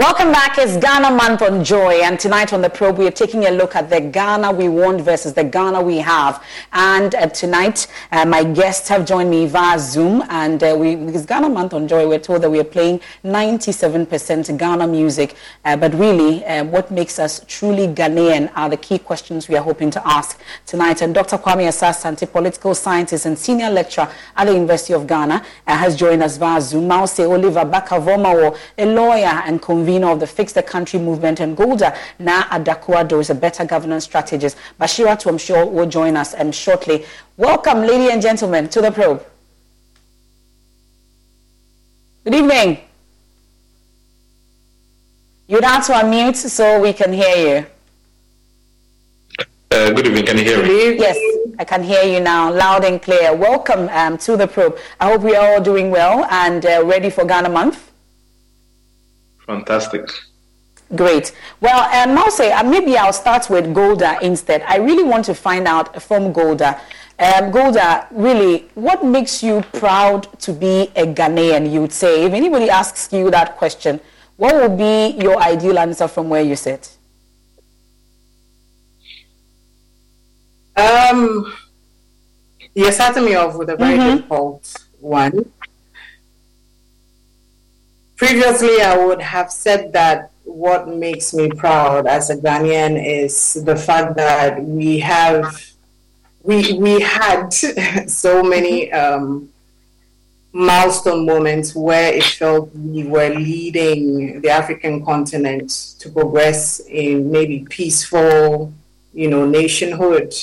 Welcome 0.00 0.30
back. 0.30 0.58
It's 0.58 0.76
Ghana 0.76 1.10
Month 1.10 1.42
on 1.42 1.64
Joy, 1.64 2.02
and 2.04 2.20
tonight 2.20 2.52
on 2.52 2.62
the 2.62 2.70
probe, 2.70 2.98
we 2.98 3.08
are 3.08 3.10
taking 3.10 3.46
a 3.46 3.50
look 3.50 3.74
at 3.74 3.90
the 3.90 4.00
Ghana 4.00 4.52
we 4.52 4.68
want 4.68 5.00
versus 5.00 5.32
the 5.32 5.42
Ghana 5.42 5.82
we 5.82 5.96
have. 5.98 6.40
And 6.72 7.16
uh, 7.16 7.26
tonight, 7.30 7.88
uh, 8.12 8.24
my 8.24 8.44
guests 8.44 8.86
have 8.90 9.04
joined 9.04 9.28
me 9.28 9.46
via 9.46 9.76
Zoom, 9.80 10.22
and 10.28 10.62
uh, 10.62 10.76
we 10.78 10.94
because 10.94 11.26
Ghana 11.26 11.48
Month 11.48 11.74
on 11.74 11.88
Joy, 11.88 12.06
we're 12.06 12.20
told 12.20 12.42
that 12.42 12.50
we 12.50 12.60
are 12.60 12.64
playing 12.64 13.00
97% 13.24 14.56
Ghana 14.56 14.86
music. 14.86 15.34
Uh, 15.64 15.76
but 15.76 15.92
really, 15.94 16.44
uh, 16.44 16.62
what 16.62 16.92
makes 16.92 17.18
us 17.18 17.44
truly 17.48 17.88
Ghanaian 17.88 18.52
are 18.54 18.68
the 18.68 18.76
key 18.76 19.00
questions 19.00 19.48
we 19.48 19.56
are 19.56 19.64
hoping 19.64 19.90
to 19.90 20.08
ask 20.08 20.38
tonight. 20.64 21.02
And 21.02 21.12
Dr. 21.12 21.38
Kwame 21.38 21.66
Asah-Asante, 21.66 22.30
political 22.30 22.72
scientist 22.76 23.26
and 23.26 23.36
senior 23.36 23.68
lecturer 23.68 24.08
at 24.36 24.44
the 24.44 24.52
University 24.52 24.94
of 24.94 25.08
Ghana, 25.08 25.44
uh, 25.66 25.76
has 25.76 25.96
joined 25.96 26.22
us 26.22 26.36
via 26.36 26.60
Zoom. 26.60 26.88
Mawuse 26.88 27.28
Oliver 27.28 27.64
Barker-Vormawor, 27.64 28.56
a 28.78 28.86
lawyer 28.86 29.42
and 29.44 29.60
convener 29.60 29.87
of 29.88 30.20
the 30.20 30.26
Fix 30.26 30.52
the 30.52 30.62
Country 30.62 31.00
movement, 31.00 31.40
and 31.40 31.56
Golda 31.56 31.96
Na 32.18 32.42
Adakuado 32.44 33.20
is 33.20 33.30
a 33.30 33.34
better 33.34 33.64
governance 33.64 34.04
strategist. 34.04 34.56
Bashira, 34.78 35.26
I'm 35.26 35.38
sure, 35.38 35.64
will 35.64 35.86
join 35.88 36.14
us 36.14 36.34
um, 36.34 36.52
shortly. 36.52 37.06
Welcome, 37.38 37.80
ladies 37.80 38.10
and 38.10 38.20
gentlemen, 38.20 38.68
to 38.68 38.82
the 38.82 38.90
probe. 38.90 39.24
Good 42.24 42.34
evening. 42.34 42.80
You'd 45.46 45.64
have 45.64 45.86
to 45.86 45.92
unmute 45.92 46.36
so 46.36 46.82
we 46.82 46.92
can 46.92 47.10
hear 47.14 47.36
you. 47.36 47.66
Uh, 49.70 49.90
good 49.92 50.06
evening. 50.06 50.26
Can 50.26 50.36
you 50.36 50.44
hear 50.44 50.62
me? 50.62 50.98
Yes, 50.98 51.16
I 51.58 51.64
can 51.64 51.82
hear 51.82 52.02
you 52.02 52.20
now, 52.20 52.52
loud 52.52 52.84
and 52.84 53.00
clear. 53.00 53.34
Welcome 53.34 53.88
um, 53.88 54.18
to 54.18 54.36
the 54.36 54.46
probe. 54.46 54.76
I 55.00 55.10
hope 55.10 55.22
we 55.22 55.34
are 55.34 55.54
all 55.54 55.62
doing 55.62 55.90
well 55.90 56.26
and 56.30 56.66
uh, 56.66 56.84
ready 56.84 57.08
for 57.08 57.24
Ghana 57.24 57.48
Month. 57.48 57.90
Fantastic. 59.48 60.10
Great. 60.94 61.32
Well, 61.60 61.80
um, 61.96 62.16
Mawuse, 62.16 62.52
uh, 62.52 62.62
maybe 62.62 62.98
I'll 62.98 63.14
start 63.14 63.48
with 63.48 63.74
Golda 63.74 64.18
instead. 64.20 64.62
I 64.62 64.76
really 64.76 65.04
want 65.04 65.24
to 65.24 65.34
find 65.34 65.66
out 65.66 66.02
from 66.02 66.32
Golda. 66.34 66.78
Um, 67.18 67.50
Golda, 67.50 68.06
really, 68.10 68.68
what 68.74 69.02
makes 69.04 69.42
you 69.42 69.62
proud 69.72 70.28
to 70.40 70.52
be 70.52 70.90
a 70.94 71.06
Ghanaian, 71.06 71.72
you 71.72 71.80
would 71.80 71.92
say? 71.92 72.24
If 72.24 72.32
anybody 72.34 72.68
asks 72.68 73.10
you 73.10 73.30
that 73.30 73.56
question, 73.56 74.00
what 74.36 74.54
would 74.54 74.76
be 74.76 75.16
your 75.18 75.40
ideal 75.42 75.78
answer 75.78 76.08
from 76.08 76.28
where 76.28 76.42
you 76.42 76.54
sit? 76.54 76.96
Um, 80.76 81.52
you're 82.74 82.92
starting 82.92 83.24
me 83.24 83.34
off 83.34 83.56
with 83.56 83.70
a 83.70 83.76
very 83.76 83.98
mm-hmm. 83.98 84.16
difficult 84.16 84.76
one 85.00 85.50
previously 88.18 88.82
I 88.82 88.98
would 89.06 89.22
have 89.22 89.50
said 89.50 89.92
that 89.94 90.30
what 90.44 90.88
makes 90.88 91.32
me 91.32 91.48
proud 91.48 92.06
as 92.06 92.30
a 92.30 92.36
Ghanaian 92.36 92.94
is 93.02 93.54
the 93.64 93.76
fact 93.76 94.16
that 94.16 94.62
we 94.62 94.98
have 94.98 95.44
we 96.42 96.74
we 96.74 97.00
had 97.00 97.52
so 98.06 98.42
many 98.42 98.92
um, 98.92 99.48
milestone 100.52 101.24
moments 101.24 101.74
where 101.74 102.12
it 102.12 102.24
felt 102.24 102.74
we 102.74 103.04
were 103.04 103.28
leading 103.28 104.40
the 104.40 104.50
African 104.50 105.04
continent 105.04 105.70
to 106.00 106.10
progress 106.10 106.80
in 106.80 107.30
maybe 107.30 107.66
peaceful, 107.68 108.72
you 109.14 109.28
know, 109.28 109.46
nationhood, 109.46 110.34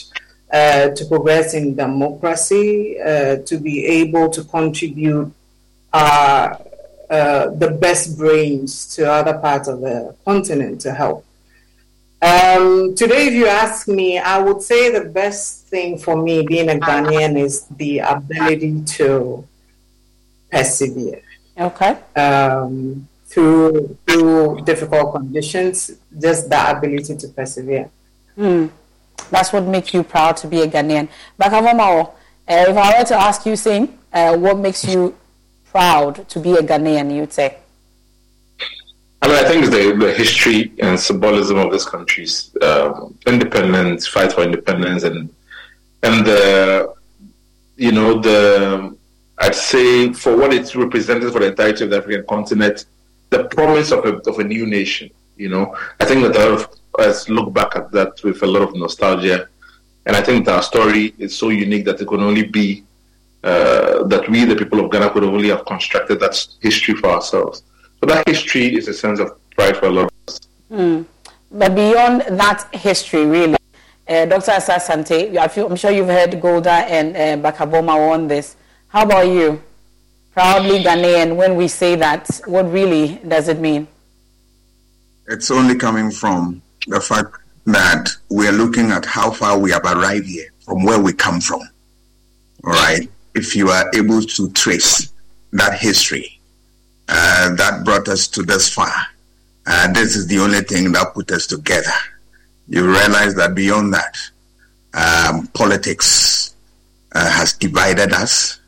uh, 0.54 0.90
to 0.90 1.06
progress 1.06 1.54
in 1.54 1.76
democracy, 1.76 2.98
uh, 3.02 3.38
to 3.38 3.58
be 3.58 3.86
able 3.86 4.30
to 4.30 4.44
contribute 4.44 5.34
uh, 5.92 6.56
uh, 7.10 7.50
the 7.50 7.72
best 7.72 8.18
brains 8.18 8.96
to 8.96 9.10
other 9.12 9.38
parts 9.38 9.68
of 9.68 9.82
the 9.82 10.16
continent 10.26 10.82
to 10.82 10.94
help. 10.94 11.26
Um, 12.22 12.96
today, 12.96 13.28
if 13.28 13.34
you 13.34 13.48
ask 13.48 13.88
me, 13.88 14.18
I 14.18 14.40
would 14.40 14.62
say 14.62 14.92
the 14.92 15.06
best 15.10 15.68
thing 15.68 15.98
for 15.98 16.16
me 16.16 16.44
being 16.46 16.70
a 16.70 16.74
Ghanaian 16.74 17.38
is 17.38 17.66
the 17.68 18.00
ability 18.00 18.84
to 18.98 19.48
persevere. 20.52 21.22
Okay. 21.60 21.98
Um, 22.16 23.08
through 23.28 23.98
through 24.08 24.62
difficult 24.66 25.14
conditions, 25.14 25.92
just 26.20 26.50
the 26.50 26.72
ability 26.78 27.16
to 27.18 27.28
persevere. 27.28 27.90
Hmm. 28.36 28.68
That's 29.30 29.52
what 29.54 29.66
makes 29.66 29.94
you 29.94 30.04
proud 30.04 30.38
to 30.38 30.48
be 30.48 30.62
a 30.62 30.68
Ghanaian. 30.68 31.10
Barker-Vormawor, 31.38 32.08
uh, 32.08 32.14
if 32.48 32.78
I 32.78 33.00
were 33.00 33.06
to 33.06 33.16
ask 33.16 33.46
you, 33.46 33.56
Sing, 33.56 33.98
uh, 34.14 34.38
what 34.38 34.58
makes 34.58 34.86
you 34.86 35.16
proud 35.76 36.14
to 36.30 36.40
be 36.40 36.54
a 36.54 36.64
Ghanaian, 36.72 37.14
you'd 37.14 37.34
say? 37.34 37.58
I 39.22 39.28
mean, 39.28 39.40
I 39.44 39.46
think 39.50 39.66
the, 39.66 39.84
the 40.06 40.14
history 40.14 40.72
and 40.80 40.98
symbolism 40.98 41.58
of 41.58 41.70
this 41.70 41.86
country's 41.94 42.36
um, 42.62 43.18
independence, 43.28 44.08
fight 44.08 44.32
for 44.32 44.44
independence, 44.50 45.04
and 45.04 45.18
and 46.08 46.26
the 46.26 46.94
you 47.76 47.92
know 47.92 48.10
the 48.28 48.40
I'd 49.44 49.60
say 49.74 50.14
for 50.14 50.32
what 50.40 50.54
it's 50.54 50.72
represented 50.78 51.34
for 51.34 51.40
the 51.40 51.48
entirety 51.48 51.84
of 51.84 51.90
the 51.90 51.98
African 51.98 52.26
continent, 52.36 52.86
the 53.34 53.42
promise 53.56 53.92
of 53.92 54.06
a 54.06 54.14
of 54.32 54.36
a 54.40 54.46
new 54.56 54.66
nation. 54.78 55.10
You 55.36 55.50
know, 55.50 55.66
I 56.00 56.06
think 56.06 56.20
that 56.24 56.38
a 56.38 56.42
lot 56.46 56.54
of 56.60 56.62
us 57.08 57.28
look 57.28 57.52
back 57.60 57.76
at 57.76 57.92
that 57.92 58.24
with 58.24 58.42
a 58.44 58.50
lot 58.56 58.62
of 58.62 58.72
nostalgia, 58.76 59.50
and 60.06 60.16
I 60.16 60.22
think 60.22 60.46
that 60.46 60.56
our 60.56 60.64
story 60.74 61.14
is 61.18 61.38
so 61.38 61.50
unique 61.50 61.84
that 61.86 62.00
it 62.00 62.08
can 62.08 62.22
only 62.30 62.46
be 62.60 62.86
uh, 63.46 64.04
that 64.06 64.28
we, 64.28 64.44
the 64.44 64.56
people 64.56 64.80
of 64.84 64.92
Ghana, 64.92 65.12
could 65.12 65.24
only 65.24 65.50
have 65.50 65.66
constructed 65.66 66.20
that 66.20 66.36
history 66.62 66.96
for 66.96 67.12
ourselves. 67.12 67.62
So 68.00 68.08
that 68.08 68.28
history 68.28 68.76
is 68.76 68.88
a 68.88 68.94
sense 68.94 69.20
of 69.20 69.38
pride 69.52 69.78
for 69.78 69.86
a 69.86 69.92
lot 69.92 70.06
of 70.06 70.12
us. 70.28 70.40
Mm. 70.72 71.06
But 71.52 71.76
beyond 71.76 72.22
that 72.40 72.68
history, 72.74 73.24
really, 73.24 73.58
uh, 74.08 74.26
Dr. 74.26 74.52
Asah-Asante, 74.52 75.70
I'm 75.70 75.76
sure 75.76 75.92
you've 75.92 76.08
heard 76.08 76.42
Golda 76.42 76.72
and 76.72 77.16
uh, 77.16 77.38
Barker-Vormawor 77.44 78.14
on 78.14 78.28
this. 78.28 78.56
How 78.88 79.04
about 79.04 79.28
you? 79.28 79.62
Proudly 80.34 80.84
Ghanaian, 80.84 81.36
when 81.36 81.56
we 81.56 81.68
say 81.68 81.96
that, 81.98 82.28
what 82.48 82.72
really 82.72 83.22
does 83.28 83.48
it 83.48 83.60
mean? 83.60 83.88
It's 85.28 85.52
only 85.52 85.76
coming 85.76 86.10
from 86.10 86.64
the 86.88 87.00
fact 87.00 87.38
that 87.68 88.10
we're 88.28 88.52
looking 88.52 88.90
at 88.90 89.06
how 89.06 89.30
far 89.30 89.60
we 89.60 89.70
have 89.70 89.86
arrived 89.86 90.26
here 90.26 90.50
from 90.62 90.84
where 90.84 91.00
we 91.00 91.14
come 91.14 91.40
from. 91.40 91.62
All 92.64 92.74
right 92.74 93.08
if 93.36 93.56
you 93.56 93.70
are 93.70 93.90
able 93.94 94.22
to 94.22 94.50
trace 94.52 95.12
that 95.52 95.78
history 95.78 96.40
uh, 97.10 97.54
that 97.56 97.84
brought 97.84 98.08
us 98.08 98.28
to 98.30 98.42
this 98.44 98.74
far, 98.74 98.92
uh, 99.68 99.92
this 99.94 100.16
is 100.16 100.28
the 100.28 100.40
only 100.40 100.62
thing 100.62 100.92
that 100.94 101.14
put 101.14 101.32
us 101.32 101.46
together. 101.46 101.92
You 102.68 102.86
realize 102.86 103.36
that 103.36 103.54
beyond 103.54 103.94
that, 103.94 104.18
um, 104.94 105.48
politics 105.48 106.56
uh, 107.14 107.30
has 107.30 107.54
divided 107.54 108.14
us. 108.14 108.60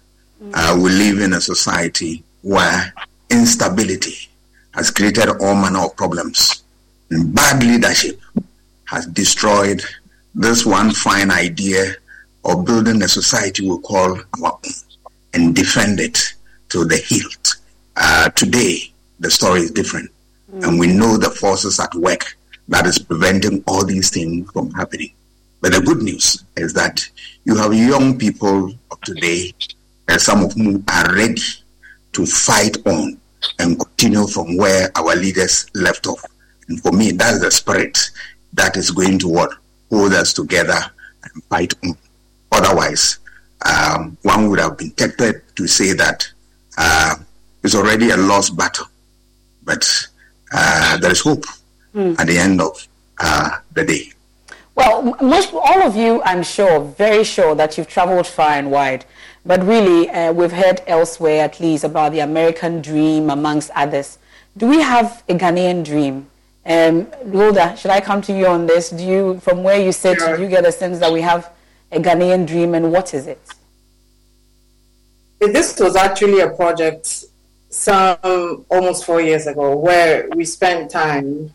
Uh, 0.54 0.78
we 0.82 0.90
live 0.92 1.20
in 1.20 1.34
a 1.34 1.42
society 1.42 2.24
where 2.42 2.94
instability 3.30 4.30
has 4.74 4.92
created 4.92 5.30
all 5.42 5.56
manner 5.56 5.86
of 5.86 5.96
problems. 5.96 6.64
And 7.10 7.34
bad 7.34 7.64
leadership 7.64 8.20
has 8.86 9.06
destroyed 9.08 9.82
this 10.36 10.66
one 10.66 10.92
fine 10.92 11.32
idea 11.32 11.96
or 12.48 12.64
building 12.64 13.04
a 13.04 13.08
society 13.08 13.70
we 13.70 13.78
call 13.80 14.18
our 14.42 14.54
own 14.54 14.72
and 15.34 15.54
defend 15.54 16.00
it 16.00 16.18
to 16.70 16.86
the 16.86 16.98
hilt. 16.98 17.58
Uh, 17.98 18.30
today, 18.30 18.78
the 19.20 19.30
story 19.30 19.60
is 19.62 19.72
different. 19.72 20.10
Mm. 20.52 20.68
And 20.68 20.80
we 20.80 20.88
know 20.88 21.18
the 21.18 21.30
forces 21.30 21.80
at 21.80 21.94
work 21.96 22.38
that 22.70 22.88
is 22.88 22.98
preventing 22.98 23.64
all 23.68 23.86
these 23.86 24.10
things 24.10 24.50
from 24.52 24.72
happening. 24.72 25.12
But 25.62 25.74
the 25.74 25.82
good 25.82 26.02
news 26.02 26.46
is 26.56 26.74
that 26.74 27.08
you 27.44 27.58
have 27.58 27.74
young 27.74 28.18
people 28.18 28.72
of 28.92 29.02
today, 29.02 29.54
and 30.08 30.22
some 30.22 30.46
of 30.46 30.54
whom 30.54 30.86
are 30.90 31.14
ready 31.14 31.42
to 32.14 32.26
fight 32.26 32.78
on 32.86 33.20
and 33.60 33.78
continue 33.80 34.26
from 34.28 34.56
where 34.56 34.90
our 34.96 35.16
leaders 35.16 35.66
left 35.74 36.08
off. 36.08 36.24
And 36.70 36.82
for 36.82 36.92
me, 36.92 37.12
that's 37.12 37.42
the 37.42 37.52
spirit 37.52 37.98
that 38.54 38.78
is 38.78 38.92
going 38.92 39.20
to 39.20 39.28
what 39.28 39.52
hold 39.90 40.14
us 40.14 40.34
together 40.34 40.80
and 41.24 41.44
fight 41.46 41.74
on. 41.84 41.98
Otherwise, 42.52 43.20
um, 43.66 44.18
one 44.22 44.50
would 44.50 44.60
have 44.60 44.78
been 44.78 44.92
tempted 44.92 45.42
to 45.56 45.68
say 45.68 45.94
that 45.94 46.28
uh, 46.78 47.16
it's 47.64 47.76
already 47.76 48.10
a 48.12 48.18
lost 48.18 48.56
battle. 48.56 48.88
But 49.64 50.08
uh, 50.54 50.98
there 50.98 51.12
is 51.12 51.22
hope 51.22 51.46
mm. 51.94 52.18
at 52.20 52.28
the 52.28 52.38
end 52.38 52.62
of 52.62 52.88
uh, 53.20 53.58
the 53.74 53.86
day. 53.86 54.12
Well, 54.76 55.18
most 55.22 55.54
all 55.54 55.82
of 55.82 55.96
you, 55.96 56.22
I'm 56.24 56.44
sure, 56.44 56.80
very 56.82 57.24
sure 57.24 57.56
that 57.56 57.78
you've 57.78 57.88
traveled 57.88 58.28
far 58.28 58.52
and 58.52 58.70
wide. 58.70 59.06
But 59.44 59.64
really, 59.64 60.10
uh, 60.10 60.34
we've 60.34 60.52
heard 60.52 60.82
elsewhere, 60.86 61.44
at 61.44 61.60
least, 61.60 61.84
about 61.84 62.12
the 62.12 62.20
American 62.20 62.82
dream, 62.82 63.30
amongst 63.30 63.72
others. 63.76 64.20
Do 64.56 64.68
we 64.68 64.82
have 64.82 65.24
a 65.30 65.34
Ghanaian 65.34 65.84
dream? 65.84 66.28
Um, 66.66 67.08
should 67.78 67.92
I 67.92 68.02
come 68.02 68.22
to 68.24 68.38
you 68.38 68.48
on 68.48 68.68
this? 68.68 68.90
Do 68.90 69.04
you, 69.04 69.40
from 69.40 69.64
where 69.64 69.82
you 69.82 69.92
sit, 69.92 70.20
yeah. 70.20 70.36
do 70.36 70.44
you 70.44 70.50
get 70.50 70.66
a 70.66 70.72
sense 70.72 71.00
that 71.00 71.12
we 71.12 71.22
have 71.22 71.50
a 71.92 72.00
Ghanaian 72.00 72.46
dream 72.46 72.74
and 72.76 72.92
what 72.92 73.14
is 73.14 73.28
it? 73.28 73.42
This 75.40 75.80
was 75.80 75.96
actually 75.96 76.40
a 76.42 76.50
project 76.50 77.26
some 77.70 78.66
almost 78.70 79.06
four 79.06 79.22
years 79.22 79.46
ago 79.48 79.76
where 79.76 80.28
we 80.36 80.46
spent 80.46 80.90
time 80.90 81.54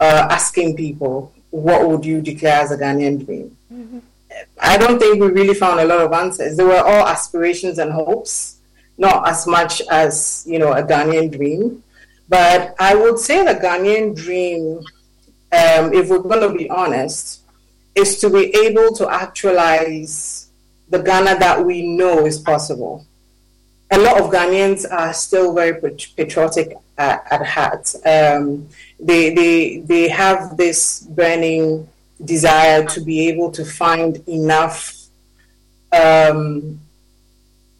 uh, 0.00 0.26
asking 0.30 0.76
people, 0.76 1.32
what 1.50 1.88
would 1.88 2.04
you 2.04 2.20
declare 2.20 2.60
as 2.60 2.72
a 2.72 2.76
Ghanaian 2.76 3.24
dream? 3.24 3.56
Mm-hmm. 3.72 3.98
I 4.60 4.76
don't 4.76 4.98
think 4.98 5.20
we 5.20 5.28
really 5.28 5.54
found 5.54 5.80
a 5.80 5.84
lot 5.84 6.00
of 6.00 6.12
answers. 6.12 6.56
They 6.56 6.64
were 6.64 6.78
all 6.78 7.06
aspirations 7.06 7.78
and 7.78 7.92
hopes, 7.92 8.58
not 8.96 9.28
as 9.28 9.46
much 9.46 9.80
as, 9.90 10.44
you 10.46 10.58
know, 10.58 10.72
a 10.72 10.82
Ghanaian 10.82 11.30
dream. 11.30 11.82
But 12.28 12.74
I 12.78 12.94
would 12.94 13.18
say 13.18 13.44
the 13.44 13.58
Ghanaian 13.58 14.14
dream, 14.14 14.78
um, 15.52 15.94
if 15.94 16.08
we're 16.10 16.18
going 16.18 16.40
to 16.40 16.56
be 16.56 16.68
honest, 16.68 17.37
is 17.98 18.18
to 18.20 18.30
be 18.30 18.44
able 18.66 18.94
to 18.94 19.08
actualize 19.08 20.48
the 20.88 20.98
Ghana 20.98 21.38
that 21.38 21.64
we 21.64 21.86
know 21.86 22.26
is 22.26 22.38
possible. 22.38 23.04
A 23.90 23.98
lot 23.98 24.20
of 24.20 24.30
Ghanaians 24.30 24.90
are 24.90 25.12
still 25.12 25.54
very 25.54 25.80
patriotic 26.16 26.76
at, 26.96 27.26
at 27.30 27.46
heart. 27.46 27.94
Um, 28.04 28.68
they, 29.00 29.34
they, 29.34 29.78
they 29.78 30.08
have 30.08 30.56
this 30.56 31.00
burning 31.00 31.88
desire 32.24 32.84
to 32.86 33.00
be 33.00 33.28
able 33.28 33.50
to 33.52 33.64
find 33.64 34.16
enough 34.28 34.94
um, 35.92 36.80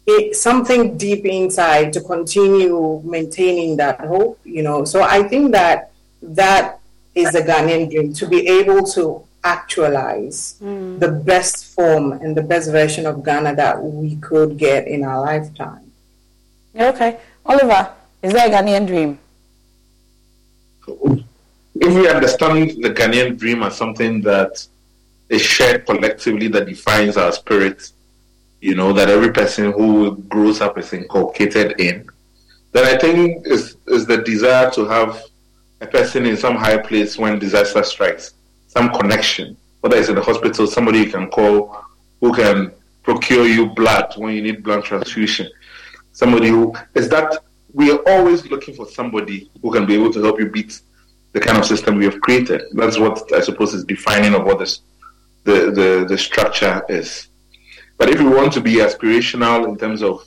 it, 0.07 0.35
something 0.35 0.97
deep 0.97 1.25
inside 1.25 1.93
to 1.93 2.01
continue 2.01 3.01
maintaining 3.05 3.77
that 3.77 3.99
hope 3.99 4.39
you 4.43 4.63
know 4.63 4.83
so 4.83 5.01
i 5.03 5.21
think 5.21 5.51
that 5.51 5.91
that 6.21 6.79
is 7.13 7.35
a 7.35 7.41
ghanaian 7.41 7.91
dream 7.91 8.13
to 8.13 8.25
be 8.27 8.47
able 8.47 8.81
to 8.81 9.23
actualize 9.43 10.55
mm. 10.61 10.99
the 10.99 11.11
best 11.11 11.73
form 11.73 12.11
and 12.11 12.35
the 12.35 12.41
best 12.41 12.71
version 12.71 13.05
of 13.05 13.23
ghana 13.23 13.55
that 13.55 13.81
we 13.81 14.15
could 14.17 14.57
get 14.57 14.87
in 14.87 15.03
our 15.03 15.21
lifetime. 15.21 15.91
Okay. 16.75 17.19
Oliver 17.45 17.93
is 18.21 18.33
there 18.33 18.47
a 18.47 18.51
ghanaian 18.51 18.85
dream? 18.85 19.19
If 21.81 21.93
we 21.93 22.09
understand 22.09 22.83
the 22.83 22.89
Ghanaian 22.89 23.37
dream 23.37 23.63
as 23.63 23.77
something 23.77 24.21
that 24.21 24.65
is 25.29 25.41
shared 25.41 25.85
collectively 25.85 26.49
that 26.49 26.65
defines 26.65 27.15
our 27.15 27.31
spirit, 27.31 27.91
you 28.59 28.75
know, 28.75 28.91
that 28.93 29.09
every 29.09 29.31
person 29.31 29.71
who 29.71 30.17
grows 30.27 30.59
up 30.59 30.77
is 30.77 30.91
inculcated 30.91 31.79
in, 31.79 32.09
then 32.73 32.85
I 32.85 32.97
think 32.99 33.47
is 33.47 33.77
is 33.87 34.05
the 34.05 34.17
desire 34.17 34.69
to 34.71 34.85
have 34.87 35.23
a 35.79 35.87
person 35.87 36.25
in 36.25 36.35
some 36.35 36.55
high 36.55 36.77
place 36.77 37.17
when 37.17 37.39
disaster 37.39 37.83
strikes, 37.83 38.33
some 38.79 38.91
connection, 38.93 39.57
whether 39.81 39.97
it's 39.97 40.07
in 40.07 40.15
the 40.15 40.21
hospital, 40.21 40.65
somebody 40.65 40.99
you 40.99 41.11
can 41.11 41.29
call 41.29 41.55
who 42.21 42.33
can 42.33 42.71
procure 43.03 43.45
you 43.45 43.65
blood 43.65 44.13
when 44.15 44.33
you 44.35 44.41
need 44.41 44.63
blood 44.63 44.85
transfusion. 44.85 45.47
Somebody 46.13 46.47
who 46.47 46.73
is 46.95 47.09
that 47.09 47.29
we 47.73 47.91
are 47.91 48.01
always 48.07 48.45
looking 48.51 48.73
for 48.73 48.85
somebody 48.87 49.51
who 49.61 49.69
can 49.75 49.85
be 49.85 49.95
able 49.95 50.13
to 50.13 50.21
help 50.23 50.39
you 50.39 50.47
beat 50.49 50.79
the 51.33 51.41
kind 51.41 51.57
of 51.57 51.65
system 51.65 51.97
we 51.97 52.05
have 52.05 52.21
created. 52.21 52.61
That's 52.71 52.97
what 52.97 53.15
I 53.33 53.41
suppose 53.41 53.73
is 53.73 53.83
defining 53.83 54.33
of 54.33 54.45
what 54.45 54.59
this, 54.59 54.79
the, 55.43 55.57
the, 55.79 56.05
the 56.07 56.17
structure 56.17 56.81
is. 56.87 57.27
But 57.97 58.07
if 58.09 58.19
we 58.21 58.29
want 58.29 58.53
to 58.53 58.61
be 58.61 58.75
aspirational 58.75 59.67
in 59.67 59.77
terms 59.77 60.01
of, 60.01 60.25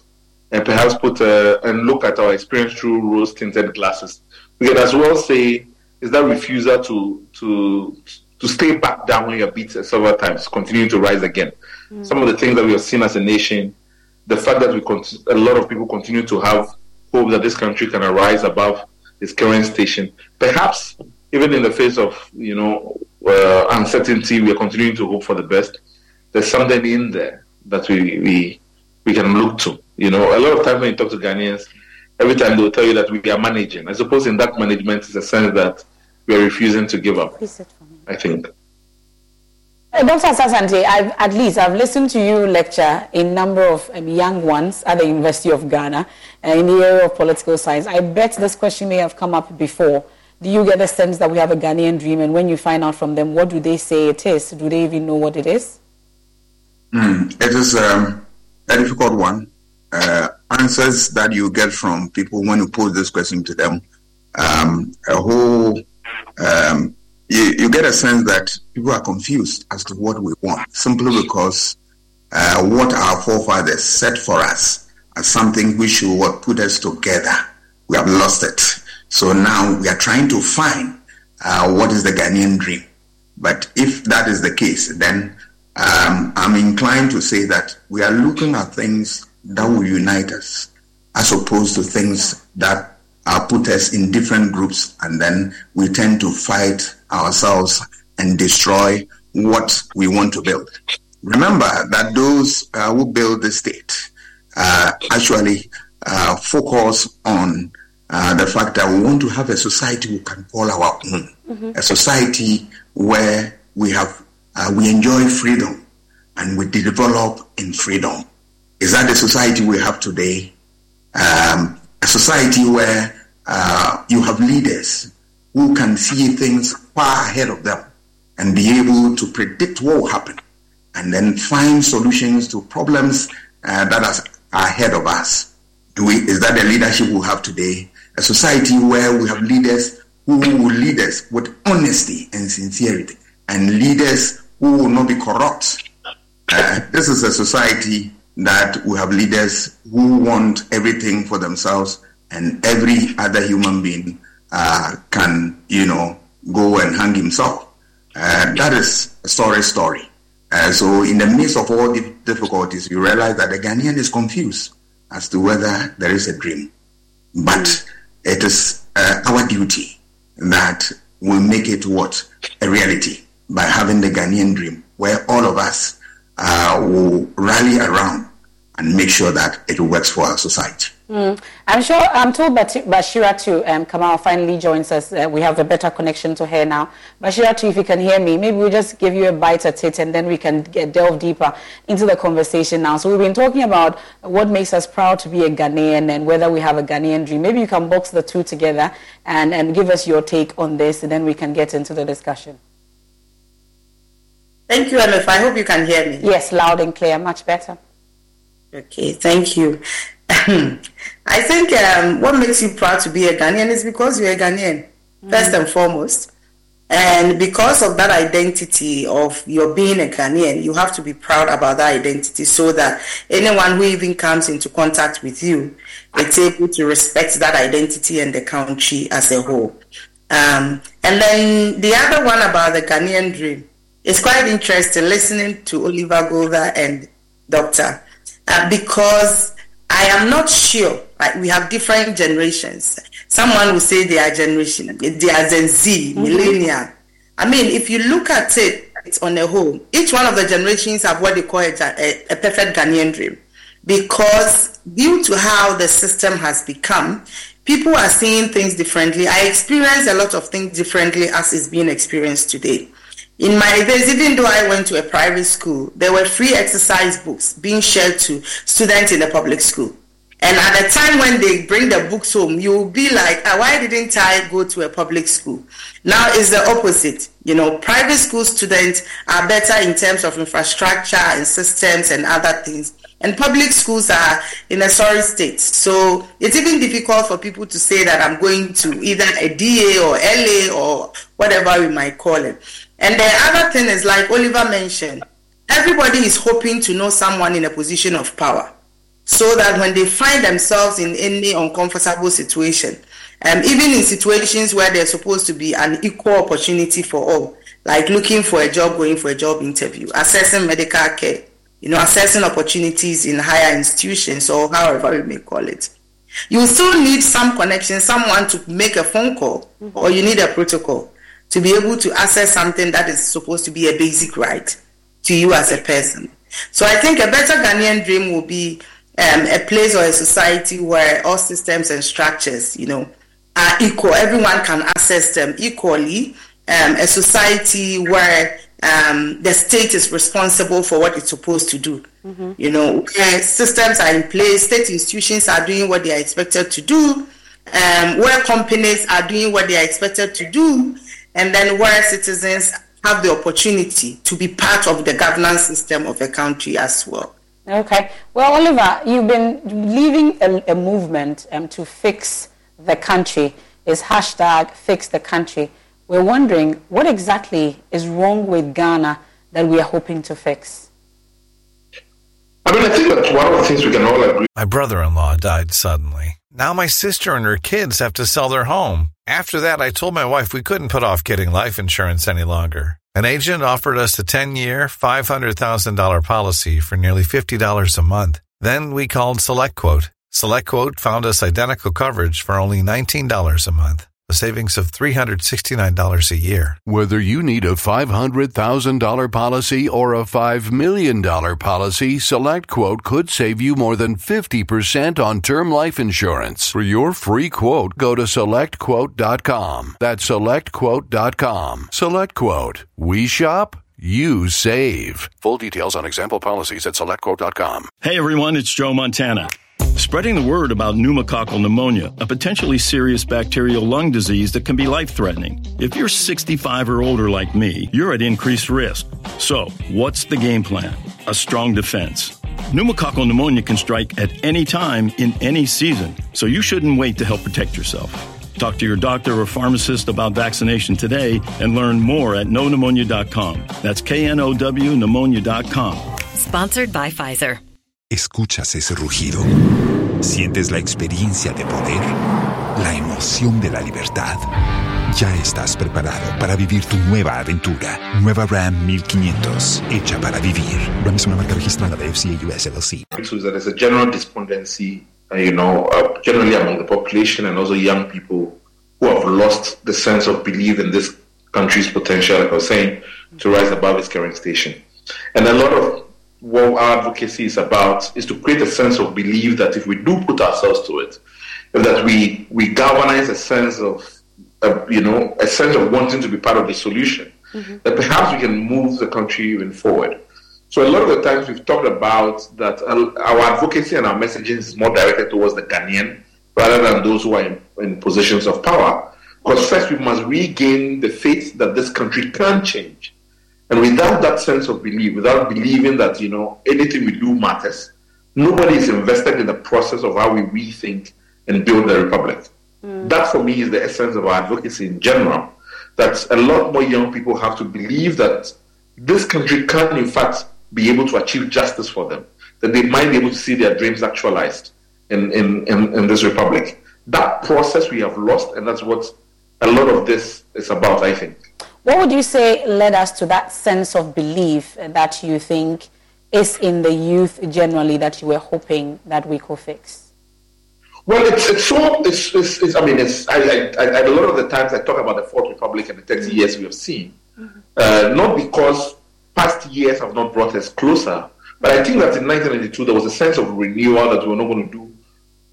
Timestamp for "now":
79.33-79.79, 186.64-186.91, 192.81-192.97, 276.03-276.27, 376.54-376.75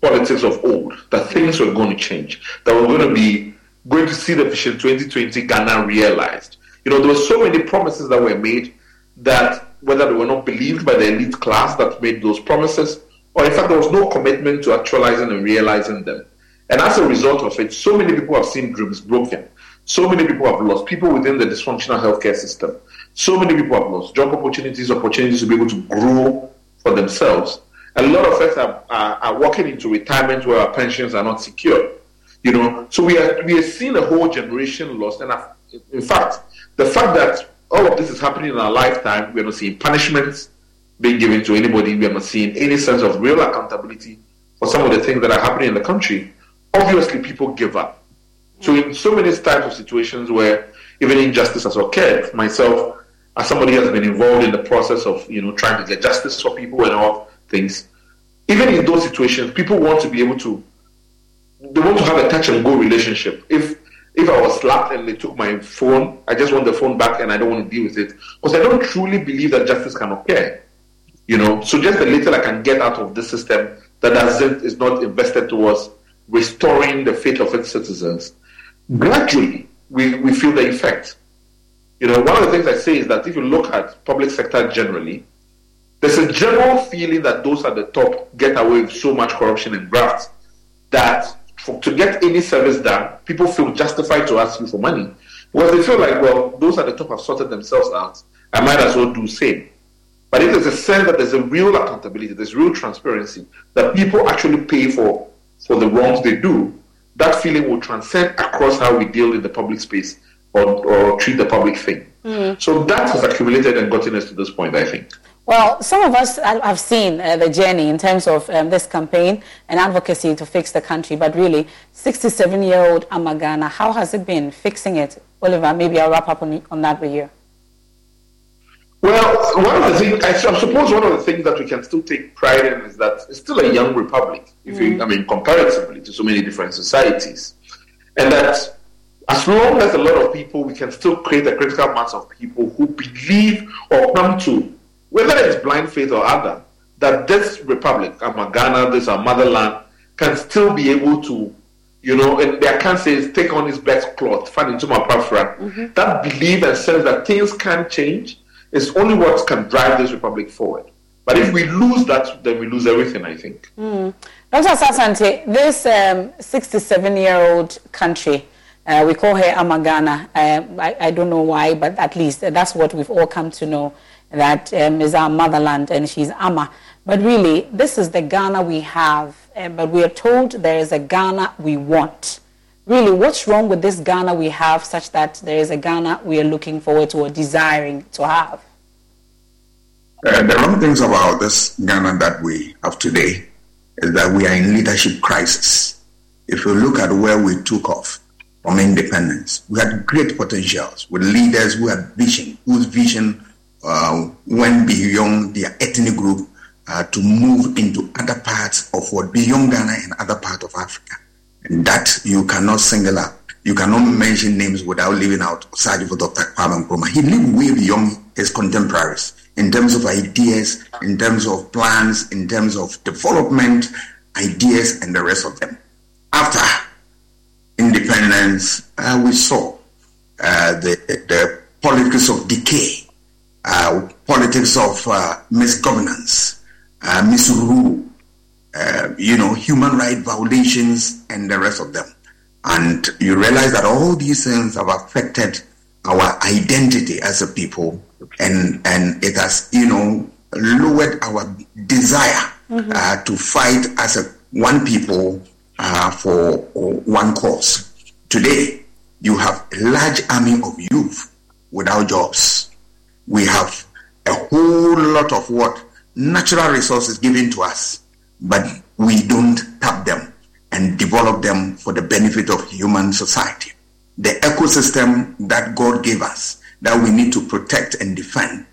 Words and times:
politics 0.01 0.43
of 0.43 0.63
old, 0.63 0.93
that 1.11 1.29
things 1.29 1.59
were 1.59 1.73
going 1.73 1.89
to 1.89 1.95
change, 1.95 2.41
that 2.65 2.73
we 2.73 2.81
we're 2.81 2.97
going 2.97 3.09
to 3.09 3.13
be 3.13 3.53
going 3.87 4.07
to 4.07 4.13
see 4.13 4.33
the 4.33 4.45
Vision 4.45 4.73
2020 4.73 5.41
Ghana 5.43 5.85
realized. 5.85 6.57
You 6.85 6.91
know, 6.91 6.99
there 6.99 7.09
were 7.09 7.15
so 7.15 7.43
many 7.43 7.63
promises 7.63 8.09
that 8.09 8.21
were 8.21 8.37
made 8.37 8.73
that 9.17 9.67
whether 9.81 10.05
they 10.07 10.13
were 10.13 10.25
not 10.25 10.45
believed 10.45 10.85
by 10.85 10.93
the 10.93 11.13
elite 11.13 11.39
class 11.39 11.75
that 11.75 12.01
made 12.01 12.21
those 12.21 12.39
promises, 12.39 13.01
or 13.33 13.45
in 13.45 13.51
fact 13.51 13.69
there 13.69 13.77
was 13.77 13.91
no 13.91 14.07
commitment 14.07 14.63
to 14.63 14.73
actualizing 14.73 15.31
and 15.31 15.43
realizing 15.43 16.03
them. 16.03 16.25
And 16.69 16.81
as 16.81 16.97
a 16.97 17.07
result 17.07 17.41
of 17.41 17.59
it, 17.59 17.73
so 17.73 17.97
many 17.97 18.13
people 18.13 18.35
have 18.35 18.45
seen 18.45 18.73
dreams 18.73 19.01
broken. 19.01 19.47
So 19.85 20.07
many 20.07 20.27
people 20.27 20.45
have 20.45 20.61
lost 20.61 20.85
people 20.85 21.11
within 21.11 21.37
the 21.37 21.45
dysfunctional 21.45 21.99
healthcare 21.99 22.35
system. 22.35 22.77
So 23.15 23.39
many 23.39 23.55
people 23.55 23.81
have 23.81 23.91
lost 23.91 24.15
job 24.15 24.33
opportunities, 24.35 24.91
opportunities 24.91 25.39
to 25.39 25.47
be 25.47 25.55
able 25.55 25.69
to 25.69 25.81
grow 25.83 26.53
for 26.77 26.93
themselves. 26.93 27.61
A 27.95 28.03
lot 28.03 28.25
of 28.25 28.33
us 28.33 28.55
are, 28.55 28.83
are, 28.89 29.15
are 29.15 29.39
walking 29.39 29.67
into 29.67 29.89
retirement 29.89 30.45
where 30.45 30.59
our 30.59 30.71
pensions 30.73 31.15
are 31.15 31.23
not 31.23 31.41
secure. 31.41 31.91
You 32.43 32.53
know, 32.53 32.87
so 32.89 33.03
we 33.03 33.17
are 33.17 33.43
we 33.43 33.59
are 33.59 33.63
seeing 33.63 33.95
a 33.97 34.05
whole 34.05 34.29
generation 34.29 34.99
lost. 34.99 35.21
And 35.21 35.31
in 35.91 36.01
fact, 36.01 36.39
the 36.77 36.85
fact 36.85 37.15
that 37.15 37.49
all 37.71 37.85
of 37.85 37.97
this 37.97 38.09
is 38.09 38.19
happening 38.19 38.51
in 38.51 38.57
our 38.57 38.71
lifetime, 38.71 39.33
we 39.33 39.41
are 39.41 39.43
not 39.43 39.55
seeing 39.55 39.77
punishments 39.77 40.49
being 41.01 41.19
given 41.19 41.43
to 41.43 41.55
anybody. 41.55 41.95
We 41.95 42.05
are 42.05 42.13
not 42.13 42.23
seeing 42.23 42.55
any 42.57 42.77
sense 42.77 43.01
of 43.01 43.19
real 43.19 43.41
accountability 43.41 44.19
for 44.57 44.67
some 44.67 44.83
of 44.83 44.91
the 44.91 44.99
things 45.03 45.21
that 45.21 45.31
are 45.31 45.39
happening 45.39 45.69
in 45.69 45.73
the 45.73 45.81
country. 45.81 46.33
Obviously, 46.73 47.19
people 47.19 47.53
give 47.53 47.75
up. 47.75 48.03
So 48.61 48.75
in 48.75 48.93
so 48.93 49.15
many 49.15 49.31
types 49.35 49.65
of 49.65 49.73
situations 49.73 50.29
where 50.29 50.71
even 51.01 51.17
injustice 51.17 51.63
has 51.63 51.77
occurred, 51.77 52.33
myself 52.33 52.97
as 53.37 53.47
somebody 53.47 53.73
has 53.73 53.89
been 53.89 54.03
involved 54.03 54.43
in 54.43 54.51
the 54.51 54.57
process 54.57 55.05
of 55.05 55.29
you 55.31 55.41
know 55.41 55.53
trying 55.53 55.81
to 55.81 55.87
get 55.87 56.01
justice 56.01 56.41
for 56.41 56.55
people 56.55 56.83
and 56.83 56.93
all 56.93 57.29
things, 57.47 57.87
even 58.47 58.69
in 58.69 58.85
those 58.85 59.03
situations, 59.03 59.51
people 59.53 59.79
want 59.79 60.01
to 60.01 60.09
be 60.09 60.21
able 60.21 60.37
to 60.37 60.61
they 61.59 61.81
want 61.81 61.97
to 61.97 62.03
have 62.03 62.17
a 62.17 62.29
touch 62.29 62.49
and 62.49 62.63
go 62.63 62.75
relationship. 62.75 63.43
If 63.49 63.79
if 64.15 64.29
I 64.29 64.41
was 64.41 64.59
slapped 64.59 64.93
and 64.93 65.07
they 65.07 65.13
took 65.13 65.37
my 65.37 65.59
phone, 65.59 66.21
I 66.27 66.35
just 66.35 66.51
want 66.51 66.65
the 66.65 66.73
phone 66.73 66.97
back 66.97 67.21
and 67.21 67.31
I 67.31 67.37
don't 67.37 67.49
want 67.49 67.69
to 67.69 67.69
deal 67.69 67.83
with 67.83 67.97
it 67.97 68.13
because 68.41 68.55
I 68.55 68.59
don't 68.59 68.81
truly 68.83 69.19
believe 69.19 69.51
that 69.51 69.67
justice 69.67 69.95
can 69.95 70.11
occur. 70.11 70.61
You 71.27 71.37
know, 71.37 71.61
so 71.61 71.81
just 71.81 71.99
the 71.99 72.05
little 72.05 72.33
I 72.33 72.39
can 72.39 72.63
get 72.63 72.81
out 72.81 72.97
of 72.97 73.13
this 73.13 73.29
system 73.29 73.77
that 74.01 74.09
doesn't 74.09 74.63
is 74.63 74.77
not 74.77 75.03
invested 75.03 75.49
towards 75.49 75.89
restoring 76.27 77.03
the 77.03 77.13
faith 77.13 77.39
of 77.39 77.53
its 77.53 77.71
citizens. 77.71 78.33
Gradually, 78.97 79.67
we, 79.89 80.15
we 80.15 80.33
feel 80.33 80.51
the 80.51 80.67
effect. 80.67 81.17
You 81.99 82.07
know, 82.07 82.21
one 82.21 82.37
of 82.37 82.45
the 82.45 82.51
things 82.51 82.65
I 82.67 82.75
say 82.75 82.97
is 82.97 83.07
that 83.07 83.27
if 83.27 83.35
you 83.35 83.43
look 83.43 83.71
at 83.73 84.03
public 84.05 84.31
sector 84.31 84.69
generally, 84.69 85.23
there's 86.01 86.17
a 86.17 86.31
general 86.31 86.77
feeling 86.85 87.21
that 87.23 87.43
those 87.43 87.65
at 87.65 87.75
the 87.75 87.85
top 87.87 88.35
get 88.37 88.57
away 88.57 88.81
with 88.81 88.91
so 88.91 89.13
much 89.13 89.31
corruption 89.31 89.75
and 89.75 89.89
graft 89.89 90.29
that 90.91 91.35
for, 91.69 91.81
to 91.81 91.95
get 91.95 92.23
any 92.23 92.41
service 92.41 92.77
done, 92.77 93.17
people 93.25 93.47
feel 93.47 93.73
justified 93.73 94.27
to 94.27 94.39
ask 94.39 94.59
you 94.59 94.67
for 94.67 94.79
money. 94.79 95.11
Because 95.51 95.71
they 95.71 95.83
feel 95.83 95.99
like, 95.99 96.21
well, 96.21 96.49
those 96.57 96.77
at 96.77 96.85
the 96.85 96.95
top 96.95 97.09
have 97.09 97.21
sorted 97.21 97.49
themselves 97.49 97.89
out. 97.93 98.21
I 98.53 98.61
might 98.61 98.79
as 98.79 98.95
well 98.95 99.13
do 99.13 99.27
same. 99.27 99.69
But 100.31 100.43
if 100.43 100.51
there's 100.51 100.67
a 100.67 100.77
sense 100.77 101.07
that 101.07 101.17
there's 101.17 101.33
a 101.33 101.41
real 101.41 101.75
accountability, 101.75 102.33
there's 102.33 102.55
real 102.55 102.73
transparency, 102.73 103.45
that 103.73 103.95
people 103.95 104.29
actually 104.29 104.63
pay 104.65 104.91
for, 104.91 105.27
for 105.65 105.79
the 105.79 105.87
wrongs 105.87 106.21
they 106.23 106.35
do, 106.35 106.73
that 107.15 107.35
feeling 107.41 107.69
will 107.69 107.81
transcend 107.81 108.29
across 108.39 108.79
how 108.79 108.95
we 108.95 109.05
deal 109.05 109.33
in 109.33 109.41
the 109.41 109.49
public 109.49 109.79
space 109.79 110.19
or, 110.53 110.85
or 110.85 111.19
treat 111.19 111.37
the 111.37 111.45
public 111.45 111.77
thing. 111.77 112.11
Mm. 112.23 112.61
So 112.61 112.83
that 112.83 113.09
has 113.09 113.23
accumulated 113.23 113.77
and 113.77 113.89
gotten 113.89 114.15
us 114.15 114.25
to 114.29 114.35
this 114.35 114.51
point, 114.51 114.75
I 114.75 114.85
think. 114.85 115.11
Well, 115.49 115.81
some 115.81 116.03
of 116.03 116.13
us 116.13 116.37
have 116.37 116.79
seen 116.79 117.19
uh, 117.19 117.35
the 117.35 117.49
journey 117.49 117.89
in 117.89 117.97
terms 117.97 118.27
of 118.27 118.47
um, 118.51 118.69
this 118.69 118.85
campaign 118.85 119.41
and 119.67 119.79
advocacy 119.79 120.35
to 120.35 120.45
fix 120.45 120.71
the 120.71 120.79
country, 120.79 121.15
but 121.15 121.33
really, 121.33 121.67
67 121.91 122.61
year 122.61 122.91
old 122.91 123.09
Amagana, 123.09 123.67
how 123.67 123.91
has 123.91 124.13
it 124.13 124.27
been 124.27 124.51
fixing 124.51 124.97
it? 124.97 125.19
Oliver, 125.41 125.73
maybe 125.73 125.99
I'll 125.99 126.11
wrap 126.11 126.29
up 126.29 126.43
on, 126.43 126.61
on 126.69 126.83
that 126.83 127.01
with 127.01 127.13
you. 127.13 127.31
Well, 129.01 129.55
one 129.55 129.81
of 129.81 129.91
the 129.91 129.97
things, 129.97 130.23
I 130.23 130.33
suppose 130.33 130.91
one 130.91 131.01
of 131.03 131.13
the 131.13 131.23
things 131.23 131.43
that 131.45 131.57
we 131.57 131.65
can 131.67 131.83
still 131.83 132.03
take 132.03 132.35
pride 132.35 132.67
in 132.67 132.81
is 132.81 132.95
that 132.97 133.25
it's 133.27 133.39
still 133.39 133.59
a 133.59 133.73
young 133.73 133.95
republic, 133.95 134.51
if 134.65 134.75
mm. 134.75 134.97
you, 134.97 135.01
I 135.01 135.07
mean, 135.07 135.25
comparatively 135.25 136.01
to 136.01 136.13
so 136.13 136.21
many 136.21 136.43
different 136.43 136.75
societies. 136.75 137.55
And 138.17 138.31
that 138.31 138.77
as 139.27 139.47
long 139.47 139.81
as 139.81 139.95
a 139.95 139.97
lot 139.97 140.23
of 140.23 140.31
people, 140.31 140.63
we 140.63 140.75
can 140.75 140.91
still 140.91 141.15
create 141.15 141.47
a 141.47 141.55
critical 141.55 141.87
mass 141.87 142.13
of 142.13 142.29
people 142.29 142.69
who 142.77 142.85
believe 142.85 143.67
or 143.89 144.13
come 144.13 144.37
to, 144.41 144.75
whether 145.09 145.35
it's 145.37 145.61
blind 145.63 145.91
faith 145.91 146.11
or 146.11 146.23
other, 146.25 146.61
that 146.99 147.27
this 147.27 147.61
republic, 147.61 148.17
Amagana, 148.19 148.91
this 148.91 149.07
our 149.07 149.23
motherland, 149.23 149.83
can 150.17 150.35
still 150.35 150.73
be 150.73 150.89
able 150.89 151.21
to, 151.23 151.53
you 152.01 152.15
know, 152.15 152.39
and 152.39 152.61
their 152.61 152.79
can 152.79 152.97
say 152.97 153.31
take 153.31 153.53
on 153.53 153.67
his 153.67 153.79
best 153.79 154.17
cloth, 154.17 154.49
find 154.49 154.73
into 154.73 154.87
my 154.87 154.99
preference. 154.99 155.61
Mm-hmm. 155.61 155.93
That 155.93 156.23
belief 156.23 156.63
and 156.63 156.77
sense 156.77 157.03
that 157.05 157.25
things 157.25 157.53
can 157.53 157.89
change 157.89 158.39
is 158.71 158.95
only 158.95 159.15
what 159.15 159.47
can 159.47 159.63
drive 159.69 159.97
this 159.97 160.11
republic 160.11 160.49
forward. 160.49 160.85
But 161.25 161.37
if 161.37 161.53
we 161.53 161.65
lose 161.65 162.05
that, 162.05 162.43
then 162.43 162.59
we 162.59 162.65
lose 162.65 162.87
everything, 162.87 163.23
I 163.23 163.35
think. 163.37 163.71
Mm. 163.77 164.13
Dr. 164.51 164.69
Asante, 164.69 165.45
this 165.45 165.83
67 166.43 167.05
um, 167.05 167.17
year 167.17 167.35
old 167.35 167.77
country, 167.91 168.45
uh, 168.87 169.05
we 169.05 169.13
call 169.13 169.35
her 169.35 169.43
Amagana. 169.43 170.27
Uh, 170.33 170.81
I, 170.81 170.95
I, 170.99 171.11
don't 171.11 171.29
know 171.29 171.43
why, 171.43 171.75
but 171.75 171.95
at 171.99 172.15
least 172.15 172.41
that's 172.41 172.73
what 172.73 172.95
we've 172.95 173.09
all 173.11 173.27
come 173.27 173.51
to 173.51 173.67
know. 173.67 173.93
That 174.31 174.73
um, 174.73 175.01
is 175.01 175.15
our 175.15 175.29
motherland, 175.29 175.89
and 175.91 176.07
she's 176.07 176.29
Ama. 176.31 176.69
But 177.05 177.19
really, 177.21 177.67
this 177.71 177.97
is 177.97 178.11
the 178.11 178.21
Ghana 178.21 178.61
we 178.61 178.81
have. 178.81 179.35
Uh, 179.55 179.69
but 179.69 179.89
we 179.89 180.03
are 180.03 180.09
told 180.09 180.51
there 180.51 180.79
is 180.79 180.91
a 180.91 180.99
Ghana 180.99 181.55
we 181.57 181.77
want. 181.77 182.39
Really, 182.85 183.11
what's 183.11 183.47
wrong 183.47 183.69
with 183.69 183.81
this 183.81 183.99
Ghana 183.99 184.33
we 184.33 184.49
have, 184.49 184.83
such 184.83 185.11
that 185.11 185.35
there 185.43 185.57
is 185.57 185.71
a 185.71 185.77
Ghana 185.77 186.21
we 186.23 186.39
are 186.39 186.43
looking 186.43 186.79
forward 186.79 187.09
to 187.11 187.17
or 187.19 187.29
desiring 187.29 188.05
to 188.13 188.27
have? 188.27 188.61
Uh, 190.25 190.43
the 190.43 190.55
wrong 190.55 190.79
things 190.79 191.01
about 191.01 191.39
this 191.39 191.79
Ghana 191.79 192.17
that 192.19 192.41
we 192.43 192.75
have 192.83 192.99
today 192.99 193.47
is 193.97 194.13
that 194.13 194.35
we 194.35 194.45
are 194.45 194.53
in 194.53 194.73
leadership 194.75 195.21
crisis. 195.21 196.03
If 196.47 196.65
you 196.65 196.73
look 196.73 196.99
at 196.99 197.11
where 197.11 197.41
we 197.41 197.61
took 197.63 197.89
off, 197.89 198.19
from 198.61 198.79
independence. 198.79 199.63
We 199.69 199.79
had 199.79 200.05
great 200.05 200.37
potentials 200.37 201.09
with 201.09 201.23
leaders 201.23 201.75
who 201.75 201.87
had 201.87 202.13
vision, 202.15 202.57
whose 202.65 202.85
vision 202.85 203.45
uh, 203.83 204.29
went 204.47 204.87
beyond 204.87 205.55
their 205.55 205.75
ethnic 205.79 206.15
group 206.15 206.47
uh, 206.87 207.03
to 207.05 207.21
move 207.21 207.77
into 207.77 208.11
other 208.19 208.39
parts 208.39 208.89
of 208.93 209.11
what 209.11 209.31
beyond 209.31 209.71
Ghana 209.71 209.93
and 210.03 210.13
other 210.19 210.35
parts 210.35 210.65
of 210.65 210.73
Africa. 210.77 211.15
And 211.65 211.85
that 211.85 212.19
you 212.23 212.45
cannot 212.45 212.79
single 212.79 213.19
out. 213.19 213.35
You 213.63 213.75
cannot 213.75 214.05
mention 214.05 214.57
names 214.57 214.83
without 214.83 215.15
leaving 215.15 215.41
out 215.41 215.69
Osagyefo 215.71 216.17
Dr. 216.17 216.53
Kwame 216.55 216.87
Nkrumah. 216.87 217.09
He 217.09 217.21
lived 217.21 217.55
way 217.55 217.73
beyond 217.73 218.17
his 218.35 218.49
contemporaries 218.49 219.33
in 219.57 219.69
terms 219.71 219.93
of 219.93 220.05
ideas, 220.05 220.85
in 221.01 221.17
terms 221.17 221.45
of 221.45 221.71
plans, 221.71 222.31
in 222.31 222.47
terms 222.47 222.77
of 222.77 223.01
development, 223.03 223.87
ideas, 224.37 225.01
and 225.01 225.13
the 225.13 225.21
rest 225.21 225.45
of 225.45 225.59
them. 225.59 225.77
After 226.31 226.59
independence, 227.77 228.89
uh, 228.97 229.21
we 229.23 229.33
saw 229.33 229.75
uh, 230.39 230.79
the, 230.79 230.95
the 231.27 231.61
politics 231.81 232.29
of 232.29 232.47
decay, 232.47 233.05
uh, 233.65 234.07
politics 234.25 234.77
of 234.77 235.07
uh, 235.07 235.35
misgovernance, 235.51 236.61
uh, 237.01 237.25
misrule, 237.29 238.03
uh, 238.75 239.09
you 239.17 239.37
know, 239.37 239.53
human 239.53 239.97
rights 239.97 240.21
violations, 240.21 241.25
and 241.29 241.49
the 241.49 241.59
rest 241.59 241.81
of 241.81 241.93
them. 241.93 242.05
And 242.65 243.07
you 243.19 243.35
realize 243.35 243.71
that 243.73 243.85
all 243.85 244.15
these 244.15 244.43
things 244.43 244.75
have 244.75 244.89
affected 244.89 245.61
our 246.05 246.39
identity 246.43 247.21
as 247.21 247.41
a 247.41 247.47
people, 247.47 248.01
and 248.39 248.81
and 248.85 249.23
it 249.23 249.35
has, 249.35 249.69
you 249.71 249.87
know, 249.87 250.29
lowered 250.53 251.23
our 251.23 251.55
desire 251.85 252.51
mm-hmm. 252.69 252.91
uh, 252.93 253.23
to 253.23 253.35
fight 253.35 253.85
as 253.97 254.17
a 254.17 254.31
one 254.51 254.85
people 254.85 255.41
uh, 255.77 256.11
for 256.11 256.57
one 257.05 257.35
cause. 257.35 257.85
Today, 258.29 258.83
you 259.21 259.37
have 259.37 259.65
a 259.73 259.83
large 259.89 260.21
army 260.29 260.55
of 260.63 260.75
youth 260.91 261.35
without 261.71 262.07
jobs. 262.09 262.71
We 263.29 263.45
have 263.45 263.85
a 264.25 264.33
whole 264.33 264.97
lot 264.97 265.31
of 265.31 265.49
what 265.51 265.81
natural 266.15 266.71
resources 266.71 267.19
given 267.19 267.51
to 267.51 267.61
us, 267.61 268.01
but 268.41 268.65
we 268.97 269.21
don't 269.27 269.59
tap 269.79 270.03
them 270.03 270.33
and 270.71 270.97
develop 270.97 271.43
them 271.43 271.77
for 271.77 271.93
the 271.93 272.01
benefit 272.01 272.49
of 272.49 272.67
human 272.71 273.13
society. 273.13 273.71
The 274.17 274.31
ecosystem 274.41 275.35
that 275.47 275.75
God 275.75 276.03
gave 276.03 276.23
us 276.23 276.61
that 276.81 277.01
we 277.01 277.11
need 277.11 277.31
to 277.33 277.45
protect 277.45 277.95
and 278.01 278.15
defend 278.15 278.65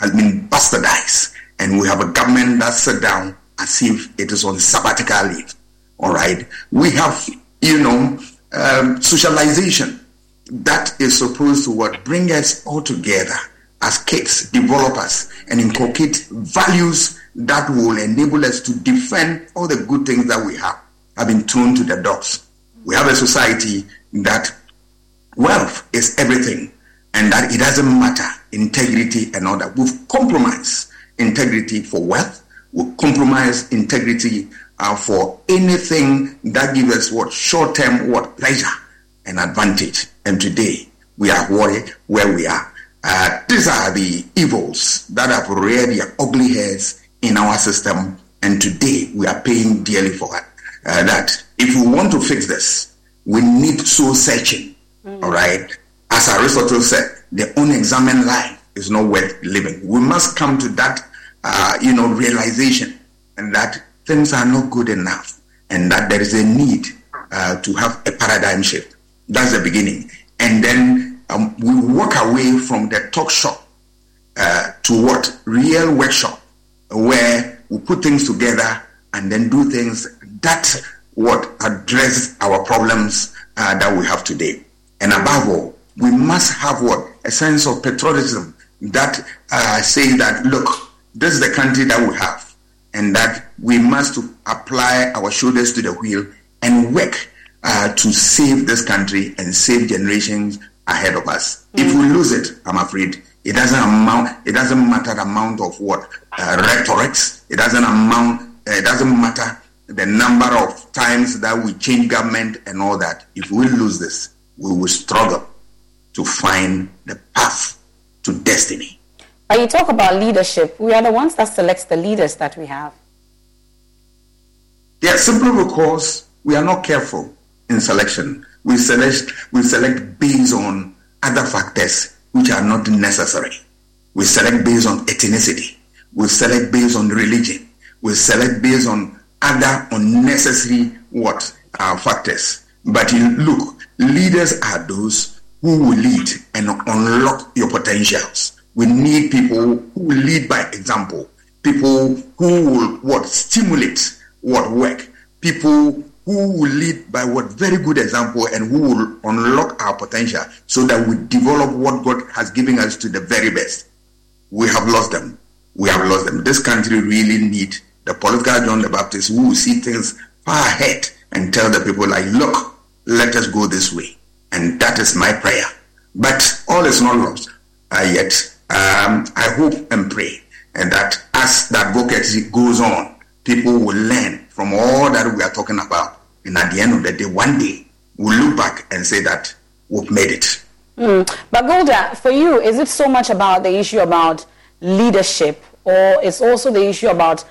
has 0.00 0.10
been 0.10 0.48
bastardized. 0.50 1.34
And 1.58 1.80
we 1.80 1.88
have 1.88 2.00
a 2.00 2.12
government 2.12 2.60
that 2.60 2.74
sat 2.74 3.00
down 3.00 3.34
as 3.58 3.80
if 3.80 4.20
it 4.20 4.32
is 4.32 4.44
on 4.44 4.58
sabbatical 4.58 5.28
leave. 5.28 5.54
All 5.98 6.12
right. 6.12 6.46
We 6.70 6.90
have, 6.90 7.26
you 7.62 7.82
know, 7.82 8.20
um, 8.52 9.00
socialization 9.00 10.04
that 10.50 10.94
is 11.00 11.18
supposed 11.18 11.64
to 11.64 11.70
what 11.70 12.04
bring 12.04 12.30
us 12.30 12.66
all 12.66 12.82
together 12.82 13.36
as 13.84 13.98
kids, 13.98 14.50
develop 14.50 14.96
us, 14.96 15.30
and 15.50 15.60
inculcate 15.60 16.26
values 16.30 17.20
that 17.34 17.68
will 17.68 17.98
enable 17.98 18.42
us 18.44 18.60
to 18.62 18.74
defend 18.80 19.46
all 19.54 19.68
the 19.68 19.84
good 19.86 20.06
things 20.06 20.26
that 20.26 20.44
we 20.44 20.56
have 20.56 20.80
have 21.18 21.28
been 21.28 21.42
thrown 21.42 21.74
to 21.74 21.84
the 21.84 22.02
dogs. 22.02 22.46
We 22.86 22.94
have 22.94 23.08
a 23.08 23.14
society 23.14 23.84
that 24.14 24.50
wealth 25.36 25.86
is 25.92 26.18
everything 26.18 26.72
and 27.12 27.30
that 27.30 27.52
it 27.52 27.58
doesn't 27.58 27.86
matter 27.86 28.26
integrity 28.52 29.30
and 29.34 29.46
all 29.46 29.58
that. 29.58 29.76
We've 29.76 30.08
compromised 30.08 30.90
integrity 31.18 31.82
for 31.82 32.02
wealth. 32.02 32.42
We've 32.72 32.96
compromised 32.96 33.72
integrity 33.72 34.48
uh, 34.78 34.96
for 34.96 35.40
anything 35.48 36.38
that 36.52 36.74
gives 36.74 36.96
us 36.96 37.12
what 37.12 37.32
short-term 37.32 38.10
what 38.10 38.38
pleasure 38.38 38.66
and 39.26 39.38
advantage. 39.38 40.06
And 40.24 40.40
today 40.40 40.88
we 41.18 41.30
are 41.30 41.50
worried 41.52 41.90
where 42.06 42.34
we 42.34 42.46
are. 42.46 42.73
Uh, 43.06 43.40
these 43.48 43.68
are 43.68 43.92
the 43.92 44.24
evils 44.34 45.06
that 45.08 45.28
have 45.28 45.48
reared 45.50 45.90
their 45.90 46.14
ugly 46.18 46.54
heads 46.54 47.06
in 47.20 47.36
our 47.36 47.56
system, 47.58 48.16
and 48.42 48.62
today 48.62 49.10
we 49.14 49.26
are 49.26 49.40
paying 49.42 49.84
dearly 49.84 50.08
for 50.08 50.34
it. 50.36 50.44
Uh, 50.86 51.02
that 51.04 51.30
if 51.58 51.74
we 51.74 51.86
want 51.86 52.10
to 52.10 52.18
fix 52.20 52.46
this, 52.46 52.96
we 53.26 53.42
need 53.42 53.78
soul 53.80 54.14
searching. 54.14 54.74
Mm. 55.04 55.22
All 55.22 55.30
right, 55.30 55.70
as 56.10 56.28
Aristotle 56.30 56.80
said, 56.80 57.10
the 57.30 57.52
unexamined 57.60 58.24
life 58.24 58.58
is 58.74 58.90
not 58.90 59.04
worth 59.04 59.36
living. 59.42 59.86
We 59.86 60.00
must 60.00 60.34
come 60.36 60.56
to 60.58 60.68
that, 60.70 61.00
uh, 61.44 61.78
you 61.82 61.92
know, 61.92 62.08
realization, 62.08 62.98
and 63.36 63.54
that 63.54 63.82
things 64.06 64.32
are 64.32 64.46
not 64.46 64.70
good 64.70 64.88
enough, 64.88 65.40
and 65.68 65.92
that 65.92 66.08
there 66.08 66.22
is 66.22 66.32
a 66.32 66.42
need 66.42 66.86
uh, 67.32 67.60
to 67.60 67.74
have 67.74 68.00
a 68.06 68.12
paradigm 68.12 68.62
shift. 68.62 68.96
That's 69.28 69.52
the 69.52 69.62
beginning, 69.62 70.10
and 70.40 70.64
then 70.64 71.03
um, 71.30 71.56
we 71.58 71.74
walk 71.94 72.14
away 72.16 72.58
from 72.58 72.88
the 72.88 73.08
talk 73.12 73.30
shop 73.30 73.66
uh, 74.36 74.72
to 74.82 75.04
what 75.04 75.38
real 75.44 75.94
workshop, 75.94 76.40
where 76.90 77.62
we 77.68 77.78
put 77.78 78.02
things 78.02 78.26
together 78.26 78.82
and 79.14 79.30
then 79.30 79.48
do 79.48 79.70
things 79.70 80.18
that 80.42 80.74
what 81.14 81.48
address 81.64 82.36
our 82.40 82.64
problems 82.64 83.34
uh, 83.56 83.78
that 83.78 83.96
we 83.96 84.04
have 84.04 84.24
today. 84.24 84.62
And 85.00 85.12
above 85.12 85.48
all, 85.48 85.78
we 85.96 86.10
must 86.10 86.52
have 86.54 86.82
what 86.82 87.06
a 87.24 87.30
sense 87.30 87.66
of 87.66 87.82
patriotism 87.82 88.54
that 88.80 89.24
uh, 89.52 89.80
say 89.80 90.16
that 90.16 90.44
look, 90.44 90.68
this 91.14 91.34
is 91.34 91.40
the 91.40 91.54
country 91.54 91.84
that 91.84 92.08
we 92.08 92.14
have 92.16 92.54
and 92.92 93.14
that 93.14 93.46
we 93.62 93.78
must 93.78 94.18
apply 94.46 95.12
our 95.14 95.30
shoulders 95.30 95.72
to 95.74 95.82
the 95.82 95.92
wheel 95.92 96.26
and 96.62 96.94
work 96.94 97.28
uh, 97.62 97.92
to 97.94 98.12
save 98.12 98.66
this 98.66 98.84
country 98.84 99.34
and 99.38 99.54
save 99.54 99.88
generations 99.88 100.58
ahead 100.86 101.14
of 101.14 101.26
us. 101.28 101.66
Mm-hmm. 101.74 101.88
If 101.88 101.94
we 101.94 102.08
lose 102.14 102.32
it, 102.32 102.58
I'm 102.66 102.78
afraid 102.78 103.22
it 103.44 103.54
doesn't 103.54 103.78
amount. 103.78 104.46
It 104.46 104.52
doesn't 104.52 104.88
matter 104.88 105.14
the 105.14 105.22
amount 105.22 105.60
of 105.60 105.78
what 105.80 106.08
uh, 106.38 106.56
rhetorics. 106.60 107.44
It 107.48 107.56
doesn't 107.56 107.84
amount. 107.84 108.42
Uh, 108.66 108.72
it 108.72 108.84
doesn't 108.84 109.20
matter 109.20 109.58
the 109.86 110.06
number 110.06 110.46
of 110.46 110.92
times 110.92 111.40
that 111.40 111.62
we 111.62 111.74
change 111.74 112.08
government 112.08 112.58
and 112.66 112.80
all 112.80 112.98
that. 112.98 113.26
If 113.34 113.50
we 113.50 113.68
lose 113.68 113.98
this, 113.98 114.30
we 114.56 114.72
will 114.72 114.88
struggle 114.88 115.46
to 116.14 116.24
find 116.24 116.88
the 117.04 117.16
path 117.34 117.78
to 118.22 118.32
destiny. 118.40 118.98
But 119.48 119.60
you 119.60 119.66
talk 119.66 119.88
about 119.90 120.16
leadership. 120.16 120.80
We 120.80 120.94
are 120.94 121.02
the 121.02 121.12
ones 121.12 121.34
that 121.34 121.44
select 121.46 121.88
the 121.88 121.96
leaders 121.96 122.36
that 122.36 122.56
we 122.56 122.66
have. 122.66 122.94
Yeah, 125.02 125.16
simply 125.16 125.64
because 125.64 126.26
we 126.44 126.56
are 126.56 126.64
not 126.64 126.82
careful 126.82 127.34
in 127.68 127.80
selection. 127.80 128.46
We 128.64 128.76
select 128.76 129.32
we 129.52 129.62
select 129.62 130.18
based 130.18 130.54
on 130.54 130.96
other 131.22 131.44
factors 131.44 132.16
which 132.32 132.50
are 132.50 132.62
not 132.62 132.88
necessary. 132.88 133.52
We 134.14 134.24
select 134.24 134.64
based 134.64 134.88
on 134.88 135.06
ethnicity. 135.06 135.76
We 136.14 136.28
select 136.28 136.72
based 136.72 136.96
on 136.96 137.08
religion. 137.08 137.68
We 138.00 138.14
select 138.14 138.62
based 138.62 138.88
on 138.88 139.18
other 139.42 139.86
unnecessary 139.90 140.92
what 141.10 141.54
uh, 141.78 141.96
factors. 141.98 142.64
But 142.84 143.12
you 143.12 143.30
look, 143.36 143.76
leaders 143.98 144.60
are 144.62 144.86
those 144.86 145.40
who 145.60 145.78
will 145.78 145.96
lead 145.96 146.28
and 146.54 146.68
unlock 146.86 147.52
your 147.56 147.70
potentials. 147.70 148.60
We 148.74 148.86
need 148.86 149.30
people 149.30 149.76
who 149.94 150.10
lead 150.10 150.48
by 150.48 150.62
example, 150.68 151.28
people 151.62 152.16
who 152.38 152.70
will 152.70 152.96
what 152.98 153.26
stimulate 153.26 154.20
what 154.40 154.70
work, 154.70 155.08
people 155.40 156.04
who 156.24 156.60
will 156.60 156.72
lead 156.72 157.10
by 157.12 157.24
what 157.24 157.46
very 157.46 157.76
good 157.82 157.98
example 157.98 158.46
and 158.46 158.70
who 158.70 158.80
will 158.80 159.18
unlock 159.24 159.82
our 159.82 159.94
potential 159.94 160.42
so 160.66 160.86
that 160.86 161.06
we 161.06 161.16
develop 161.28 161.70
what 161.74 162.04
God 162.04 162.22
has 162.34 162.50
given 162.50 162.78
us 162.78 162.96
to 162.98 163.08
the 163.08 163.20
very 163.20 163.50
best. 163.50 163.88
We 164.50 164.68
have 164.68 164.88
lost 164.88 165.12
them. 165.12 165.38
We 165.74 165.90
have 165.90 166.06
lost 166.08 166.26
them. 166.26 166.44
This 166.44 166.62
country 166.62 167.00
really 167.00 167.38
need 167.38 167.76
the 168.04 168.14
political 168.14 168.64
John 168.64 168.80
the 168.80 168.88
Baptist 168.88 169.30
who 169.30 169.48
will 169.48 169.54
see 169.54 169.80
things 169.80 170.18
far 170.44 170.66
ahead 170.66 171.08
and 171.32 171.52
tell 171.52 171.70
the 171.70 171.80
people 171.80 172.08
like, 172.08 172.24
look, 172.26 172.74
let 173.06 173.34
us 173.36 173.48
go 173.48 173.66
this 173.66 173.92
way. 173.92 174.16
And 174.52 174.80
that 174.80 174.98
is 174.98 175.16
my 175.16 175.32
prayer. 175.32 175.64
But 176.14 176.62
all 176.68 176.84
is 176.84 177.02
not 177.02 177.16
lost 177.16 177.50
uh, 177.90 178.10
yet 178.14 178.32
um, 178.70 179.26
I 179.36 179.54
hope 179.56 179.92
and 179.92 180.10
pray 180.10 180.40
and 180.74 180.90
that 180.92 181.22
as 181.34 181.68
that 181.68 181.88
advocacy 181.88 182.50
goes 182.50 182.80
on, 182.80 183.13
people 183.44 183.78
will 183.78 183.96
learn 183.96 184.46
from 184.48 184.72
all 184.72 185.12
that 185.12 185.32
we 185.36 185.42
are 185.42 185.50
talking 185.50 185.78
about. 185.78 186.20
And 186.44 186.56
at 186.58 186.72
the 186.72 186.80
end 186.80 186.94
of 186.94 187.02
the 187.02 187.12
day, 187.12 187.26
one 187.26 187.58
day, 187.58 187.86
we'll 188.16 188.38
look 188.38 188.56
back 188.56 188.86
and 188.92 189.06
say 189.06 189.22
that 189.22 189.54
we've 189.88 190.10
made 190.10 190.30
it. 190.30 190.62
Mm. 190.96 191.28
But 191.50 191.66
Golda, 191.66 192.14
for 192.16 192.30
you, 192.30 192.60
is 192.60 192.78
it 192.78 192.88
so 192.88 193.08
much 193.08 193.30
about 193.30 193.62
the 193.62 193.76
issue 193.76 194.00
about 194.00 194.46
leadership, 194.80 195.62
or 195.84 196.20
it's 196.22 196.40
also 196.40 196.70
the 196.70 196.86
issue 196.86 197.08
about 197.08 197.44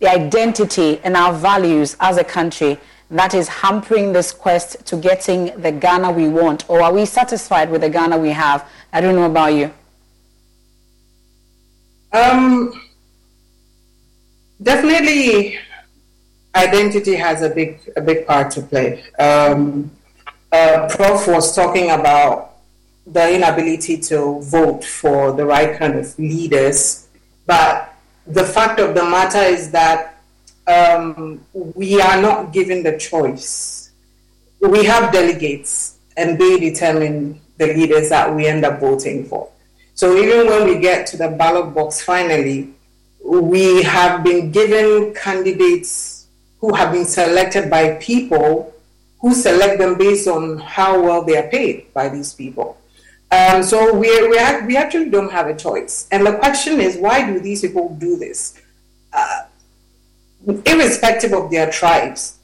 the 0.00 0.08
identity 0.10 1.00
and 1.04 1.16
our 1.16 1.32
values 1.32 1.96
as 2.00 2.16
a 2.16 2.24
country 2.24 2.78
that 3.10 3.34
is 3.34 3.48
hampering 3.48 4.12
this 4.12 4.32
quest 4.32 4.84
to 4.86 4.96
getting 4.96 5.58
the 5.60 5.70
Ghana 5.70 6.10
we 6.10 6.28
want? 6.28 6.68
Or 6.68 6.82
are 6.82 6.92
we 6.92 7.04
satisfied 7.04 7.70
with 7.70 7.82
the 7.82 7.90
Ghana 7.90 8.18
we 8.18 8.30
have? 8.30 8.68
I 8.92 9.00
don't 9.00 9.14
know 9.14 9.30
about 9.30 9.54
you. 9.54 9.72
Um, 12.12 12.72
definitely, 14.62 15.58
identity 16.54 17.14
has 17.14 17.42
a 17.42 17.50
big 17.50 17.80
a 17.96 18.00
big 18.00 18.26
part 18.26 18.50
to 18.52 18.62
play. 18.62 19.04
Um, 19.18 19.90
uh, 20.52 20.88
Prof 20.90 21.28
was 21.28 21.54
talking 21.54 21.90
about 21.90 22.56
the 23.06 23.34
inability 23.34 23.98
to 23.98 24.40
vote 24.42 24.84
for 24.84 25.32
the 25.32 25.44
right 25.44 25.78
kind 25.78 25.94
of 25.94 26.18
leaders, 26.18 27.08
but 27.46 27.94
the 28.26 28.44
fact 28.44 28.80
of 28.80 28.94
the 28.94 29.04
matter 29.04 29.38
is 29.42 29.70
that 29.70 30.20
um, 30.66 31.44
we 31.52 32.00
are 32.00 32.20
not 32.20 32.52
given 32.52 32.82
the 32.82 32.98
choice. 32.98 33.90
We 34.60 34.84
have 34.84 35.12
delegates, 35.12 35.98
and 36.16 36.38
they 36.38 36.58
determine 36.58 37.40
the 37.58 37.68
leaders 37.68 38.08
that 38.08 38.34
we 38.34 38.46
end 38.46 38.64
up 38.64 38.80
voting 38.80 39.26
for. 39.26 39.48
So 39.94 40.16
even 40.16 40.46
when 40.48 40.68
we 40.68 40.78
get 40.78 41.06
to 41.08 41.16
the 41.16 41.28
ballot 41.28 41.74
box 41.74 42.02
finally, 42.02 42.74
we 43.26 43.82
have 43.82 44.22
been 44.22 44.52
given 44.52 45.12
candidates 45.14 46.28
who 46.60 46.74
have 46.74 46.92
been 46.92 47.04
selected 47.04 47.68
by 47.68 47.96
people 47.96 48.72
who 49.20 49.34
select 49.34 49.78
them 49.78 49.98
based 49.98 50.28
on 50.28 50.58
how 50.58 51.02
well 51.02 51.22
they 51.22 51.36
are 51.36 51.48
paid 51.48 51.92
by 51.92 52.08
these 52.08 52.32
people. 52.32 52.78
Um, 53.32 53.62
so 53.62 53.92
we, 53.92 54.08
we, 54.28 54.38
we 54.66 54.76
actually 54.76 55.10
don't 55.10 55.32
have 55.32 55.48
a 55.48 55.56
choice. 55.56 56.06
And 56.12 56.24
the 56.24 56.36
question 56.38 56.80
is, 56.80 56.96
why 56.96 57.26
do 57.26 57.40
these 57.40 57.62
people 57.62 57.94
do 57.98 58.16
this? 58.16 58.60
Uh, 59.12 59.44
irrespective 60.64 61.32
of 61.32 61.50
their 61.50 61.70
tribes, 61.70 62.38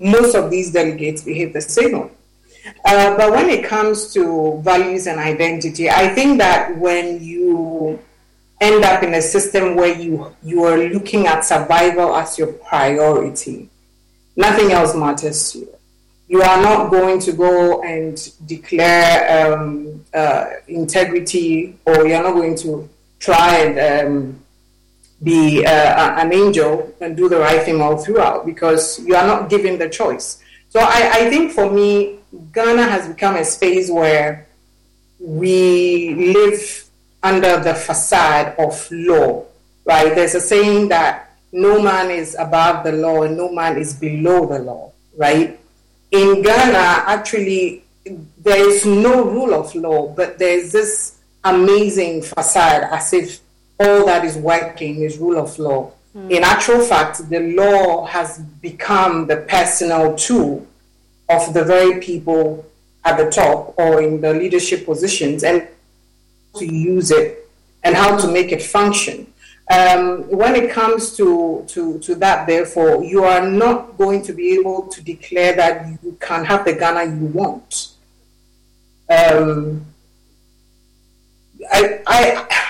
most 0.00 0.34
of 0.34 0.50
these 0.50 0.72
delegates 0.72 1.22
behave 1.22 1.52
the 1.52 1.60
same. 1.60 2.10
Uh, 2.84 3.16
but 3.16 3.30
when 3.30 3.48
it 3.48 3.64
comes 3.64 4.12
to 4.14 4.60
values 4.64 5.06
and 5.06 5.20
identity, 5.20 5.88
I 5.88 6.08
think 6.08 6.38
that 6.38 6.76
when 6.76 7.22
you 7.22 8.00
end 8.60 8.84
up 8.84 9.02
in 9.02 9.14
a 9.14 9.22
system 9.22 9.76
where 9.76 9.94
you 9.98 10.34
you 10.42 10.64
are 10.64 10.78
looking 10.78 11.26
at 11.26 11.44
survival 11.44 12.14
as 12.14 12.38
your 12.38 12.52
priority, 12.52 13.68
nothing 14.36 14.72
else 14.72 14.94
matters 14.94 15.52
to 15.52 15.58
you. 15.58 15.72
You 16.28 16.42
are 16.42 16.60
not 16.60 16.90
going 16.90 17.20
to 17.20 17.32
go 17.32 17.82
and 17.82 18.16
declare 18.46 19.54
um, 19.54 20.04
uh, 20.12 20.46
integrity, 20.66 21.78
or 21.84 22.06
you're 22.06 22.22
not 22.22 22.32
going 22.32 22.56
to 22.58 22.88
try 23.20 23.58
and 23.58 24.06
um, 24.08 24.44
be 25.22 25.64
uh, 25.64 26.20
an 26.20 26.32
angel 26.32 26.92
and 27.00 27.16
do 27.16 27.28
the 27.28 27.38
right 27.38 27.62
thing 27.62 27.80
all 27.80 27.96
throughout 27.96 28.44
because 28.44 28.98
you 29.00 29.14
are 29.14 29.26
not 29.26 29.48
given 29.48 29.78
the 29.78 29.88
choice. 29.88 30.42
So 30.68 30.80
I, 30.80 31.10
I 31.12 31.30
think 31.30 31.52
for 31.52 31.70
me, 31.70 32.18
Ghana 32.52 32.82
has 32.82 33.08
become 33.08 33.36
a 33.36 33.44
space 33.44 33.90
where 33.90 34.46
we 35.18 36.14
live 36.34 36.85
under 37.22 37.58
the 37.60 37.74
facade 37.74 38.54
of 38.58 38.88
law, 38.90 39.44
right? 39.84 40.14
There's 40.14 40.34
a 40.34 40.40
saying 40.40 40.88
that 40.88 41.32
no 41.52 41.80
man 41.80 42.10
is 42.10 42.36
above 42.38 42.84
the 42.84 42.92
law 42.92 43.22
and 43.22 43.36
no 43.36 43.50
man 43.52 43.78
is 43.78 43.94
below 43.94 44.46
the 44.46 44.58
law, 44.58 44.92
right? 45.16 45.58
In 46.10 46.42
Ghana, 46.42 47.04
actually, 47.06 47.84
there 48.42 48.68
is 48.68 48.86
no 48.86 49.24
rule 49.24 49.54
of 49.54 49.74
law, 49.74 50.08
but 50.08 50.38
there's 50.38 50.72
this 50.72 51.18
amazing 51.44 52.22
facade 52.22 52.88
as 52.90 53.12
if 53.12 53.40
all 53.78 54.06
that 54.06 54.24
is 54.24 54.36
working 54.36 55.02
is 55.02 55.18
rule 55.18 55.38
of 55.38 55.58
law. 55.58 55.92
Mm. 56.16 56.30
In 56.30 56.44
actual 56.44 56.80
fact, 56.80 57.28
the 57.28 57.40
law 57.40 58.06
has 58.06 58.38
become 58.38 59.26
the 59.26 59.38
personal 59.38 60.14
tool 60.16 60.66
of 61.28 61.52
the 61.52 61.64
very 61.64 62.00
people 62.00 62.64
at 63.04 63.16
the 63.16 63.30
top 63.30 63.74
or 63.78 64.02
in 64.02 64.20
the 64.20 64.32
leadership 64.32 64.84
positions 64.84 65.44
and 65.44 65.66
to 66.56 66.66
use 66.66 67.10
it 67.10 67.48
and 67.84 67.94
how 67.94 68.16
to 68.16 68.28
make 68.28 68.52
it 68.52 68.62
function. 68.62 69.32
Um, 69.70 70.28
when 70.28 70.54
it 70.54 70.70
comes 70.70 71.16
to, 71.16 71.64
to, 71.68 71.98
to 71.98 72.14
that, 72.16 72.46
therefore, 72.46 73.02
you 73.02 73.24
are 73.24 73.48
not 73.48 73.98
going 73.98 74.22
to 74.22 74.32
be 74.32 74.54
able 74.54 74.86
to 74.88 75.02
declare 75.02 75.54
that 75.56 75.98
you 76.02 76.16
can 76.20 76.44
have 76.44 76.64
the 76.64 76.72
Ghana 76.72 77.16
you 77.16 77.26
want. 77.26 77.88
Um, 79.10 79.86
I, 81.72 82.00
I 82.06 82.66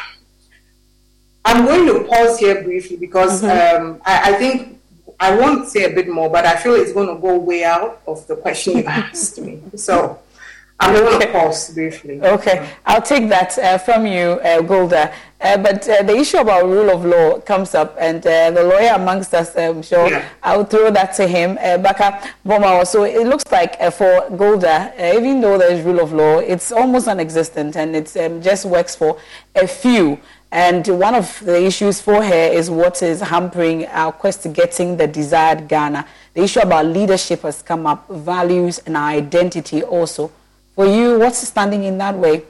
I'm 1.47 1.65
going 1.65 1.87
to 1.87 2.09
pause 2.09 2.39
here 2.41 2.63
briefly 2.63 2.97
because 2.97 3.43
mm-hmm. 3.43 3.87
um, 3.87 4.03
I, 4.05 4.33
I, 4.35 4.37
think 4.37 4.81
I 5.21 5.37
won't 5.37 5.69
say 5.69 5.85
a 5.85 5.95
bit 5.95 6.09
more, 6.09 6.29
but 6.29 6.45
I 6.45 6.57
feel 6.57 6.75
it's 6.75 6.93
going 6.93 7.07
to 7.07 7.21
go 7.21 7.39
way 7.39 7.63
out 7.63 8.03
of 8.07 8.27
the 8.27 8.35
question 8.35 8.79
you 8.79 8.85
asked 8.87 9.41
me. 9.41 9.63
So 9.77 10.19
I'm 10.79 10.95
going 10.95 11.21
to 11.21 11.33
pause 11.33 11.71
briefly. 11.71 12.21
Okay, 12.21 12.71
I'll 12.85 13.03
take 13.03 13.29
that 13.31 13.59
uh, 13.59 13.79
from 13.79 14.07
you, 14.07 14.41
uh, 14.45 14.61
Golda. 14.61 15.13
Uh, 15.41 15.57
but 15.57 15.89
uh, 15.89 16.03
the 16.03 16.17
issue 16.17 16.39
about 16.39 16.65
rule 16.65 16.91
of 16.91 17.05
law 17.05 17.41
comes 17.41 17.75
up, 17.75 17.97
and 17.99 18.27
uh, 18.27 18.51
the 18.51 18.63
lawyer 18.63 18.93
amongst 18.95 19.33
us, 19.33 19.57
I'm 19.57 19.83
sure 19.83 20.09
yeah. 20.09 20.29
I'll 20.43 20.65
throw 20.65 20.91
that 20.91 21.15
to 21.15 21.27
him. 21.27 21.59
Uh, 21.61 21.79
Baka 21.79 22.31
Boma, 22.45 22.85
so 22.85 23.05
it 23.05 23.27
looks 23.27 23.45
like 23.51 23.81
for 23.93 24.29
Golda, 24.37 24.93
even 25.17 25.41
though 25.41 25.57
there's 25.57 25.83
rule 25.85 26.01
of 26.01 26.13
law, 26.13 26.39
it's 26.39 26.71
almost 26.73 27.07
non-existent, 27.07 27.77
and 27.77 27.97
it 27.97 28.17
um, 28.17 28.43
just 28.43 28.67
works 28.67 28.95
for 28.95 29.19
a 29.55 29.67
few. 29.67 30.19
And 30.53 30.87
one 30.87 31.15
of 31.15 31.41
the 31.41 31.65
issues 31.65 32.01
for 32.01 32.23
her 32.23 32.49
is 32.53 32.71
what 32.71 33.03
is 33.03 33.21
hampering 33.21 33.87
our 33.87 34.13
quest 34.13 34.43
to 34.45 34.49
getting 34.49 34.97
the 34.97 35.07
desired 35.07 35.69
Ghana. 35.69 36.07
The 36.35 36.43
issue 36.45 36.61
about 36.61 36.87
leadership 36.87 37.43
has 37.43 37.63
come 37.63 37.87
up, 37.87 38.09
values 38.09 38.79
and 38.87 38.97
identity 38.97 39.83
also. 39.83 40.31
For 40.77 40.87
you, 40.87 41.19
what's 41.19 41.39
standing 41.39 41.85
in 41.85 41.99
that 41.99 42.17
way? 42.17 42.45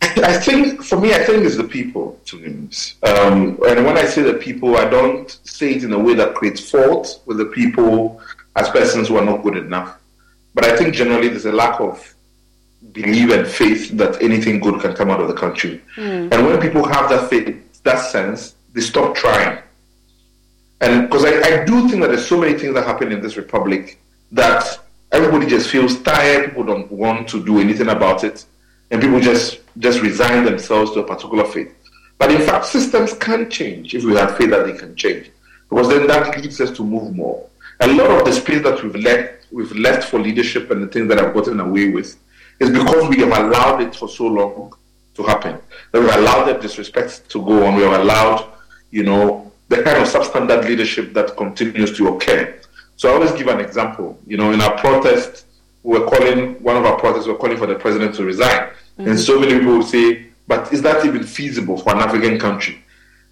I 0.00 0.38
think, 0.38 0.82
for 0.82 0.98
me, 0.98 1.12
I 1.12 1.22
think 1.24 1.44
it's 1.44 1.58
the 1.58 1.64
people, 1.64 2.18
to 2.24 2.40
be 2.40 2.48
Um, 3.06 3.58
and 3.68 3.84
when 3.84 3.98
I 3.98 4.06
say 4.06 4.22
the 4.22 4.34
people, 4.34 4.76
I 4.76 4.88
don't 4.88 5.30
say 5.44 5.74
it 5.74 5.84
in 5.84 5.92
a 5.92 5.98
way 5.98 6.14
that 6.14 6.34
creates 6.34 6.70
fault 6.70 7.20
with 7.26 7.36
the 7.36 7.44
people 7.44 8.20
as 8.56 8.70
persons 8.70 9.08
who 9.08 9.18
are 9.18 9.24
not 9.24 9.42
good 9.42 9.58
enough. 9.58 9.98
But 10.54 10.64
I 10.64 10.74
think 10.74 10.94
generally 10.94 11.28
there's 11.28 11.44
a 11.44 11.52
lack 11.52 11.80
of 11.80 12.14
belief 12.92 13.30
and 13.30 13.46
faith 13.46 13.90
that 13.98 14.22
anything 14.22 14.58
good 14.58 14.80
can 14.80 14.94
come 14.94 15.10
out 15.10 15.20
of 15.20 15.28
the 15.28 15.34
country. 15.34 15.82
Mm. 15.96 16.32
And 16.32 16.46
when 16.46 16.60
people 16.62 16.86
have 16.88 17.10
that 17.10 17.28
faith, 17.28 17.82
that 17.82 17.98
sense, 17.98 18.54
they 18.72 18.80
stop 18.80 19.14
trying. 19.14 19.58
And 20.80 21.08
because 21.08 21.26
I, 21.26 21.60
I 21.60 21.64
do 21.64 21.88
think 21.88 22.00
that 22.02 22.08
there's 22.08 22.26
so 22.26 22.38
many 22.38 22.58
things 22.58 22.72
that 22.74 22.86
happen 22.86 23.12
in 23.12 23.20
this 23.20 23.36
republic 23.36 23.98
that 24.32 24.78
everybody 25.12 25.46
just 25.46 25.70
feels 25.70 26.00
tired, 26.02 26.46
people 26.46 26.64
don't 26.64 26.90
want 26.90 27.28
to 27.28 27.44
do 27.44 27.58
anything 27.60 27.88
about 27.88 28.24
it, 28.24 28.44
and 28.90 29.00
people 29.00 29.20
just 29.20 29.60
just 29.78 30.00
resign 30.00 30.44
themselves 30.44 30.92
to 30.92 31.00
a 31.00 31.04
particular 31.04 31.44
faith. 31.44 31.74
But 32.18 32.30
in 32.32 32.40
fact, 32.42 32.66
systems 32.66 33.12
can 33.14 33.50
change 33.50 33.94
if 33.94 34.04
we 34.04 34.14
have 34.14 34.36
faith 34.36 34.50
that 34.50 34.66
they 34.66 34.72
can 34.72 34.96
change. 34.96 35.30
Because 35.68 35.88
then 35.88 36.06
that 36.06 36.36
leads 36.40 36.60
us 36.60 36.70
to 36.76 36.84
move 36.84 37.14
more. 37.14 37.48
A 37.80 37.86
lot 37.88 38.10
of 38.10 38.24
the 38.24 38.32
space 38.32 38.62
that 38.62 38.82
we've 38.82 38.94
left 38.96 39.32
we've 39.52 39.72
left 39.72 40.08
for 40.08 40.18
leadership 40.18 40.70
and 40.70 40.82
the 40.82 40.86
things 40.88 41.08
that 41.08 41.18
I've 41.18 41.34
gotten 41.34 41.60
away 41.60 41.88
with 41.90 42.16
is 42.58 42.70
because 42.70 43.08
we 43.08 43.20
have 43.20 43.38
allowed 43.38 43.82
it 43.82 43.94
for 43.94 44.08
so 44.08 44.26
long 44.26 44.72
to 45.14 45.22
happen. 45.22 45.58
That 45.92 46.00
we've 46.00 46.14
allowed 46.14 46.46
the 46.46 46.54
disrespect 46.54 47.28
to 47.30 47.42
go 47.42 47.64
on. 47.66 47.74
We 47.74 47.82
have 47.82 48.00
allowed, 48.00 48.50
you 48.90 49.02
know, 49.02 49.52
the 49.68 49.82
kind 49.82 49.98
of 49.98 50.08
substandard 50.08 50.64
leadership 50.64 51.12
that 51.14 51.36
continues 51.36 51.96
to 51.96 52.08
occur. 52.08 52.58
So 52.96 53.10
I 53.10 53.12
always 53.14 53.32
give 53.32 53.48
an 53.48 53.60
example. 53.60 54.18
You 54.26 54.38
know, 54.38 54.52
in 54.52 54.60
our 54.60 54.76
protest, 54.78 55.46
we 55.82 55.98
were 55.98 56.06
calling, 56.06 56.62
one 56.62 56.76
of 56.76 56.84
our 56.84 56.98
protests, 56.98 57.26
we 57.26 57.32
were 57.32 57.38
calling 57.38 57.56
for 57.56 57.66
the 57.66 57.74
president 57.74 58.14
to 58.16 58.24
resign. 58.24 58.70
Mm-hmm. 58.98 59.08
And 59.08 59.20
so 59.20 59.38
many 59.38 59.58
people 59.58 59.78
would 59.78 59.86
say, 59.86 60.26
but 60.48 60.72
is 60.72 60.82
that 60.82 61.04
even 61.04 61.22
feasible 61.22 61.76
for 61.76 61.94
an 61.94 61.98
African 61.98 62.38
country? 62.38 62.82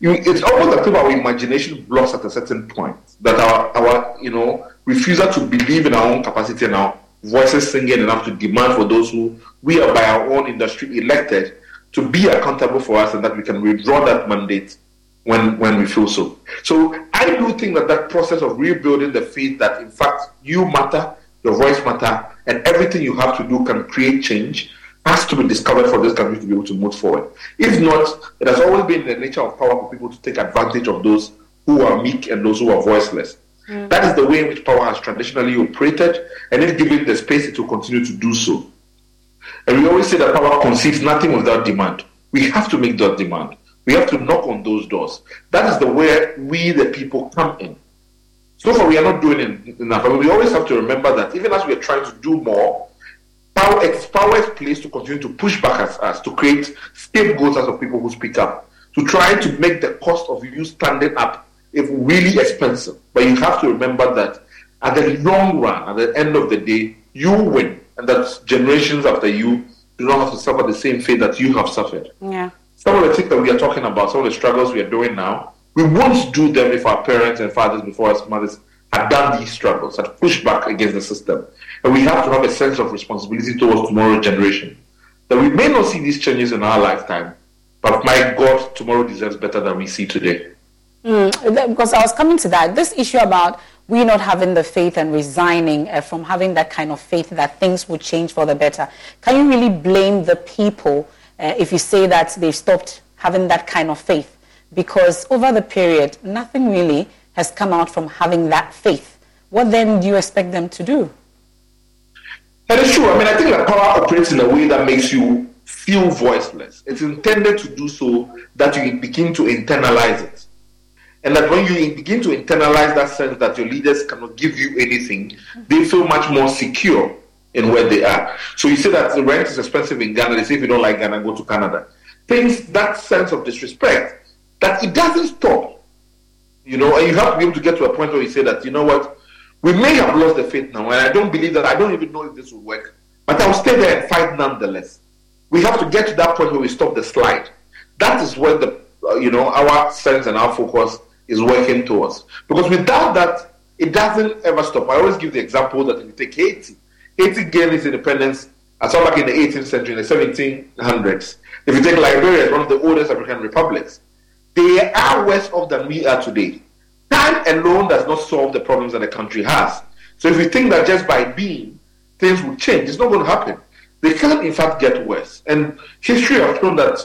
You, 0.00 0.12
it's 0.12 0.42
almost 0.42 0.78
as 0.78 0.86
if 0.86 0.94
our 0.94 1.10
imagination 1.10 1.82
blocks 1.84 2.12
at 2.14 2.24
a 2.24 2.30
certain 2.30 2.68
point. 2.68 2.96
That 3.22 3.40
our, 3.40 3.76
our, 3.76 4.16
you 4.20 4.30
know, 4.30 4.68
refusal 4.84 5.32
to 5.32 5.40
believe 5.46 5.86
in 5.86 5.94
our 5.94 6.12
own 6.12 6.22
capacity 6.22 6.66
and 6.66 6.74
our 6.74 6.98
voices 7.22 7.70
singing 7.70 8.00
enough 8.00 8.24
to 8.26 8.32
demand 8.32 8.74
for 8.74 8.84
those 8.84 9.10
who 9.10 9.38
we 9.62 9.80
are 9.80 9.94
by 9.94 10.04
our 10.04 10.30
own 10.30 10.46
industry 10.46 10.98
elected 10.98 11.54
to 11.92 12.06
be 12.06 12.26
accountable 12.28 12.80
for 12.80 12.98
us 12.98 13.14
and 13.14 13.24
that 13.24 13.34
we 13.34 13.42
can 13.42 13.62
withdraw 13.62 14.04
that 14.04 14.28
mandate 14.28 14.76
when 15.24 15.58
when 15.58 15.78
we 15.78 15.86
feel 15.86 16.06
so. 16.06 16.38
So 16.62 16.94
I 17.12 17.36
do 17.36 17.58
think 17.58 17.74
that 17.76 17.88
that 17.88 18.10
process 18.10 18.42
of 18.42 18.58
rebuilding 18.58 19.12
the 19.12 19.22
faith 19.22 19.58
that 19.58 19.80
in 19.80 19.90
fact 19.90 20.22
you 20.42 20.64
matter, 20.66 21.14
your 21.42 21.56
voice 21.56 21.84
matter, 21.84 22.26
and 22.46 22.66
everything 22.66 23.02
you 23.02 23.14
have 23.16 23.36
to 23.38 23.44
do 23.48 23.64
can 23.64 23.84
create 23.84 24.22
change 24.22 24.70
has 25.06 25.26
to 25.26 25.36
be 25.36 25.46
discovered 25.46 25.88
for 25.90 26.00
this 26.02 26.14
country 26.14 26.40
to 26.40 26.46
be 26.46 26.54
able 26.54 26.64
to 26.64 26.74
move 26.74 26.94
forward. 26.94 27.30
If 27.58 27.78
not, 27.80 28.32
it 28.40 28.48
has 28.48 28.60
always 28.60 28.84
been 28.84 29.06
the 29.06 29.16
nature 29.16 29.42
of 29.42 29.58
power 29.58 29.70
for 29.70 29.90
people 29.90 30.08
to 30.08 30.20
take 30.22 30.38
advantage 30.38 30.88
of 30.88 31.02
those 31.02 31.32
who 31.66 31.82
are 31.82 32.02
meek 32.02 32.28
and 32.28 32.44
those 32.44 32.60
who 32.60 32.70
are 32.70 32.82
voiceless. 32.82 33.36
Mm. 33.68 33.88
That 33.90 34.04
is 34.04 34.14
the 34.14 34.26
way 34.26 34.40
in 34.40 34.48
which 34.48 34.64
power 34.64 34.84
has 34.84 34.98
traditionally 35.00 35.56
operated, 35.56 36.26
and 36.52 36.62
if 36.62 36.78
given 36.78 37.04
the 37.06 37.16
space, 37.16 37.46
it 37.46 37.58
will 37.58 37.68
continue 37.68 38.04
to 38.04 38.12
do 38.14 38.34
so. 38.34 38.66
And 39.66 39.82
we 39.82 39.88
always 39.88 40.06
say 40.06 40.18
that 40.18 40.34
power 40.34 40.60
concedes 40.60 41.00
nothing 41.00 41.32
without 41.36 41.64
demand. 41.64 42.04
We 42.32 42.50
have 42.50 42.68
to 42.70 42.78
make 42.78 42.98
that 42.98 43.16
demand. 43.16 43.56
We 43.86 43.92
have 43.94 44.08
to 44.10 44.18
knock 44.18 44.46
on 44.46 44.62
those 44.62 44.86
doors. 44.86 45.22
That 45.50 45.70
is 45.70 45.78
the 45.78 45.86
way 45.86 46.34
we, 46.38 46.70
the 46.72 46.86
people, 46.86 47.28
come 47.30 47.58
in. 47.60 47.76
So 48.56 48.72
far, 48.72 48.88
we 48.88 48.96
are 48.96 49.04
not 49.04 49.20
doing 49.20 49.76
enough. 49.78 50.02
But 50.02 50.18
we 50.18 50.30
always 50.30 50.52
have 50.52 50.66
to 50.68 50.76
remember 50.76 51.14
that 51.16 51.34
even 51.36 51.52
as 51.52 51.66
we 51.66 51.74
are 51.74 51.80
trying 51.80 52.04
to 52.04 52.16
do 52.18 52.40
more, 52.40 52.88
power, 53.54 53.80
power 54.12 54.36
is 54.36 54.46
placed 54.56 54.82
to 54.82 54.88
continue 54.88 55.20
to 55.20 55.28
push 55.28 55.60
back 55.60 55.80
at 55.80 56.02
us, 56.02 56.20
to 56.22 56.34
create 56.34 56.74
scapegoats 56.94 57.56
out 57.58 57.68
of 57.68 57.78
people 57.78 58.00
who 58.00 58.10
speak 58.10 58.38
up, 58.38 58.70
to 58.94 59.04
try 59.04 59.38
to 59.38 59.52
make 59.58 59.80
the 59.80 59.94
cost 60.02 60.30
of 60.30 60.44
you 60.44 60.64
standing 60.64 61.16
up 61.16 61.46
if 61.72 61.88
really 61.90 62.38
expensive. 62.38 62.96
But 63.12 63.24
you 63.24 63.36
have 63.36 63.60
to 63.60 63.68
remember 63.68 64.14
that 64.14 64.42
at 64.80 64.94
the 64.94 65.18
long 65.18 65.60
run, 65.60 65.88
at 65.88 65.96
the 65.96 66.18
end 66.18 66.36
of 66.36 66.48
the 66.48 66.56
day, 66.56 66.96
you 67.12 67.32
win, 67.32 67.80
and 67.98 68.08
that 68.08 68.40
generations 68.44 69.04
after 69.04 69.26
you 69.28 69.64
do 69.98 70.06
not 70.06 70.20
have 70.20 70.32
to 70.32 70.38
suffer 70.38 70.62
the 70.62 70.74
same 70.74 71.00
fate 71.00 71.20
that 71.20 71.38
you 71.38 71.52
have 71.54 71.68
suffered. 71.68 72.10
Yeah. 72.20 72.50
Some 72.84 73.02
of 73.02 73.08
the 73.08 73.14
things 73.14 73.30
that 73.30 73.40
we 73.40 73.50
are 73.50 73.58
talking 73.58 73.84
about, 73.84 74.10
some 74.10 74.20
of 74.20 74.26
the 74.26 74.30
struggles 74.30 74.74
we 74.74 74.80
are 74.82 74.90
doing 74.90 75.14
now, 75.14 75.54
we 75.74 75.84
won't 75.84 76.34
do 76.34 76.52
them 76.52 76.70
if 76.70 76.84
our 76.84 77.02
parents 77.02 77.40
and 77.40 77.50
fathers 77.50 77.80
before 77.80 78.10
us, 78.10 78.28
mothers, 78.28 78.60
had 78.92 79.08
done 79.08 79.40
these 79.40 79.50
struggles, 79.50 79.96
had 79.96 80.20
pushed 80.20 80.44
back 80.44 80.66
against 80.66 80.94
the 80.94 81.00
system. 81.00 81.46
And 81.82 81.94
we 81.94 82.00
have 82.00 82.26
to 82.26 82.30
have 82.30 82.44
a 82.44 82.50
sense 82.50 82.78
of 82.78 82.92
responsibility 82.92 83.58
towards 83.58 83.88
tomorrow's 83.88 84.24
generation. 84.24 84.76
that 85.28 85.38
we 85.38 85.48
may 85.48 85.68
not 85.68 85.86
see 85.86 86.00
these 86.00 86.20
changes 86.20 86.52
in 86.52 86.62
our 86.62 86.78
lifetime, 86.78 87.34
but 87.80 88.04
my 88.04 88.34
God, 88.36 88.76
tomorrow 88.76 89.02
deserves 89.02 89.36
better 89.36 89.60
than 89.60 89.78
we 89.78 89.86
see 89.86 90.06
today. 90.06 90.52
Mm, 91.02 91.68
because 91.68 91.94
I 91.94 92.02
was 92.02 92.12
coming 92.12 92.36
to 92.38 92.48
that. 92.50 92.74
This 92.74 92.92
issue 92.96 93.18
about 93.18 93.60
we 93.88 94.04
not 94.04 94.20
having 94.20 94.54
the 94.54 94.64
faith 94.64 94.96
and 94.96 95.12
resigning 95.12 95.88
uh, 95.88 96.02
from 96.02 96.24
having 96.24 96.54
that 96.54 96.70
kind 96.70 96.92
of 96.92 97.00
faith 97.00 97.30
that 97.30 97.58
things 97.60 97.88
would 97.88 98.02
change 98.02 98.32
for 98.32 98.44
the 98.46 98.54
better. 98.54 98.88
Can 99.22 99.36
you 99.36 99.48
really 99.48 99.68
blame 99.68 100.24
the 100.24 100.36
people 100.36 101.08
uh, 101.38 101.54
if 101.58 101.72
you 101.72 101.78
say 101.78 102.06
that 102.06 102.34
they've 102.38 102.54
stopped 102.54 103.02
having 103.16 103.48
that 103.48 103.66
kind 103.66 103.90
of 103.90 104.00
faith? 104.00 104.36
Because 104.72 105.26
over 105.30 105.52
the 105.52 105.62
period, 105.62 106.18
nothing 106.22 106.70
really 106.70 107.08
has 107.34 107.50
come 107.50 107.72
out 107.72 107.90
from 107.90 108.08
having 108.08 108.48
that 108.48 108.72
faith. 108.74 109.18
What 109.50 109.70
then 109.70 110.00
do 110.00 110.06
you 110.08 110.16
expect 110.16 110.52
them 110.52 110.68
to 110.70 110.82
do? 110.82 111.10
That 112.68 112.78
is 112.80 112.92
true. 112.94 113.08
I 113.10 113.18
mean, 113.18 113.26
I 113.26 113.34
think 113.36 113.50
that 113.50 113.68
power 113.68 114.02
operates 114.02 114.32
in 114.32 114.40
a 114.40 114.48
way 114.48 114.66
that 114.68 114.86
makes 114.86 115.12
you 115.12 115.50
feel 115.64 116.10
voiceless. 116.10 116.82
It's 116.86 117.02
intended 117.02 117.58
to 117.58 117.76
do 117.76 117.88
so 117.88 118.36
that 118.56 118.76
you 118.76 119.00
begin 119.00 119.34
to 119.34 119.42
internalize 119.42 120.22
it. 120.22 120.46
And 121.24 121.34
that 121.36 121.50
when 121.50 121.66
you 121.66 121.94
begin 121.94 122.22
to 122.22 122.30
internalize 122.30 122.94
that 122.94 123.10
sense 123.10 123.38
that 123.38 123.56
your 123.56 123.68
leaders 123.68 124.04
cannot 124.04 124.36
give 124.36 124.58
you 124.58 124.78
anything, 124.78 125.36
they 125.68 125.84
feel 125.84 126.06
much 126.06 126.30
more 126.30 126.48
secure 126.48 127.16
in 127.54 127.70
where 127.70 127.88
they 127.88 128.04
are. 128.04 128.36
So 128.56 128.68
you 128.68 128.76
say 128.76 128.90
that 128.90 129.14
the 129.14 129.22
rent 129.22 129.48
is 129.48 129.58
expensive 129.58 130.00
in 130.00 130.12
Ghana. 130.12 130.36
They 130.36 130.44
say 130.44 130.54
if 130.56 130.60
you 130.60 130.66
don't 130.66 130.82
like 130.82 130.98
Ghana, 130.98 131.22
go 131.22 131.34
to 131.34 131.44
Canada. 131.44 131.86
Things 132.26 132.66
that 132.68 132.96
sense 132.98 133.32
of 133.32 133.44
disrespect 133.44 134.32
that 134.60 134.82
it 134.82 134.94
doesn't 134.94 135.28
stop. 135.28 135.82
You 136.64 136.78
know, 136.78 136.96
and 136.98 137.06
you 137.06 137.14
have 137.14 137.34
to 137.34 137.38
be 137.38 137.44
able 137.44 137.54
to 137.54 137.60
get 137.60 137.76
to 137.78 137.84
a 137.84 137.94
point 137.94 138.12
where 138.12 138.22
you 138.22 138.30
say 138.30 138.42
that, 138.42 138.64
you 138.64 138.70
know 138.70 138.84
what, 138.84 139.18
we 139.62 139.72
may 139.72 139.94
have 139.94 140.16
lost 140.16 140.36
the 140.36 140.44
faith 140.44 140.72
now, 140.72 140.90
and 140.90 140.94
I 140.94 141.12
don't 141.12 141.30
believe 141.30 141.54
that, 141.54 141.64
I 141.64 141.74
don't 141.74 141.92
even 141.92 142.10
know 142.12 142.22
if 142.22 142.34
this 142.34 142.52
will 142.52 142.60
work, 142.60 142.94
but 143.26 143.40
I'll 143.40 143.54
stay 143.54 143.76
there 143.76 144.00
and 144.00 144.08
fight 144.08 144.36
nonetheless. 144.36 145.00
We 145.50 145.62
have 145.62 145.78
to 145.80 145.88
get 145.90 146.06
to 146.08 146.14
that 146.14 146.36
point 146.36 146.52
where 146.52 146.60
we 146.60 146.68
stop 146.68 146.94
the 146.94 147.02
slide. 147.02 147.50
That 147.98 148.22
is 148.22 148.36
where 148.36 148.56
the, 148.58 148.80
uh, 149.06 149.16
you 149.16 149.30
know, 149.30 149.48
our 149.48 149.92
sense 149.92 150.26
and 150.26 150.36
our 150.36 150.54
focus 150.54 150.98
is 151.28 151.40
working 151.40 151.84
towards. 151.84 152.24
Because 152.48 152.68
without 152.68 153.14
that, 153.14 153.54
it 153.78 153.92
doesn't 153.92 154.44
ever 154.44 154.62
stop. 154.62 154.88
I 154.88 154.96
always 154.96 155.16
give 155.16 155.32
the 155.32 155.40
example 155.40 155.84
that 155.84 155.98
if 155.98 156.06
you 156.06 156.12
take 156.12 156.34
Haiti, 156.34 156.76
Haiti 157.16 157.44
gained 157.44 157.72
its 157.72 157.86
independence 157.86 158.48
as 158.80 158.92
far 158.92 159.04
back 159.04 159.18
in 159.18 159.26
the 159.26 159.32
18th 159.32 159.66
century, 159.66 159.92
in 159.94 160.02
the 160.02 160.02
1700s. 160.02 161.36
If 161.66 161.74
you 161.74 161.82
take 161.82 161.96
Liberia, 161.96 162.50
one 162.50 162.60
of 162.60 162.68
the 162.68 162.80
oldest 162.80 163.10
African 163.10 163.40
republics, 163.40 164.00
they 164.54 164.92
are 164.92 165.26
worse 165.26 165.50
off 165.50 165.68
than 165.70 165.88
we 165.88 166.06
are 166.06 166.22
today. 166.22 166.62
Time 167.10 167.42
alone 167.46 167.88
does 167.88 168.06
not 168.06 168.20
solve 168.20 168.52
the 168.52 168.60
problems 168.60 168.92
that 168.92 169.00
the 169.00 169.08
country 169.08 169.42
has. 169.42 169.82
So 170.18 170.28
if 170.28 170.38
you 170.38 170.48
think 170.48 170.70
that 170.70 170.86
just 170.86 171.06
by 171.06 171.24
being, 171.24 171.78
things 172.18 172.42
will 172.42 172.56
change, 172.56 172.88
it's 172.88 172.98
not 172.98 173.08
going 173.08 173.24
to 173.24 173.26
happen. 173.26 173.58
They 174.00 174.14
can, 174.14 174.44
in 174.44 174.52
fact, 174.52 174.80
get 174.80 175.06
worse. 175.06 175.42
And 175.46 175.78
history 176.00 176.36
has 176.36 176.58
shown 176.58 176.76
that 176.76 176.98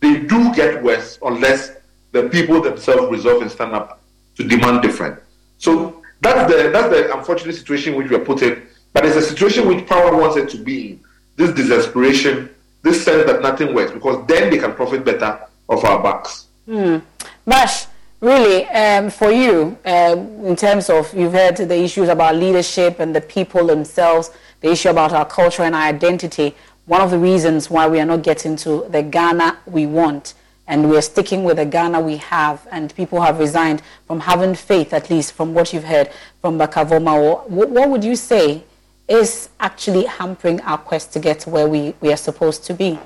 they 0.00 0.20
do 0.20 0.54
get 0.54 0.82
worse 0.82 1.18
unless 1.22 1.72
the 2.12 2.28
people 2.28 2.60
themselves 2.62 3.10
resolve 3.10 3.42
and 3.42 3.50
stand 3.50 3.74
up 3.74 4.00
to 4.36 4.44
demand 4.44 4.82
different. 4.82 5.20
So 5.58 6.02
that's 6.20 6.50
the 6.50 6.70
that's 6.70 6.88
the 6.88 7.16
unfortunate 7.16 7.54
situation 7.54 7.94
which 7.94 8.08
we 8.08 8.16
are 8.16 8.24
put 8.24 8.42
in. 8.42 8.66
But 8.96 9.04
it's 9.04 9.16
a 9.16 9.20
situation 9.20 9.68
which 9.68 9.86
power 9.86 10.16
wants 10.16 10.38
it 10.38 10.48
to 10.48 10.56
be 10.56 10.92
in. 10.92 11.00
This 11.36 11.68
desperation, 11.68 12.48
this 12.80 13.04
sense 13.04 13.26
that 13.26 13.42
nothing 13.42 13.74
works, 13.74 13.92
because 13.92 14.26
then 14.26 14.48
they 14.48 14.56
can 14.56 14.72
profit 14.72 15.04
better 15.04 15.38
of 15.68 15.84
our 15.84 16.02
backs. 16.02 16.46
Hmm. 16.64 17.00
Bash, 17.44 17.88
really, 18.22 18.64
um, 18.68 19.10
for 19.10 19.30
you, 19.30 19.76
uh, 19.84 20.16
in 20.46 20.56
terms 20.56 20.88
of 20.88 21.12
you've 21.12 21.34
heard 21.34 21.58
the 21.58 21.76
issues 21.76 22.08
about 22.08 22.36
leadership 22.36 22.98
and 22.98 23.14
the 23.14 23.20
people 23.20 23.66
themselves, 23.66 24.30
the 24.62 24.70
issue 24.70 24.88
about 24.88 25.12
our 25.12 25.26
culture 25.26 25.64
and 25.64 25.74
our 25.74 25.82
identity. 25.82 26.54
One 26.86 27.02
of 27.02 27.10
the 27.10 27.18
reasons 27.18 27.68
why 27.68 27.86
we 27.86 28.00
are 28.00 28.06
not 28.06 28.22
getting 28.22 28.56
to 28.64 28.86
the 28.88 29.02
Ghana 29.02 29.58
we 29.66 29.84
want, 29.84 30.32
and 30.66 30.88
we're 30.88 31.02
sticking 31.02 31.44
with 31.44 31.58
the 31.58 31.66
Ghana 31.66 32.00
we 32.00 32.16
have, 32.16 32.66
and 32.70 32.94
people 32.96 33.20
have 33.20 33.40
resigned 33.40 33.82
from 34.06 34.20
having 34.20 34.54
faith, 34.54 34.94
at 34.94 35.10
least 35.10 35.34
from 35.34 35.52
what 35.52 35.74
you've 35.74 35.84
heard 35.84 36.08
from 36.40 36.56
Barker-Vormawor. 36.56 37.46
What, 37.50 37.68
what 37.68 37.90
would 37.90 38.02
you 38.02 38.16
say 38.16 38.64
is 39.08 39.48
actually 39.60 40.04
hampering 40.04 40.60
our 40.62 40.78
quest 40.78 41.12
to 41.12 41.18
get 41.18 41.40
to 41.40 41.50
where 41.50 41.68
we, 41.68 41.94
we 42.00 42.12
are 42.12 42.16
supposed 42.16 42.64
to 42.64 42.74
be? 42.74 42.98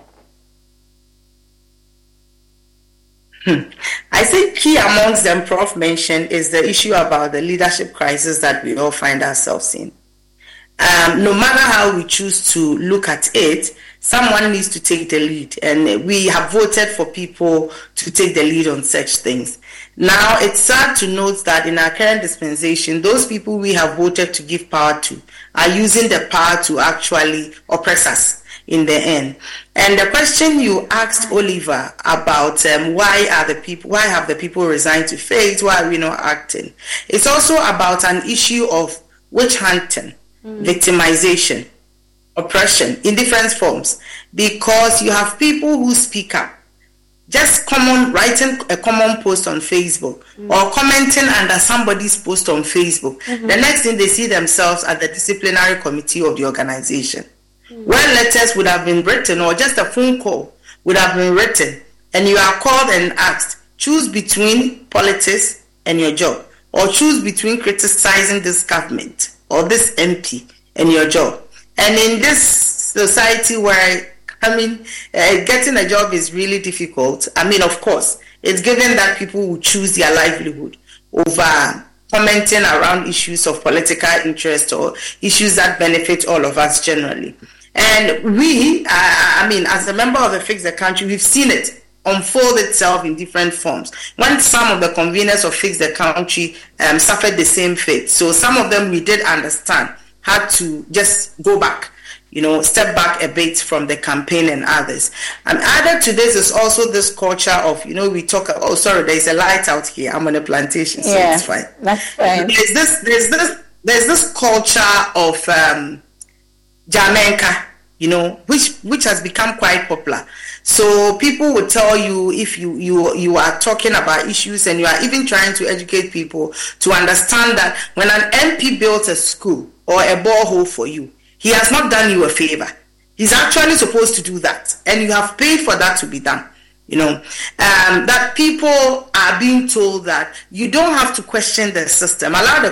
Hmm. 3.44 3.62
I 4.12 4.24
think 4.24 4.56
key 4.56 4.76
amongst 4.76 5.24
them, 5.24 5.46
Prof 5.46 5.76
mentioned, 5.76 6.30
is 6.30 6.50
the 6.50 6.68
issue 6.68 6.92
about 6.92 7.32
the 7.32 7.40
leadership 7.40 7.94
crisis 7.94 8.40
that 8.40 8.62
we 8.64 8.76
all 8.76 8.90
find 8.90 9.22
ourselves 9.22 9.74
in. 9.74 9.92
Um, 10.78 11.22
no 11.22 11.34
matter 11.34 11.60
how 11.60 11.96
we 11.96 12.04
choose 12.04 12.52
to 12.52 12.78
look 12.78 13.08
at 13.08 13.30
it, 13.34 13.76
someone 14.00 14.50
needs 14.50 14.68
to 14.70 14.80
take 14.80 15.10
the 15.10 15.20
lead, 15.20 15.58
and 15.62 16.04
we 16.04 16.26
have 16.26 16.50
voted 16.50 16.88
for 16.88 17.06
people 17.06 17.70
to 17.94 18.10
take 18.10 18.34
the 18.34 18.42
lead 18.42 18.66
on 18.66 18.82
such 18.82 19.16
things. 19.16 19.58
Now, 19.96 20.38
it's 20.40 20.60
sad 20.60 20.96
to 20.96 21.06
note 21.06 21.44
that 21.44 21.66
in 21.66 21.78
our 21.78 21.90
current 21.90 22.22
dispensation, 22.22 23.02
those 23.02 23.26
people 23.26 23.58
we 23.58 23.74
have 23.74 23.96
voted 23.96 24.32
to 24.34 24.42
give 24.42 24.70
power 24.70 25.00
to 25.02 25.20
are 25.54 25.68
using 25.68 26.08
the 26.08 26.26
power 26.30 26.62
to 26.64 26.78
actually 26.78 27.52
oppress 27.68 28.06
us 28.06 28.42
in 28.66 28.86
the 28.86 28.94
end. 28.94 29.36
And 29.76 29.98
the 29.98 30.06
question 30.10 30.60
you 30.60 30.86
asked 30.90 31.30
Oliver 31.30 31.92
about 32.04 32.64
um, 32.66 32.94
why 32.94 33.28
are 33.30 33.52
the 33.52 33.60
people, 33.60 33.90
why 33.90 34.02
have 34.02 34.26
the 34.28 34.36
people 34.36 34.66
resigned 34.66 35.08
to 35.08 35.16
faith? 35.16 35.62
Why 35.62 35.82
are 35.82 35.88
we 35.88 35.98
not 35.98 36.18
acting? 36.20 36.72
It's 37.08 37.26
also 37.26 37.56
about 37.56 38.04
an 38.04 38.28
issue 38.28 38.66
of 38.70 38.98
witch 39.30 39.58
hunting, 39.58 40.14
mm. 40.44 40.64
victimization, 40.64 41.66
oppression 42.44 43.00
in 43.04 43.14
different 43.14 43.52
forms, 43.52 44.00
because 44.34 45.02
you 45.02 45.10
have 45.10 45.38
people 45.38 45.76
who 45.76 45.94
speak 45.94 46.34
up. 46.34 46.52
Just 47.28 47.64
common 47.64 48.12
writing 48.12 48.58
a 48.70 48.76
common 48.76 49.22
post 49.22 49.46
on 49.46 49.58
Facebook 49.58 50.24
mm. 50.36 50.50
or 50.50 50.72
commenting 50.72 51.28
under 51.28 51.54
somebody's 51.54 52.20
post 52.20 52.48
on 52.48 52.62
Facebook. 52.62 53.20
Mm-hmm. 53.22 53.46
The 53.46 53.56
next 53.56 53.82
thing 53.82 53.96
they 53.96 54.08
see 54.08 54.26
themselves 54.26 54.82
at 54.82 54.98
the 54.98 55.06
disciplinary 55.06 55.80
committee 55.80 56.24
of 56.24 56.36
the 56.36 56.44
organization 56.44 57.24
where 57.70 58.14
letters 58.14 58.56
would 58.56 58.66
have 58.66 58.84
been 58.84 59.04
written 59.04 59.40
or 59.40 59.54
just 59.54 59.78
a 59.78 59.84
phone 59.84 60.20
call 60.20 60.52
would 60.84 60.96
have 60.96 61.14
been 61.16 61.34
written 61.34 61.80
and 62.12 62.26
you 62.26 62.36
are 62.36 62.54
called 62.54 62.90
and 62.90 63.12
asked 63.12 63.58
choose 63.76 64.08
between 64.08 64.84
politics 64.86 65.64
and 65.86 66.00
your 66.00 66.12
job 66.14 66.44
or 66.72 66.88
choose 66.88 67.22
between 67.22 67.60
criticizing 67.60 68.42
this 68.42 68.64
government 68.64 69.36
or 69.48 69.62
this 69.68 69.94
mp 69.94 70.50
and 70.76 70.90
your 70.90 71.08
job 71.08 71.40
and 71.80 71.98
in 71.98 72.20
this 72.20 72.42
society 72.42 73.56
where 73.56 74.12
i 74.42 74.56
mean 74.56 74.84
uh, 75.14 75.44
getting 75.44 75.76
a 75.76 75.88
job 75.88 76.12
is 76.12 76.32
really 76.32 76.60
difficult 76.60 77.28
i 77.36 77.48
mean 77.48 77.62
of 77.62 77.80
course 77.80 78.18
it's 78.42 78.62
given 78.62 78.96
that 78.96 79.18
people 79.18 79.46
will 79.46 79.58
choose 79.58 79.96
their 79.96 80.14
livelihood 80.14 80.76
over 81.12 81.84
commenting 82.10 82.62
around 82.62 83.08
issues 83.08 83.46
of 83.46 83.62
political 83.62 84.08
interest 84.24 84.72
or 84.72 84.94
issues 85.22 85.56
that 85.56 85.78
benefit 85.78 86.26
all 86.26 86.44
of 86.44 86.58
us 86.58 86.84
generally. 86.84 87.34
And 87.74 88.36
we, 88.36 88.84
uh, 88.84 88.88
I 88.88 89.46
mean, 89.48 89.64
as 89.68 89.86
a 89.88 89.92
member 89.92 90.18
of 90.18 90.32
the 90.32 90.40
Fix 90.40 90.64
the 90.64 90.72
Country, 90.72 91.06
we've 91.06 91.22
seen 91.22 91.50
it 91.50 91.84
unfold 92.04 92.58
itself 92.58 93.04
in 93.04 93.14
different 93.14 93.54
forms. 93.54 93.92
When 94.16 94.40
some 94.40 94.72
of 94.72 94.80
the 94.80 94.88
conveners 94.88 95.44
of 95.44 95.54
Fix 95.54 95.78
the 95.78 95.92
Country 95.92 96.56
um, 96.80 96.98
suffered 96.98 97.36
the 97.36 97.44
same 97.44 97.76
fate, 97.76 98.10
so 98.10 98.32
some 98.32 98.56
of 98.56 98.70
them 98.70 98.90
we 98.90 99.00
did 99.00 99.20
understand 99.24 99.94
had 100.22 100.48
to 100.48 100.84
just 100.90 101.40
go 101.42 101.58
back 101.58 101.90
you 102.30 102.40
know, 102.42 102.62
step 102.62 102.94
back 102.94 103.22
a 103.22 103.28
bit 103.28 103.58
from 103.58 103.86
the 103.86 103.96
campaign 103.96 104.48
and 104.48 104.64
others. 104.66 105.10
And 105.46 105.58
added 105.58 106.02
to 106.04 106.12
this 106.12 106.36
is 106.36 106.52
also 106.52 106.90
this 106.90 107.14
culture 107.14 107.50
of, 107.50 107.84
you 107.84 107.94
know, 107.94 108.08
we 108.08 108.22
talk. 108.22 108.48
Oh, 108.56 108.74
sorry, 108.76 109.02
there's 109.02 109.26
a 109.26 109.32
light 109.32 109.68
out 109.68 109.86
here. 109.88 110.12
I'm 110.12 110.26
on 110.26 110.36
a 110.36 110.40
plantation, 110.40 111.02
so 111.02 111.12
yeah, 111.12 111.34
it's 111.34 111.44
fine. 111.44 111.64
That's 111.80 112.08
fine. 112.10 112.46
There's 112.46 112.72
this, 112.72 113.00
there's 113.00 113.30
this, 113.30 113.58
there's 113.82 114.06
this 114.06 114.32
culture 114.32 114.80
of 115.16 115.36
um, 115.48 116.02
Jamenka, 116.88 117.64
you 117.98 118.08
know, 118.08 118.40
which 118.46 118.76
which 118.82 119.04
has 119.04 119.20
become 119.20 119.56
quite 119.58 119.88
popular. 119.88 120.24
So 120.62 121.16
people 121.18 121.52
will 121.52 121.66
tell 121.66 121.96
you 121.96 122.30
if 122.30 122.58
you 122.58 122.76
you 122.76 123.12
you 123.16 123.36
are 123.38 123.58
talking 123.58 123.92
about 123.92 124.28
issues 124.28 124.68
and 124.68 124.78
you 124.78 124.86
are 124.86 125.02
even 125.02 125.26
trying 125.26 125.54
to 125.54 125.66
educate 125.66 126.12
people 126.12 126.52
to 126.80 126.92
understand 126.92 127.58
that 127.58 127.76
when 127.94 128.08
an 128.08 128.30
MP 128.30 128.78
builds 128.78 129.08
a 129.08 129.16
school 129.16 129.68
or 129.90 130.00
a 130.02 130.22
borehole 130.22 130.66
for 130.66 130.86
you, 130.86 131.10
he 131.38 131.50
has 131.50 131.70
not 131.72 131.90
done 131.90 132.10
you 132.10 132.24
a 132.24 132.28
favor. 132.28 132.68
He's 133.16 133.32
actually 133.32 133.74
supposed 133.74 134.14
to 134.14 134.22
do 134.22 134.38
that, 134.38 134.74
and 134.86 135.02
you 135.02 135.12
have 135.12 135.36
paid 135.36 135.60
for 135.60 135.76
that 135.76 135.98
to 135.98 136.06
be 136.06 136.20
done. 136.20 136.46
You 136.86 136.98
know, 136.98 137.08
um, 137.16 138.06
that 138.06 138.32
people 138.34 139.10
are 139.14 139.38
being 139.38 139.68
told 139.68 140.06
that 140.06 140.34
you 140.50 140.70
don't 140.70 140.92
have 140.92 141.14
to 141.16 141.22
question 141.22 141.72
the 141.72 141.88
system. 141.88 142.34
Allow 142.34 142.62
the, 142.62 142.70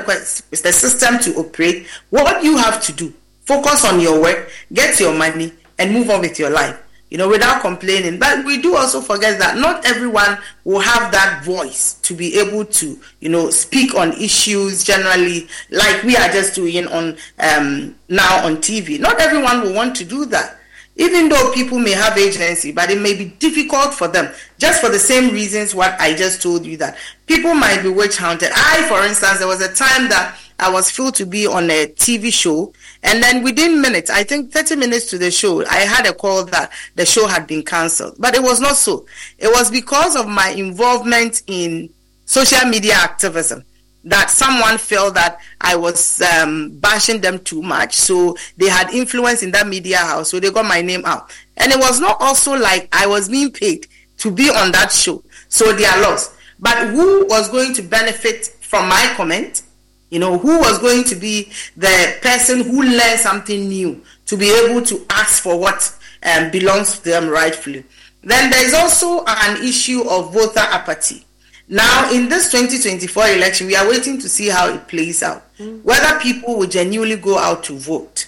the 0.50 0.72
system 0.72 1.18
to 1.20 1.38
operate. 1.38 1.86
What 2.10 2.42
you 2.42 2.56
have 2.56 2.82
to 2.84 2.92
do, 2.92 3.12
focus 3.44 3.84
on 3.84 4.00
your 4.00 4.20
work, 4.20 4.50
get 4.72 4.98
your 4.98 5.14
money, 5.14 5.52
and 5.78 5.92
move 5.92 6.10
on 6.10 6.22
with 6.22 6.38
your 6.38 6.50
life 6.50 6.80
you 7.10 7.18
know, 7.18 7.28
without 7.28 7.60
complaining. 7.60 8.18
But 8.18 8.44
we 8.44 8.60
do 8.60 8.76
also 8.76 9.00
forget 9.00 9.38
that 9.38 9.56
not 9.56 9.84
everyone 9.86 10.38
will 10.64 10.80
have 10.80 11.10
that 11.12 11.42
voice 11.44 11.94
to 12.02 12.14
be 12.14 12.38
able 12.38 12.64
to, 12.64 12.98
you 13.20 13.28
know, 13.28 13.50
speak 13.50 13.94
on 13.94 14.12
issues 14.12 14.84
generally 14.84 15.48
like 15.70 16.02
we 16.02 16.16
are 16.16 16.28
just 16.28 16.54
doing 16.54 16.86
on 16.88 17.16
um, 17.38 17.94
now 18.08 18.44
on 18.44 18.58
TV. 18.58 19.00
Not 19.00 19.20
everyone 19.20 19.62
will 19.62 19.74
want 19.74 19.96
to 19.96 20.04
do 20.04 20.24
that. 20.26 20.58
even 20.98 21.28
though 21.28 21.52
people 21.52 21.78
may 21.78 21.92
have 21.92 22.18
agency, 22.18 22.72
but 22.72 22.90
it 22.90 23.00
may 23.00 23.14
be 23.14 23.26
difficult 23.26 23.94
for 23.94 24.08
them, 24.08 24.32
just 24.58 24.80
for 24.80 24.90
the 24.90 24.98
same 24.98 25.32
reasons 25.32 25.74
what 25.74 25.98
I 26.00 26.14
just 26.14 26.42
told 26.42 26.66
you 26.66 26.76
that 26.78 26.98
people 27.26 27.54
might 27.54 27.82
be 27.82 27.88
witch 27.88 28.16
hunted. 28.16 28.50
I, 28.52 28.84
for 28.88 29.06
instance, 29.06 29.38
there 29.38 29.46
was 29.46 29.60
a 29.60 29.72
time 29.72 30.08
that 30.08 30.36
I 30.58 30.70
was 30.70 30.90
filled 30.90 31.14
to 31.16 31.24
be 31.24 31.46
on 31.46 31.70
a 31.70 31.86
TV 31.86 32.32
show, 32.32 32.72
and 33.02 33.22
then 33.22 33.42
within 33.44 33.80
minutes, 33.80 34.10
I 34.10 34.24
think 34.24 34.52
30 34.52 34.76
minutes 34.76 35.06
to 35.10 35.18
the 35.18 35.30
show, 35.30 35.64
I 35.66 35.80
had 35.80 36.06
a 36.06 36.12
call 36.12 36.44
that 36.46 36.72
the 36.96 37.06
show 37.06 37.26
had 37.26 37.46
been 37.46 37.62
cancelled. 37.62 38.16
But 38.18 38.34
it 38.34 38.42
was 38.42 38.60
not 38.60 38.76
so. 38.76 39.06
It 39.38 39.48
was 39.48 39.70
because 39.70 40.16
of 40.16 40.28
my 40.28 40.48
involvement 40.50 41.42
in 41.46 41.90
social 42.24 42.68
media 42.68 42.94
activism 42.94 43.64
that 44.04 44.30
someone 44.30 44.78
felt 44.78 45.14
that 45.14 45.40
I 45.60 45.76
was 45.76 46.20
um, 46.22 46.70
bashing 46.78 47.20
them 47.20 47.38
too 47.40 47.62
much. 47.62 47.94
So 47.94 48.36
they 48.56 48.68
had 48.68 48.90
influence 48.90 49.42
in 49.42 49.50
that 49.52 49.66
media 49.66 49.98
house. 49.98 50.30
So 50.30 50.40
they 50.40 50.50
got 50.50 50.64
my 50.64 50.80
name 50.82 51.04
out. 51.04 51.30
And 51.56 51.72
it 51.72 51.78
was 51.78 52.00
not 52.00 52.16
also 52.20 52.56
like 52.56 52.88
I 52.92 53.06
was 53.06 53.28
being 53.28 53.50
paid 53.52 53.86
to 54.18 54.30
be 54.30 54.50
on 54.50 54.72
that 54.72 54.92
show. 54.92 55.22
So 55.48 55.72
they 55.72 55.84
are 55.84 56.00
lost. 56.02 56.32
But 56.58 56.88
who 56.88 57.26
was 57.26 57.48
going 57.48 57.74
to 57.74 57.82
benefit 57.82 58.46
from 58.60 58.88
my 58.88 59.12
comment? 59.16 59.62
You 60.10 60.18
know, 60.18 60.38
who 60.38 60.58
was 60.58 60.78
going 60.78 61.04
to 61.04 61.14
be 61.14 61.52
the 61.76 62.16
person 62.22 62.62
who 62.62 62.82
learned 62.82 63.20
something 63.20 63.68
new 63.68 64.02
to 64.26 64.36
be 64.36 64.50
able 64.50 64.82
to 64.86 65.04
ask 65.10 65.42
for 65.42 65.58
what 65.58 65.94
um, 66.22 66.50
belongs 66.50 66.98
to 66.98 67.04
them 67.04 67.28
rightfully? 67.28 67.84
Then 68.22 68.50
there 68.50 68.64
is 68.66 68.74
also 68.74 69.24
an 69.26 69.62
issue 69.62 70.02
of 70.08 70.32
voter 70.32 70.60
apathy 70.60 71.24
now, 71.68 72.10
in 72.10 72.30
this 72.30 72.50
2024 72.50 73.28
election, 73.28 73.66
we 73.66 73.76
are 73.76 73.86
waiting 73.86 74.18
to 74.20 74.28
see 74.28 74.48
how 74.48 74.72
it 74.72 74.88
plays 74.88 75.22
out. 75.22 75.44
Mm. 75.58 75.82
Whether 75.84 76.18
people 76.20 76.58
will 76.58 76.66
genuinely 76.66 77.16
go 77.16 77.36
out 77.36 77.62
to 77.64 77.74
vote 77.74 78.26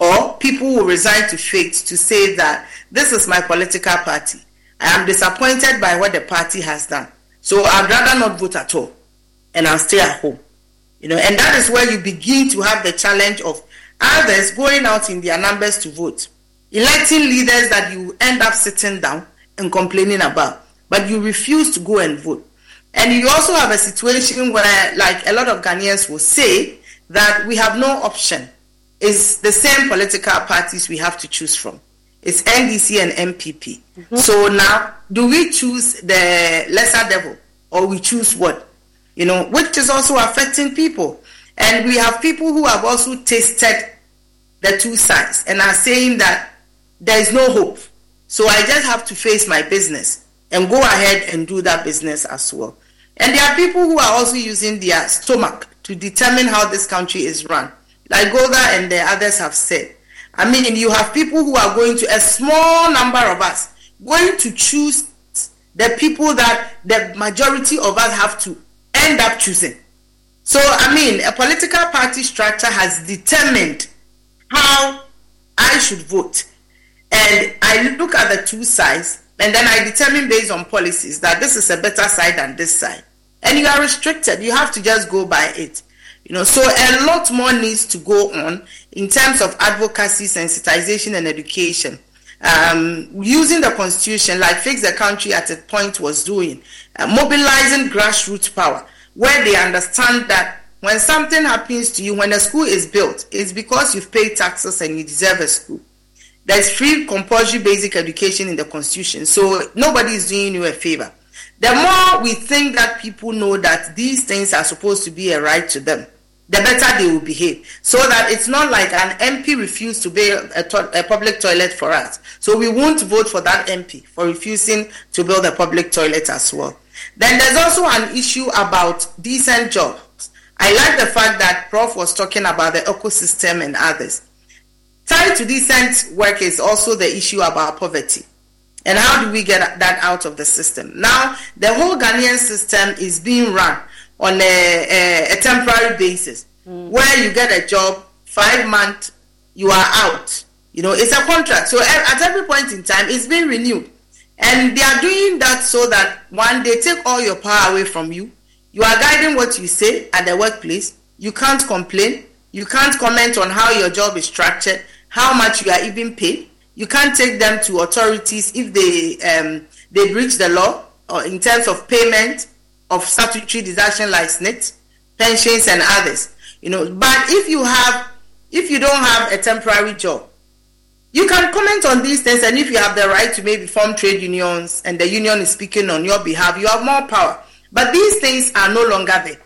or 0.00 0.34
people 0.38 0.66
will 0.66 0.84
resign 0.84 1.28
to 1.28 1.36
fate 1.36 1.74
to 1.74 1.96
say 1.96 2.34
that 2.34 2.68
this 2.90 3.12
is 3.12 3.28
my 3.28 3.40
political 3.40 3.96
party. 3.98 4.40
I 4.80 4.98
am 4.98 5.06
disappointed 5.06 5.80
by 5.80 5.96
what 5.96 6.12
the 6.12 6.22
party 6.22 6.60
has 6.62 6.88
done. 6.88 7.06
So 7.40 7.62
I'd 7.62 7.88
rather 7.88 8.18
not 8.18 8.40
vote 8.40 8.56
at 8.56 8.74
all 8.74 8.92
and 9.54 9.68
I'll 9.68 9.78
stay 9.78 10.00
at 10.00 10.18
home. 10.18 10.40
You 11.02 11.08
know, 11.08 11.16
and 11.16 11.38
that 11.38 11.58
is 11.58 11.68
where 11.68 11.90
you 11.90 11.98
begin 11.98 12.48
to 12.50 12.60
have 12.62 12.84
the 12.84 12.92
challenge 12.92 13.40
of 13.42 13.62
others 14.00 14.52
going 14.52 14.86
out 14.86 15.10
in 15.10 15.20
their 15.20 15.38
numbers 15.38 15.78
to 15.80 15.90
vote, 15.90 16.28
electing 16.70 17.20
leaders 17.20 17.68
that 17.68 17.92
you 17.92 18.16
end 18.20 18.40
up 18.40 18.54
sitting 18.54 19.00
down 19.00 19.26
and 19.58 19.70
complaining 19.70 20.22
about, 20.22 20.64
but 20.88 21.10
you 21.10 21.20
refuse 21.20 21.74
to 21.74 21.80
go 21.80 21.98
and 21.98 22.18
vote. 22.18 22.48
And 22.94 23.12
you 23.12 23.28
also 23.28 23.54
have 23.54 23.70
a 23.70 23.78
situation 23.78 24.52
where, 24.52 24.96
like 24.96 25.26
a 25.26 25.32
lot 25.32 25.48
of 25.48 25.62
Ghanaians 25.62 26.08
will 26.08 26.18
say, 26.18 26.78
that 27.12 27.44
we 27.46 27.56
have 27.56 27.78
no 27.78 27.86
option. 27.86 28.48
It's 29.00 29.36
the 29.38 29.52
same 29.52 29.88
political 29.88 30.32
parties 30.40 30.88
we 30.88 30.96
have 30.98 31.18
to 31.18 31.28
choose 31.28 31.54
from. 31.54 31.80
It's 32.22 32.42
NDC 32.42 33.02
and 33.02 33.34
NPP. 33.34 33.80
Mm-hmm. 33.98 34.16
So 34.16 34.48
now, 34.48 34.94
do 35.10 35.28
we 35.28 35.50
choose 35.50 35.94
the 35.94 36.66
lesser 36.70 37.08
devil 37.08 37.36
or 37.70 37.86
we 37.86 37.98
choose 37.98 38.36
what? 38.36 38.71
You 39.14 39.26
know, 39.26 39.44
which 39.50 39.76
is 39.76 39.90
also 39.90 40.16
affecting 40.16 40.74
people. 40.74 41.20
And 41.58 41.84
we 41.86 41.96
have 41.96 42.22
people 42.22 42.52
who 42.52 42.66
have 42.66 42.84
also 42.84 43.22
tasted 43.22 43.90
the 44.62 44.78
two 44.78 44.96
sides 44.96 45.44
and 45.46 45.60
are 45.60 45.74
saying 45.74 46.18
that 46.18 46.50
there 47.00 47.20
is 47.20 47.32
no 47.32 47.50
hope. 47.52 47.78
So 48.28 48.46
I 48.46 48.62
just 48.62 48.86
have 48.86 49.04
to 49.06 49.14
face 49.14 49.46
my 49.46 49.60
business 49.62 50.24
and 50.50 50.68
go 50.68 50.80
ahead 50.80 51.34
and 51.34 51.46
do 51.46 51.60
that 51.62 51.84
business 51.84 52.24
as 52.24 52.52
well. 52.54 52.76
And 53.18 53.34
there 53.34 53.42
are 53.42 53.56
people 53.56 53.82
who 53.82 53.98
are 53.98 54.12
also 54.12 54.36
using 54.36 54.80
their 54.80 55.06
stomach 55.08 55.68
to 55.82 55.94
determine 55.94 56.46
how 56.46 56.68
this 56.68 56.86
country 56.86 57.22
is 57.22 57.44
run. 57.46 57.70
Like 58.08 58.32
Golda 58.32 58.58
and 58.70 58.90
the 58.90 59.00
others 59.02 59.38
have 59.38 59.54
said. 59.54 59.94
I 60.34 60.50
mean, 60.50 60.76
you 60.76 60.90
have 60.90 61.12
people 61.12 61.44
who 61.44 61.56
are 61.56 61.74
going 61.74 61.98
to, 61.98 62.06
a 62.06 62.20
small 62.20 62.90
number 62.92 63.18
of 63.18 63.40
us, 63.40 63.72
going 64.04 64.38
to 64.38 64.52
choose 64.52 65.10
the 65.74 65.96
people 65.98 66.34
that 66.34 66.74
the 66.84 67.14
majority 67.16 67.78
of 67.78 67.96
us 67.96 68.12
have 68.12 68.40
to 68.42 68.56
end 69.02 69.20
up 69.20 69.38
choosing. 69.38 69.76
So, 70.44 70.60
I 70.62 70.94
mean, 70.94 71.20
a 71.20 71.32
political 71.32 71.86
party 71.90 72.22
structure 72.22 72.66
has 72.66 73.06
determined 73.06 73.88
how 74.48 75.04
I 75.56 75.78
should 75.78 76.02
vote. 76.02 76.44
And 77.10 77.54
I 77.62 77.94
look 77.96 78.14
at 78.14 78.34
the 78.34 78.46
two 78.46 78.64
sides 78.64 79.22
and 79.38 79.54
then 79.54 79.66
I 79.66 79.84
determine 79.84 80.28
based 80.28 80.50
on 80.50 80.64
policies 80.64 81.20
that 81.20 81.40
this 81.40 81.56
is 81.56 81.70
a 81.70 81.76
better 81.76 82.08
side 82.08 82.38
than 82.38 82.56
this 82.56 82.74
side 82.74 83.04
and 83.42 83.58
you 83.58 83.66
are 83.66 83.80
restricted. 83.80 84.42
You 84.42 84.52
have 84.52 84.72
to 84.72 84.82
just 84.82 85.08
go 85.08 85.26
by 85.26 85.52
it. 85.56 85.82
You 86.24 86.34
know, 86.34 86.44
so 86.44 86.62
a 86.62 87.04
lot 87.04 87.32
more 87.32 87.52
needs 87.52 87.84
to 87.86 87.98
go 87.98 88.32
on 88.32 88.64
in 88.92 89.08
terms 89.08 89.40
of 89.40 89.56
advocacy, 89.58 90.24
sensitization, 90.24 91.16
and 91.16 91.26
education. 91.26 91.98
Um, 92.40 93.08
using 93.22 93.60
the 93.60 93.70
constitution, 93.72 94.40
like 94.40 94.56
Fix 94.56 94.82
the 94.82 94.96
Country 94.96 95.32
at 95.32 95.50
a 95.50 95.56
point 95.56 96.00
was 96.00 96.24
doing, 96.24 96.62
uh, 96.96 97.06
mobilizing 97.06 97.88
grassroots 97.88 98.52
power, 98.54 98.86
where 99.14 99.44
they 99.44 99.56
understand 99.56 100.28
that 100.28 100.60
when 100.80 100.98
something 100.98 101.42
happens 101.44 101.92
to 101.92 102.02
you, 102.02 102.14
when 102.14 102.32
a 102.32 102.40
school 102.40 102.64
is 102.64 102.86
built, 102.86 103.26
it's 103.30 103.52
because 103.52 103.94
you've 103.94 104.10
paid 104.10 104.36
taxes 104.36 104.80
and 104.80 104.98
you 104.98 105.04
deserve 105.04 105.40
a 105.40 105.46
school. 105.48 105.80
There's 106.44 106.70
free 106.72 107.06
compulsory 107.06 107.62
basic 107.62 107.94
education 107.94 108.48
in 108.48 108.56
the 108.56 108.64
constitution, 108.64 109.26
so 109.26 109.62
nobody 109.76 110.14
is 110.14 110.28
doing 110.28 110.54
you 110.54 110.64
a 110.64 110.72
favor. 110.72 111.12
The 111.60 111.72
more 111.72 112.24
we 112.24 112.34
think 112.34 112.74
that 112.74 113.00
people 113.00 113.30
know 113.30 113.56
that 113.56 113.94
these 113.94 114.24
things 114.24 114.52
are 114.52 114.64
supposed 114.64 115.04
to 115.04 115.12
be 115.12 115.30
a 115.30 115.40
right 115.40 115.68
to 115.68 115.78
them, 115.78 116.04
the 116.48 116.58
better 116.58 116.98
they 116.98 117.12
will 117.12 117.20
behave. 117.20 117.64
So 117.82 117.98
that 117.98 118.32
it's 118.32 118.48
not 118.48 118.72
like 118.72 118.92
an 118.92 119.16
MP 119.18 119.56
refused 119.56 120.02
to 120.02 120.10
build 120.10 120.50
a, 120.56 120.64
to- 120.64 120.98
a, 120.98 121.04
public 121.04 121.40
toilet 121.40 121.72
for 121.72 121.92
us. 121.92 122.18
So 122.40 122.58
we 122.58 122.68
won't 122.68 123.00
vote 123.02 123.28
for 123.28 123.40
that 123.42 123.68
MP 123.68 124.04
for 124.04 124.26
refusing 124.26 124.90
to 125.12 125.22
build 125.22 125.46
a 125.46 125.52
public 125.52 125.92
toilet 125.92 126.28
as 126.28 126.52
well. 126.52 126.76
Then 127.16 127.38
there's 127.38 127.56
also 127.56 127.84
an 127.84 128.16
issue 128.16 128.46
about 128.48 129.06
decent 129.20 129.72
jobs. 129.72 130.30
I 130.58 130.72
like 130.74 131.00
the 131.00 131.06
fact 131.06 131.38
that 131.40 131.66
Prof 131.70 131.96
was 131.96 132.14
talking 132.14 132.42
about 132.42 132.74
the 132.74 132.80
ecosystem 132.80 133.64
and 133.64 133.74
others. 133.76 134.22
Tied 135.06 135.36
to 135.36 135.44
decent 135.44 136.16
work 136.16 136.40
is 136.40 136.60
also 136.60 136.94
the 136.94 137.16
issue 137.16 137.40
about 137.40 137.78
poverty. 137.78 138.24
And 138.84 138.98
how 138.98 139.24
do 139.24 139.30
we 139.30 139.42
get 139.44 139.78
that 139.78 139.98
out 140.02 140.24
of 140.24 140.36
the 140.36 140.44
system? 140.44 140.92
Now, 141.00 141.36
the 141.56 141.72
whole 141.74 141.96
Ghanaian 141.96 142.36
system 142.36 142.90
is 143.00 143.20
being 143.20 143.52
run 143.52 143.78
on 144.18 144.40
a, 144.40 144.86
a, 144.90 145.38
a 145.38 145.40
temporary 145.40 145.96
basis 145.96 146.46
mm. 146.66 146.88
where 146.88 147.24
you 147.24 147.32
get 147.32 147.50
a 147.52 147.66
job, 147.66 148.04
five 148.24 148.68
months, 148.68 149.12
you 149.54 149.68
are 149.68 149.86
out. 149.94 150.44
You 150.72 150.82
know, 150.82 150.92
it's 150.92 151.12
a 151.12 151.22
contract. 151.26 151.68
So 151.68 151.80
at 151.80 152.22
every 152.22 152.46
point 152.46 152.72
in 152.72 152.82
time, 152.82 153.06
it's 153.08 153.26
being 153.26 153.48
renewed. 153.48 153.90
And 154.44 154.76
they 154.76 154.82
are 154.82 155.00
doing 155.00 155.38
that 155.38 155.62
so 155.62 155.88
that 155.88 156.22
one, 156.30 156.62
they 156.62 156.80
take 156.80 157.04
all 157.06 157.20
your 157.20 157.36
power 157.36 157.72
away 157.72 157.84
from 157.84 158.12
you. 158.12 158.30
You 158.72 158.82
are 158.82 159.00
guiding 159.00 159.36
what 159.36 159.58
you 159.58 159.66
say 159.66 160.08
at 160.12 160.26
the 160.26 160.36
workplace. 160.36 160.96
You 161.18 161.32
can't 161.32 161.64
complain. 161.66 162.24
You 162.50 162.66
can't 162.66 162.98
comment 162.98 163.38
on 163.38 163.50
how 163.50 163.70
your 163.70 163.90
job 163.90 164.16
is 164.16 164.26
structured, 164.26 164.82
how 165.08 165.34
much 165.34 165.64
you 165.64 165.72
are 165.72 165.82
even 165.84 166.14
paid 166.16 166.48
you 166.74 166.86
can't 166.86 167.14
take 167.14 167.38
them 167.38 167.62
to 167.64 167.80
authorities 167.80 168.52
if 168.54 168.72
they 168.72 169.16
um, 169.28 169.66
they 169.90 170.12
breach 170.12 170.36
the 170.38 170.48
law 170.48 170.84
or 171.08 171.24
in 171.24 171.38
terms 171.38 171.68
of 171.68 171.86
payment 171.86 172.46
of 172.90 173.04
statutory 173.04 173.62
deduction 173.62 174.10
like 174.10 174.30
pensions 175.18 175.68
and 175.68 175.82
others. 175.84 176.34
You 176.60 176.70
know, 176.70 176.90
but 176.94 177.16
if 177.28 177.48
you 177.48 177.62
have 177.64 178.08
if 178.50 178.70
you 178.70 178.78
don't 178.78 178.96
have 178.96 179.32
a 179.32 179.38
temporary 179.38 179.94
job, 179.94 180.28
you 181.12 181.26
can 181.28 181.52
comment 181.52 181.84
on 181.86 182.02
these 182.02 182.22
things 182.22 182.42
and 182.42 182.58
if 182.58 182.70
you 182.70 182.78
have 182.78 182.96
the 182.96 183.08
right 183.08 183.32
to 183.34 183.42
maybe 183.42 183.66
form 183.66 183.94
trade 183.94 184.22
unions 184.22 184.82
and 184.84 184.98
the 184.98 185.08
union 185.08 185.40
is 185.40 185.50
speaking 185.50 185.90
on 185.90 186.04
your 186.04 186.22
behalf, 186.24 186.58
you 186.58 186.66
have 186.66 186.84
more 186.84 187.06
power. 187.06 187.42
But 187.70 187.92
these 187.92 188.18
things 188.20 188.52
are 188.54 188.72
no 188.72 188.84
longer 188.86 189.20
there. 189.24 189.40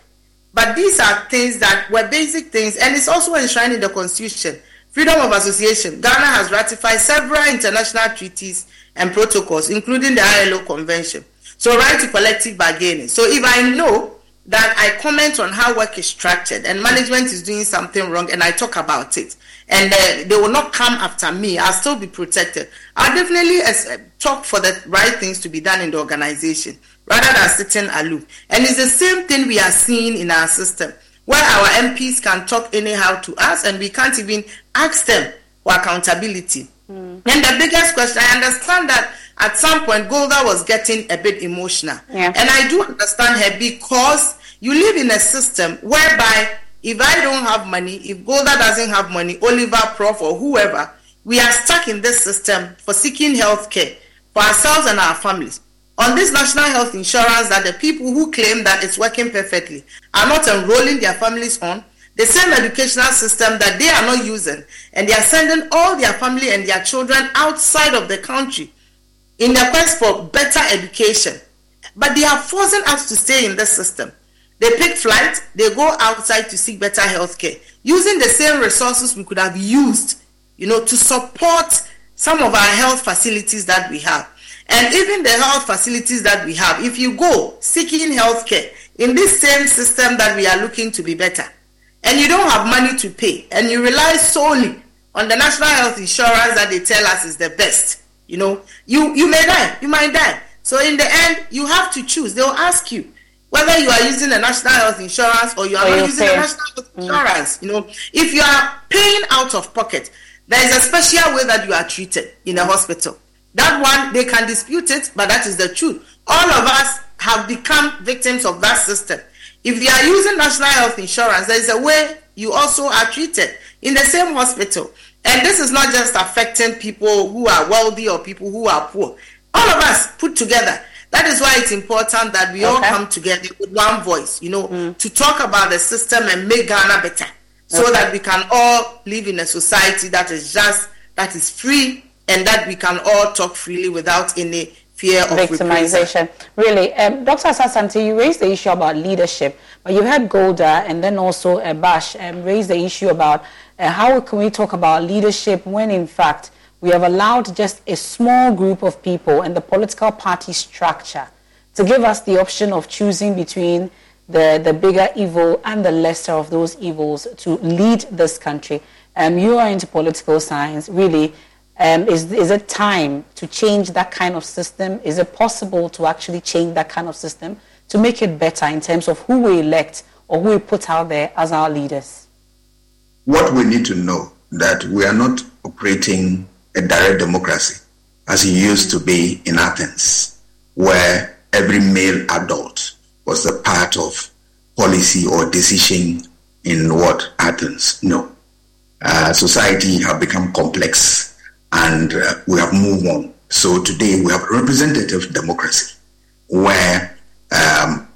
But 0.55 0.75
these 0.75 0.99
are 1.01 1.29
things 1.29 1.59
that 1.59 1.89
were 1.91 2.09
basic 2.09 2.47
things 2.47 2.77
and 2.77 2.95
it's 2.95 3.09
also 3.09 3.35
enshrined 3.35 3.73
in 3.73 3.81
the 3.81 3.89
constitution 3.89 4.57
Freedom 4.97 5.21
of 5.21 5.33
association. 5.33 6.01
Ghana 6.01 6.25
has 6.25 6.51
ratified 6.51 6.99
several 6.99 7.45
international 7.53 8.17
treaties 8.17 8.67
and 8.97 9.12
protocols, 9.12 9.69
including 9.69 10.14
the 10.14 10.23
ILO 10.23 10.64
Convention. 10.64 11.23
So, 11.59 11.77
right 11.77 12.01
to 12.01 12.09
collective 12.09 12.57
bargaining. 12.57 13.09
So, 13.09 13.25
if 13.27 13.45
I 13.45 13.75
know 13.77 14.16
that 14.49 14.74
I 14.78 15.01
comment 15.03 15.40
on 15.40 15.51
how 15.51 15.76
work 15.76 15.99
is 15.99 16.07
structured 16.07 16.64
and 16.64 16.82
management 16.82 17.26
is 17.26 17.42
doing 17.42 17.64
something 17.64 18.09
wrong 18.11 18.30
and 18.30 18.42
I 18.42 18.53
talk 18.53 18.76
about 18.76 19.18
it, 19.18 19.36
and 19.68 19.92
uh, 19.92 20.28
they 20.28 20.36
will 20.36 20.51
not 20.51 20.72
come 20.72 20.94
after 20.94 21.32
me, 21.32 21.59
I'll 21.59 21.72
still 21.72 21.97
be 21.97 22.07
protected. 22.07 22.68
I'll 22.94 23.14
definitely 23.14 23.61
uh, 23.62 23.99
talk 24.18 24.44
for 24.44 24.61
the 24.61 24.80
right 24.86 25.14
things 25.16 25.40
to 25.40 25.49
be 25.49 25.61
done 25.61 25.80
in 25.80 25.90
the 25.90 25.99
organization 25.99 26.78
rather 27.07 27.32
than 27.32 27.49
sitting 27.49 27.90
aloof. 27.92 28.26
And 28.51 28.64
it's 28.64 28.76
the 28.76 28.86
same 28.86 29.26
thing 29.26 29.49
we 29.49 29.59
are 29.59 29.70
seeing 29.70 30.16
in 30.16 30.30
our 30.30 30.47
system 30.47 30.92
where 31.24 31.42
our 31.42 31.66
MPs 31.90 32.22
can 32.22 32.47
talk 32.47 32.72
anyhow 32.74 33.20
to 33.22 33.34
us 33.36 33.64
and 33.64 33.78
we 33.78 33.88
can't 33.88 34.18
even 34.18 34.44
ask 34.74 35.07
them 35.07 35.32
for 35.64 35.74
accountability. 35.74 36.68
Mm. 36.91 37.22
And 37.26 37.45
the 37.45 37.57
biggest 37.59 37.95
question, 37.95 38.22
I 38.24 38.37
understand 38.37 38.89
that 38.89 39.14
at 39.39 39.57
some 39.57 39.84
point 39.84 40.09
Golda 40.09 40.43
was 40.45 40.64
getting 40.64 41.11
a 41.11 41.16
bit 41.16 41.43
emotional. 41.43 41.99
Yeah. 42.11 42.32
And 42.34 42.49
I 42.51 42.68
do 42.68 42.82
understand 42.82 43.41
her 43.41 43.59
because 43.59 44.39
you 44.61 44.72
live 44.72 44.97
in 44.97 45.11
a 45.11 45.18
system 45.18 45.76
whereby 45.78 46.57
if 46.82 47.01
I 47.01 47.20
don't 47.22 47.45
have 47.45 47.66
money, 47.66 47.97
if 47.97 48.24
Golda 48.24 48.57
doesn't 48.57 48.91
have 48.91 49.11
money, 49.11 49.39
Oliver, 49.43 49.76
Prof, 49.97 50.22
or 50.22 50.39
whoever, 50.39 50.91
we 51.24 51.41
are 51.41 51.51
stuck 51.51 51.89
in 51.89 52.01
this 52.01 52.22
system 52.22 52.76
for 52.78 52.95
seeking 52.95 53.34
health 53.34 53.68
care 53.70 53.97
for 54.32 54.43
ourselves 54.43 54.87
and 54.87 54.99
our 55.01 55.14
families 55.16 55.61
on 55.99 56.14
this 56.14 56.32
national 56.32 56.64
health 56.64 56.95
insurance 56.95 57.49
that 57.49 57.64
the 57.64 57.72
people 57.72 58.12
who 58.12 58.30
claim 58.30 58.62
that 58.64 58.84
it's 58.84 58.99
working 58.99 59.30
perfectly 59.30 59.82
are 60.14 60.28
not 60.28 60.47
enrolling 60.47 61.01
their 61.01 61.14
families 61.14 61.61
on 61.62 61.82
the 62.17 62.25
same 62.25 62.53
educational 62.53 63.12
system 63.12 63.59
that 63.59 63.79
they 63.79 63.89
are 63.91 64.17
not 64.17 64.25
using 64.25 64.64
and 64.95 65.07
they 65.07 65.12
are 65.12 65.23
sending 65.23 65.69
all 65.71 65.97
their 65.97 66.14
family 66.14 66.51
and 66.51 66.67
their 66.67 66.83
children 66.83 67.29
outside 67.35 67.95
of 67.95 68.09
the 68.09 68.17
country 68.19 68.73
in 69.39 69.53
their 69.53 69.71
quest 69.71 69.99
for 69.99 70.25
better 70.25 70.61
education. 70.73 71.39
But 71.95 72.14
they 72.14 72.25
are 72.25 72.39
forcing 72.39 72.83
us 72.87 73.09
to 73.11 73.17
stay 73.17 73.45
in 73.45 73.55
this 73.57 73.71
system. 73.71 74.12
They 74.59 74.71
pick 74.79 74.97
flight 74.97 75.43
they 75.55 75.75
go 75.75 75.95
outside 76.01 76.49
to 76.49 76.57
seek 76.57 76.81
better 76.81 77.03
health 77.03 77.37
care 77.39 77.57
using 77.83 78.19
the 78.19 78.25
same 78.25 78.61
resources 78.61 79.14
we 79.14 79.23
could 79.23 79.39
have 79.39 79.57
used 79.57 80.23
you 80.57 80.67
know 80.67 80.83
to 80.83 80.97
support 80.97 81.83
some 82.14 82.39
of 82.39 82.55
our 82.55 82.75
health 82.77 83.03
facilities 83.03 83.67
that 83.67 83.91
we 83.91 83.99
have. 83.99 84.27
And 84.69 84.95
even 84.95 85.23
the 85.23 85.29
health 85.29 85.67
facilities 85.67 86.23
that 86.23 86.47
we 86.47 86.55
have 86.55 86.83
if 86.83 86.99
you 86.99 87.14
go 87.14 87.57
seeking 87.61 88.12
health 88.12 88.47
care 88.47 88.71
in 88.99 89.14
this 89.14 89.39
same 89.39 89.67
system 89.67 90.17
that 90.17 90.35
we 90.35 90.47
are 90.47 90.62
looking 90.62 90.91
to 90.93 91.03
be 91.03 91.14
better 91.14 91.45
and 92.07 92.20
you 92.20 92.28
don't 92.28 92.48
have 92.48 92.66
money 92.66 92.96
to 92.96 93.11
pay. 93.11 93.46
And 93.50 93.68
you 93.68 93.82
rely 93.82 94.16
solely 94.16 94.80
on 95.14 95.28
the 95.28 95.36
national 95.36 95.68
health 95.68 95.98
insurance 95.98 96.54
that 96.54 96.68
they 96.70 96.80
tell 96.80 97.04
us 97.07 97.24
is 97.24 97.36
the 97.36 97.50
best. 97.50 98.02
You 98.28 98.38
know 98.38 98.62
you 98.86 99.14
you 99.14 99.28
may 99.30 99.42
die. 99.44 99.76
You 99.82 99.88
might 99.88 100.12
die. 100.12 100.40
So 100.62 100.80
in 100.80 100.96
the 100.96 101.07
end 101.09 101.46
you 101.50 101.66
have 101.66 101.92
to 101.94 102.04
choose. 102.04 102.34
They'll 102.34 102.46
ask 102.46 102.90
you 102.92 103.12
whether 103.50 103.78
you 103.78 103.88
are 103.88 104.02
using 104.07 104.30
the 104.30 104.38
national 104.38 104.72
health 104.72 105.00
insurance 105.00 105.54
or 105.57 105.66
you 105.66 105.76
are 105.76 105.86
Or 105.86 105.96
not 105.96 106.07
using 106.07 106.26
pay. 106.26 106.34
the 106.34 106.40
national 106.40 106.66
health 106.74 106.94
mm. 106.96 107.02
insurance. 107.02 107.59
You 107.62 107.72
know 107.72 107.86
if 108.12 108.32
you 108.34 108.40
are 108.42 108.80
paying 108.88 109.22
out 109.30 109.54
of 109.54 109.74
pocket 109.74 110.11
there 110.48 110.64
is 110.64 110.76
a 110.76 110.80
special 110.80 111.34
way 111.34 111.44
that 111.44 111.66
you 111.66 111.74
are 111.74 111.86
treated 111.88 112.32
in 112.44 112.59
a 112.59 112.64
hospital. 112.64 113.18
That 113.54 113.82
one 113.82 114.12
they 114.12 114.24
can 114.24 114.46
dispute 114.46 114.90
it 114.90 115.11
but 115.16 115.28
that 115.28 115.46
is 115.46 115.57
the 115.57 115.68
truth. 115.68 116.04
All 116.28 116.50
of 116.50 116.66
us 116.66 117.00
have 117.18 117.48
become 117.48 117.92
victims 118.04 118.44
of 118.44 118.61
that 118.61 118.78
system 118.78 119.18
if 119.67 119.83
you 119.83 119.89
are 119.89 120.05
using 120.17 120.37
national 120.39 120.69
health 120.69 120.99
insurance 120.99 121.47
there 121.47 121.59
is 121.61 121.69
a 121.69 121.81
way 121.83 122.17
you 122.37 122.53
also 122.53 122.85
are 122.87 123.07
treated 123.07 123.51
in 123.83 123.95
the 123.95 124.01
same 124.01 124.35
hospital. 124.35 124.91
And 125.25 125.45
this 125.45 125.59
is 125.59 125.73
not 125.73 125.93
just 125.93 126.14
affecting 126.14 126.75
people 126.75 127.29
who 127.31 127.49
are 127.49 127.69
wealthy 127.69 128.09
or 128.09 128.19
people 128.21 128.51
who 128.51 128.69
are 128.69 128.87
poor. 128.89 129.17
All 129.55 129.69
of 129.69 129.83
us 129.83 130.14
put 130.19 130.37
together. 130.37 130.81
That 131.11 131.27
is 131.27 131.41
why 131.41 131.55
it's 131.57 131.73
important 131.73 132.33
that 132.35 132.53
we 132.53 132.64
all 132.64 132.81
come 132.81 133.09
together 133.09 133.49
with 133.59 133.73
one 133.73 134.03
voice 134.03 134.43
you 134.43 134.51
know 134.51 134.69
mm. 134.69 134.97
to 134.99 135.09
talk 135.11 135.41
about 135.43 135.71
the 135.71 135.79
system 135.79 136.25
and 136.29 136.47
make 136.47 136.69
ghana 136.69 137.03
better. 137.03 137.27
So 137.69 137.83
Okay. 137.83 137.93
that 137.93 138.12
we 138.12 138.19
can 138.21 138.47
all 138.51 139.01
live 139.07 139.27
in 139.27 139.41
a 139.41 139.47
society 139.47 140.09
that 140.09 140.31
is 140.31 140.53
just 140.53 140.89
that 141.17 141.35
is 141.35 141.51
free 141.51 142.05
and 142.29 142.47
that 142.47 142.67
we 142.69 142.77
can 142.77 143.01
all 143.05 143.33
talk 143.33 143.57
freely 143.57 143.89
without 143.89 144.37
any 144.39 144.73
fear 144.97 145.22
of 145.24 145.30
reprisal. 145.32 145.68
victimization. 145.68 146.28
Really, 146.57 146.92
um, 146.94 147.24
Dr. 147.24 147.49
Sasanti, 147.49 148.07
you 148.07 148.18
raised 148.18 148.40
the 148.40 148.51
issue 148.51 148.70
about 148.70 148.97
leadership, 148.97 149.59
but 149.84 149.92
you 149.92 150.03
had 150.03 150.28
Golda 150.28 150.84
and 150.88 151.05
then 151.05 151.18
also 151.18 151.59
uh, 151.59 151.74
Bash 151.74 152.16
um, 152.16 152.42
raise 152.42 152.66
the 152.66 152.76
issue 152.76 153.09
about 153.09 153.44
uh, 153.78 153.90
how 153.90 154.20
can 154.20 154.38
we 154.38 154.51
talk 154.51 154.72
about 154.72 155.05
leadership 155.05 155.66
when, 155.66 155.90
in 155.90 156.07
fact, 156.07 156.51
we 156.80 156.90
have 156.90 157.03
allowed 157.03 157.55
just 157.55 157.82
a 157.86 157.94
small 157.97 158.55
group 158.55 158.82
of 158.82 159.03
people 159.03 159.42
and 159.42 159.55
the 159.55 159.61
political 159.61 160.11
party 160.11 160.53
structure 160.53 161.28
to 161.74 161.84
give 161.84 162.03
us 162.03 162.22
the 162.22 162.40
option 162.40 162.72
of 162.72 162.88
choosing 162.88 163.34
between 163.34 163.90
the, 164.28 164.61
the 164.62 164.72
bigger 164.72 165.09
evil 165.14 165.61
and 165.64 165.84
the 165.84 165.92
lesser 165.92 166.32
of 166.32 166.49
those 166.51 166.76
evils 166.78 167.26
to 167.36 167.51
lead 167.59 168.01
this 168.11 168.38
country. 168.38 168.80
Um, 169.14 169.38
you 169.38 169.59
are 169.59 169.68
into 169.68 169.86
political 169.86 170.40
science, 170.40 170.88
really. 170.88 171.34
Um, 171.79 172.09
is, 172.09 172.33
is 172.33 172.51
it 172.51 172.68
time 172.68 173.24
to 173.35 173.47
change 173.47 173.91
that 173.91 174.11
kind 174.11 174.35
of 174.35 174.45
system? 174.45 175.01
Is 175.05 175.18
it 175.18 175.35
possible 175.35 175.89
to 175.91 176.07
actually 176.07 176.41
change 176.41 176.74
that 176.74 176.89
kind 176.89 177.09
of 177.09 177.16
system 177.16 177.59
to 177.89 177.99
make 177.99 178.22
it 178.22 178.39
better 178.39 178.66
in 178.66 178.81
terms 178.81 179.09
of 179.09 179.18
who 179.20 179.43
we 179.43 179.61
elect 179.61 180.05
or 180.29 180.41
who 180.41 180.51
we 180.51 180.59
put 180.59 180.89
out 180.89 181.09
there 181.09 181.33
as 181.37 181.53
our 181.53 181.68
leaders? 181.68 182.27
what 183.27 183.53
we 183.53 183.64
need 183.64 183.85
to 183.85 183.95
know 183.95 184.33
that 184.53 184.85
we 184.85 185.05
are 185.05 185.12
not 185.12 185.43
operating 185.64 186.49
a 186.77 186.81
direct 186.81 187.18
democracy 187.18 187.83
as 188.29 188.45
it 188.45 188.53
used 188.53 188.91
to 188.91 189.01
be 189.01 189.43
in 189.45 189.59
Athens, 189.59 190.41
where 190.74 191.39
every 191.53 191.81
male 191.81 192.24
adult 192.31 192.95
was 193.24 193.45
a 193.45 193.61
part 193.62 193.97
of 193.97 194.31
policy 194.77 195.27
or 195.27 195.51
decision 195.51 196.22
in 196.64 196.95
what 196.95 197.33
Athens. 197.39 198.03
No. 198.03 198.31
Uh, 199.03 199.33
society 199.33 200.03
have 200.03 200.20
become 200.20 200.53
complex 200.53 201.36
and 201.73 202.12
uh, 202.14 202.35
we 202.47 202.59
have 202.59 202.73
moved 202.73 203.07
on. 203.07 203.33
So 203.49 203.83
today 203.83 204.21
we 204.25 204.33
have 204.33 204.43
representative 204.51 205.33
democracy 205.33 205.95
where 206.49 207.17
um, 207.53 208.09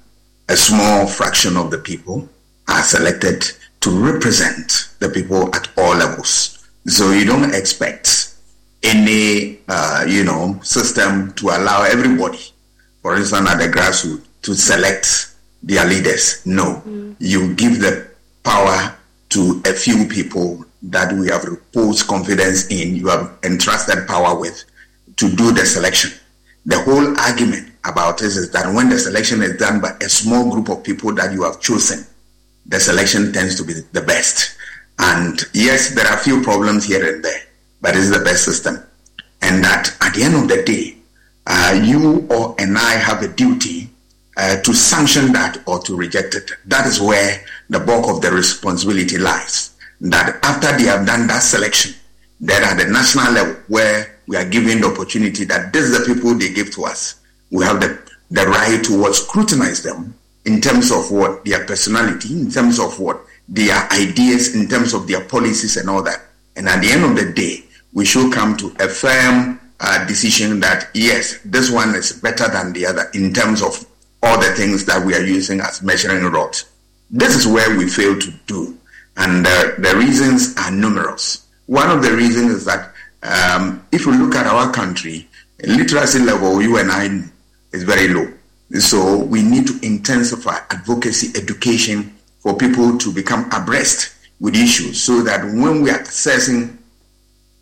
a 0.49 0.55
small 0.55 1.07
fraction 1.07 1.57
of 1.57 1.71
the 1.71 1.77
people 1.77 2.27
are 2.67 2.83
selected 2.83 3.43
to 3.81 3.89
represent 3.89 4.89
the 4.99 5.09
people 5.09 5.53
at 5.55 5.69
all 5.77 5.95
levels. 5.95 6.67
So 6.87 7.11
you 7.11 7.25
don't 7.25 7.53
expect 7.53 8.33
any, 8.83 9.59
uh, 9.67 10.05
you 10.07 10.23
know, 10.23 10.59
system 10.63 11.33
to 11.33 11.49
allow 11.49 11.83
everybody, 11.83 12.39
for 13.01 13.15
instance, 13.15 13.49
at 13.49 13.57
the 13.57 13.67
grassroots, 13.67 14.25
to 14.43 14.53
select 14.55 15.27
their 15.63 15.85
leaders. 15.85 16.45
No, 16.45 16.81
you 17.19 17.53
give 17.55 17.79
the 17.79 18.09
power 18.43 18.95
to 19.29 19.61
a 19.65 19.73
few 19.73 20.05
people 20.05 20.65
that 20.83 21.13
we 21.13 21.27
have 21.27 21.43
reposed 21.43 22.07
confidence 22.07 22.67
in, 22.67 22.95
you 22.95 23.07
have 23.07 23.37
entrusted 23.43 24.07
power 24.07 24.39
with 24.39 24.63
to 25.17 25.29
do 25.35 25.51
the 25.51 25.65
selection. 25.65 26.11
The 26.65 26.79
whole 26.81 27.17
argument 27.19 27.71
about 27.85 28.17
this 28.17 28.37
is 28.37 28.51
that 28.51 28.73
when 28.73 28.89
the 28.89 28.99
selection 28.99 29.41
is 29.41 29.57
done 29.57 29.81
by 29.81 29.95
a 30.01 30.09
small 30.09 30.51
group 30.51 30.69
of 30.69 30.83
people 30.83 31.13
that 31.15 31.33
you 31.33 31.43
have 31.43 31.59
chosen, 31.59 32.05
the 32.65 32.79
selection 32.79 33.33
tends 33.33 33.55
to 33.55 33.63
be 33.63 33.73
the 33.91 34.01
best. 34.01 34.55
And 34.99 35.39
yes, 35.53 35.95
there 35.95 36.05
are 36.05 36.15
a 36.15 36.19
few 36.19 36.41
problems 36.41 36.85
here 36.85 37.13
and 37.13 37.23
there, 37.23 37.41
but 37.81 37.95
it's 37.95 38.11
the 38.15 38.23
best 38.23 38.45
system. 38.45 38.83
And 39.41 39.63
that 39.63 39.95
at 40.01 40.13
the 40.13 40.23
end 40.23 40.35
of 40.35 40.47
the 40.47 40.63
day, 40.63 40.97
uh, 41.47 41.79
you 41.83 42.27
or 42.29 42.55
and 42.59 42.77
I 42.77 42.91
have 42.93 43.23
a 43.23 43.27
duty 43.27 43.89
uh, 44.37 44.61
to 44.61 44.73
sanction 44.73 45.33
that 45.33 45.57
or 45.65 45.79
to 45.79 45.95
reject 45.95 46.35
it. 46.35 46.51
That 46.65 46.85
is 46.85 47.01
where 47.01 47.43
the 47.69 47.79
bulk 47.79 48.09
of 48.09 48.21
the 48.21 48.31
responsibility 48.31 49.17
lies. 49.17 49.71
That 50.01 50.43
after 50.43 50.77
they 50.77 50.89
have 50.89 51.05
done 51.05 51.27
that 51.27 51.39
selection, 51.39 51.93
then 52.39 52.63
at 52.63 52.83
the 52.83 52.91
national 52.91 53.33
level 53.33 53.55
where 53.67 54.19
we 54.27 54.35
are 54.35 54.45
given 54.45 54.81
the 54.81 54.87
opportunity 54.87 55.43
that 55.45 55.71
these 55.71 55.93
are 55.93 55.99
the 55.99 56.13
people 56.13 56.33
they 56.33 56.51
give 56.53 56.71
to 56.73 56.85
us, 56.85 57.21
we 57.51 57.63
have 57.63 57.79
the, 57.79 57.99
the 58.31 58.45
right 58.47 58.83
to 58.85 58.99
what 58.99 59.15
scrutinize 59.15 59.83
them 59.83 60.15
in 60.45 60.59
terms 60.59 60.91
of 60.91 61.11
what 61.11 61.45
their 61.45 61.65
personality, 61.65 62.33
in 62.33 62.49
terms 62.49 62.79
of 62.79 62.99
what 62.99 63.21
their 63.47 63.87
ideas, 63.91 64.55
in 64.55 64.67
terms 64.67 64.93
of 64.93 65.07
their 65.07 65.23
policies 65.25 65.77
and 65.77 65.89
all 65.89 66.01
that. 66.01 66.19
And 66.55 66.67
at 66.67 66.81
the 66.81 66.91
end 66.91 67.03
of 67.03 67.15
the 67.15 67.31
day, 67.31 67.63
we 67.93 68.05
should 68.05 68.33
come 68.33 68.57
to 68.57 68.75
a 68.79 68.87
firm 68.87 69.59
uh, 69.79 70.05
decision 70.05 70.59
that 70.61 70.89
yes, 70.93 71.39
this 71.43 71.69
one 71.69 71.95
is 71.95 72.13
better 72.13 72.47
than 72.47 72.73
the 72.73 72.85
other 72.85 73.09
in 73.13 73.33
terms 73.33 73.61
of 73.61 73.85
all 74.23 74.39
the 74.39 74.51
things 74.55 74.85
that 74.85 75.03
we 75.05 75.15
are 75.15 75.23
using 75.23 75.59
as 75.59 75.81
measuring 75.81 76.23
rods. 76.25 76.65
This 77.09 77.35
is 77.35 77.47
where 77.47 77.77
we 77.77 77.89
fail 77.89 78.17
to 78.17 78.31
do, 78.47 78.77
and 79.17 79.45
uh, 79.45 79.71
the 79.77 79.95
reasons 79.97 80.55
are 80.57 80.71
numerous. 80.71 81.47
One 81.67 81.89
of 81.89 82.01
the 82.01 82.15
reasons 82.15 82.51
is 82.51 82.65
that 82.65 82.93
um, 83.23 83.85
if 83.91 84.05
you 84.05 84.13
look 84.13 84.35
at 84.35 84.47
our 84.47 84.71
country, 84.71 85.27
literacy 85.63 86.19
level, 86.19 86.61
you 86.61 86.77
and 86.77 86.91
I, 86.91 87.05
is 87.71 87.83
very 87.83 88.07
low. 88.07 88.31
So 88.79 89.17
we 89.17 89.41
need 89.41 89.67
to 89.67 89.79
intensify 89.85 90.57
advocacy 90.69 91.37
education 91.39 92.15
for 92.39 92.57
people 92.57 92.97
to 92.97 93.13
become 93.13 93.49
abreast 93.51 94.15
with 94.39 94.55
issues 94.55 95.01
so 95.01 95.21
that 95.21 95.43
when 95.45 95.81
we 95.81 95.91
are 95.91 96.01
assessing 96.01 96.77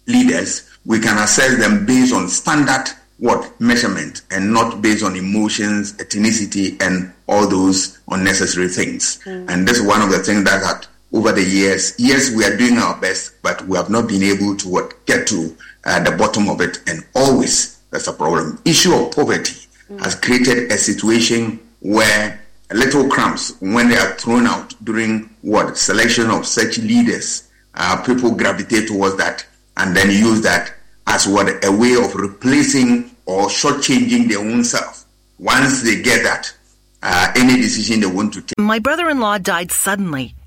leaders, 0.08 0.70
we 0.86 1.00
can 1.00 1.18
assess 1.18 1.58
them 1.58 1.86
based 1.86 2.14
on 2.14 2.30
standard 2.30 2.86
what 3.18 3.60
measurement 3.60 4.22
and 4.32 4.54
not 4.54 4.82
based 4.82 5.04
on 5.04 5.16
emotions, 5.16 5.94
ethnicity, 5.94 6.82
and 6.82 7.14
all 7.28 7.48
those 7.48 8.00
unnecessary 8.10 8.70
things. 8.70 9.20
And 9.50 9.68
this 9.68 9.80
is 9.80 9.86
one 9.86 10.02
of 10.02 10.10
the 10.10 10.20
things 10.20 10.46
that 10.46 10.88
over 11.14 11.32
the 11.32 11.44
years. 11.44 11.96
Yes, 11.98 12.34
we 12.36 12.46
are 12.46 12.56
doing 12.56 12.78
our 12.78 13.00
best, 13.00 13.42
but 13.42 13.62
we 13.68 13.78
have 13.78 13.90
not 13.90 14.08
been 14.08 14.24
able 14.24 14.56
to 14.58 14.70
what, 14.70 15.06
get 15.06 15.28
to 15.28 15.56
uh, 15.86 16.04
the 16.04 16.16
bottom 16.18 16.50
of 16.50 16.62
it, 16.62 16.80
and 16.88 17.06
always 17.16 17.80
that's 17.92 18.08
a 18.08 18.14
problem. 18.14 18.60
Issue 18.66 18.94
of 18.94 19.12
poverty 19.16 19.68
has 20.00 20.16
created 20.16 20.72
a 20.72 20.78
situation 20.78 21.60
where 21.80 22.40
little 22.72 23.08
crumbs, 23.10 23.56
when 23.60 23.90
they 23.90 23.98
are 23.98 24.14
thrown 24.16 24.46
out 24.46 24.74
during 24.84 25.30
what 25.42 25.78
selection 25.78 26.30
of 26.30 26.46
such 26.46 26.78
leaders, 26.78 27.50
uh, 27.74 28.02
people 28.06 28.32
gravitate 28.36 28.88
towards 28.88 29.18
that 29.18 29.46
and 29.78 29.96
then 29.96 30.12
use 30.12 30.42
that 30.42 30.74
as 31.08 31.28
what 31.28 31.48
a 31.66 31.72
way 31.72 31.96
of 31.96 32.14
replacing 32.14 33.10
or 33.26 33.48
shortchanging 33.48 34.28
their 34.28 34.40
own 34.40 34.64
self. 34.64 35.06
Once 35.40 35.82
they 35.82 36.02
get 36.02 36.24
that, 36.24 36.54
uh, 37.02 37.32
any 37.36 37.56
decision 37.56 38.02
they 38.02 38.06
want 38.08 38.34
to 38.34 38.42
take. 38.42 38.60
My 38.60 38.78
brother 38.78 39.10
in 39.10 39.20
law 39.20 39.38
died 39.38 39.72
suddenly, 39.72 40.36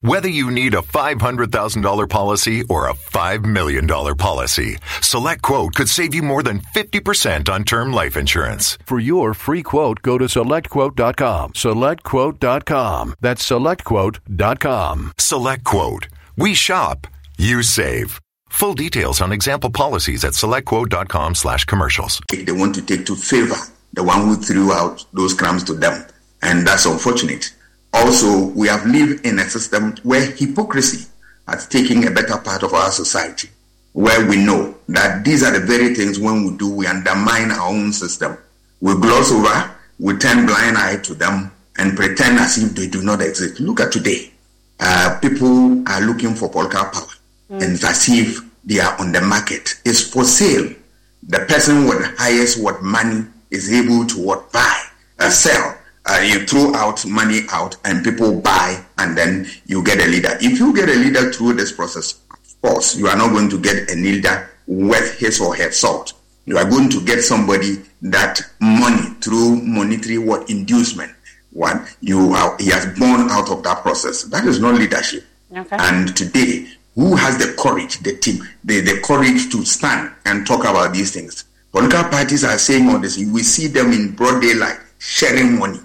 Whether 0.00 0.28
you 0.28 0.52
need 0.52 0.74
a 0.74 0.80
$500,000 0.82 2.08
policy 2.08 2.62
or 2.68 2.88
a 2.88 2.94
$5 2.94 3.44
million 3.44 3.88
policy, 3.88 4.76
Select 5.02 5.42
Quote 5.42 5.74
could 5.74 5.88
save 5.88 6.14
you 6.14 6.22
more 6.22 6.44
than 6.44 6.60
50% 6.60 7.48
on 7.48 7.64
term 7.64 7.92
life 7.92 8.16
insurance. 8.16 8.78
For 8.86 9.00
your 9.00 9.34
free 9.34 9.64
quote, 9.64 10.00
go 10.02 10.16
to 10.16 10.26
selectquote.com. 10.26 11.52
Selectquote.com. 11.54 13.14
That's 13.20 13.50
selectquote.com. 13.50 15.12
Select 15.18 15.64
Quote. 15.64 16.08
We 16.36 16.54
shop, 16.54 17.08
you 17.36 17.64
save. 17.64 18.20
Full 18.50 18.74
details 18.74 19.20
on 19.20 19.32
example 19.32 19.70
policies 19.70 20.24
at 20.24 20.34
selectquote.com 20.34 21.34
slash 21.34 21.64
commercials. 21.64 22.20
They 22.30 22.52
want 22.52 22.76
to 22.76 22.82
take 22.82 23.04
to 23.06 23.16
favor 23.16 23.56
the 23.94 24.04
one 24.04 24.28
who 24.28 24.36
threw 24.36 24.72
out 24.72 25.04
those 25.12 25.34
crumbs 25.34 25.64
to 25.64 25.74
them. 25.74 26.06
And 26.40 26.64
that's 26.64 26.86
unfortunate. 26.86 27.50
Also, 27.92 28.46
we 28.48 28.68
have 28.68 28.84
lived 28.86 29.24
in 29.24 29.38
a 29.38 29.48
system 29.48 29.94
where 30.02 30.30
hypocrisy 30.32 31.08
has 31.46 31.66
taken 31.66 32.06
a 32.06 32.10
better 32.10 32.38
part 32.38 32.62
of 32.62 32.74
our 32.74 32.90
society, 32.90 33.48
where 33.92 34.26
we 34.28 34.36
know 34.36 34.74
that 34.88 35.24
these 35.24 35.42
are 35.42 35.58
the 35.58 35.64
very 35.64 35.94
things 35.94 36.18
when 36.18 36.44
we 36.44 36.56
do, 36.56 36.72
we 36.72 36.86
undermine 36.86 37.50
our 37.50 37.68
own 37.68 37.92
system. 37.92 38.36
We 38.80 38.94
gloss 38.94 39.32
over, 39.32 39.74
we 39.98 40.16
turn 40.18 40.46
blind 40.46 40.76
eye 40.76 40.98
to 40.98 41.14
them 41.14 41.50
and 41.78 41.96
pretend 41.96 42.38
as 42.38 42.62
if 42.62 42.74
they 42.74 42.88
do 42.88 43.02
not 43.02 43.22
exist. 43.22 43.60
Look 43.60 43.80
at 43.80 43.92
today. 43.92 44.32
Uh, 44.78 45.18
people 45.20 45.88
are 45.88 46.00
looking 46.02 46.34
for 46.34 46.48
political 46.48 46.84
power 46.84 47.08
mm. 47.50 47.62
and 47.62 47.72
as 47.82 48.08
if 48.08 48.40
they 48.64 48.78
are 48.80 49.00
on 49.00 49.12
the 49.12 49.20
market. 49.20 49.74
It's 49.84 50.02
for 50.02 50.24
sale. 50.24 50.72
The 51.26 51.40
person 51.40 51.86
with 51.86 51.98
the 51.98 52.14
highest 52.16 52.62
what 52.62 52.82
money 52.82 53.24
is 53.50 53.72
able 53.72 54.06
to 54.06 54.20
what 54.20 54.52
buy, 54.52 54.82
uh, 55.18 55.30
sell 55.30 55.77
uh, 56.08 56.20
you 56.20 56.46
throw 56.46 56.74
out 56.74 57.04
money 57.06 57.40
out 57.50 57.76
and 57.84 58.02
people 58.02 58.40
buy 58.40 58.82
and 58.98 59.16
then 59.16 59.46
you 59.66 59.82
get 59.84 60.00
a 60.00 60.06
leader. 60.06 60.36
If 60.40 60.58
you 60.58 60.74
get 60.74 60.88
a 60.88 60.94
leader 60.94 61.30
through 61.32 61.54
this 61.54 61.70
process, 61.70 62.20
of 62.30 62.60
course, 62.62 62.96
you 62.96 63.06
are 63.08 63.16
not 63.16 63.32
going 63.32 63.50
to 63.50 63.60
get 63.60 63.90
a 63.90 63.94
leader 63.94 64.50
worth 64.66 65.18
his 65.18 65.40
or 65.40 65.54
her 65.54 65.70
salt. 65.70 66.14
You 66.46 66.56
are 66.56 66.68
going 66.68 66.88
to 66.90 67.04
get 67.04 67.20
somebody 67.22 67.82
that 68.02 68.40
money 68.60 69.14
through 69.20 69.56
monetary 69.62 70.18
what 70.18 70.48
inducement. 70.48 71.12
One, 71.52 71.86
you 72.00 72.32
are, 72.32 72.56
he 72.58 72.70
has 72.70 72.86
born 72.98 73.28
out 73.30 73.50
of 73.50 73.62
that 73.64 73.82
process. 73.82 74.22
That 74.24 74.46
is 74.46 74.60
not 74.60 74.76
leadership. 74.76 75.24
Okay. 75.54 75.76
And 75.78 76.16
today, 76.16 76.68
who 76.94 77.16
has 77.16 77.36
the 77.36 77.54
courage, 77.58 77.98
the 77.98 78.16
team, 78.16 78.42
the, 78.64 78.80
the 78.80 79.00
courage 79.04 79.50
to 79.52 79.64
stand 79.64 80.12
and 80.24 80.46
talk 80.46 80.60
about 80.60 80.94
these 80.94 81.12
things? 81.12 81.44
Political 81.72 82.04
parties 82.04 82.44
are 82.44 82.58
saying 82.58 82.88
all 82.88 82.98
this. 82.98 83.18
We 83.18 83.42
see 83.42 83.66
them 83.66 83.92
in 83.92 84.12
broad 84.12 84.40
daylight 84.40 84.78
sharing 84.98 85.58
money 85.58 85.80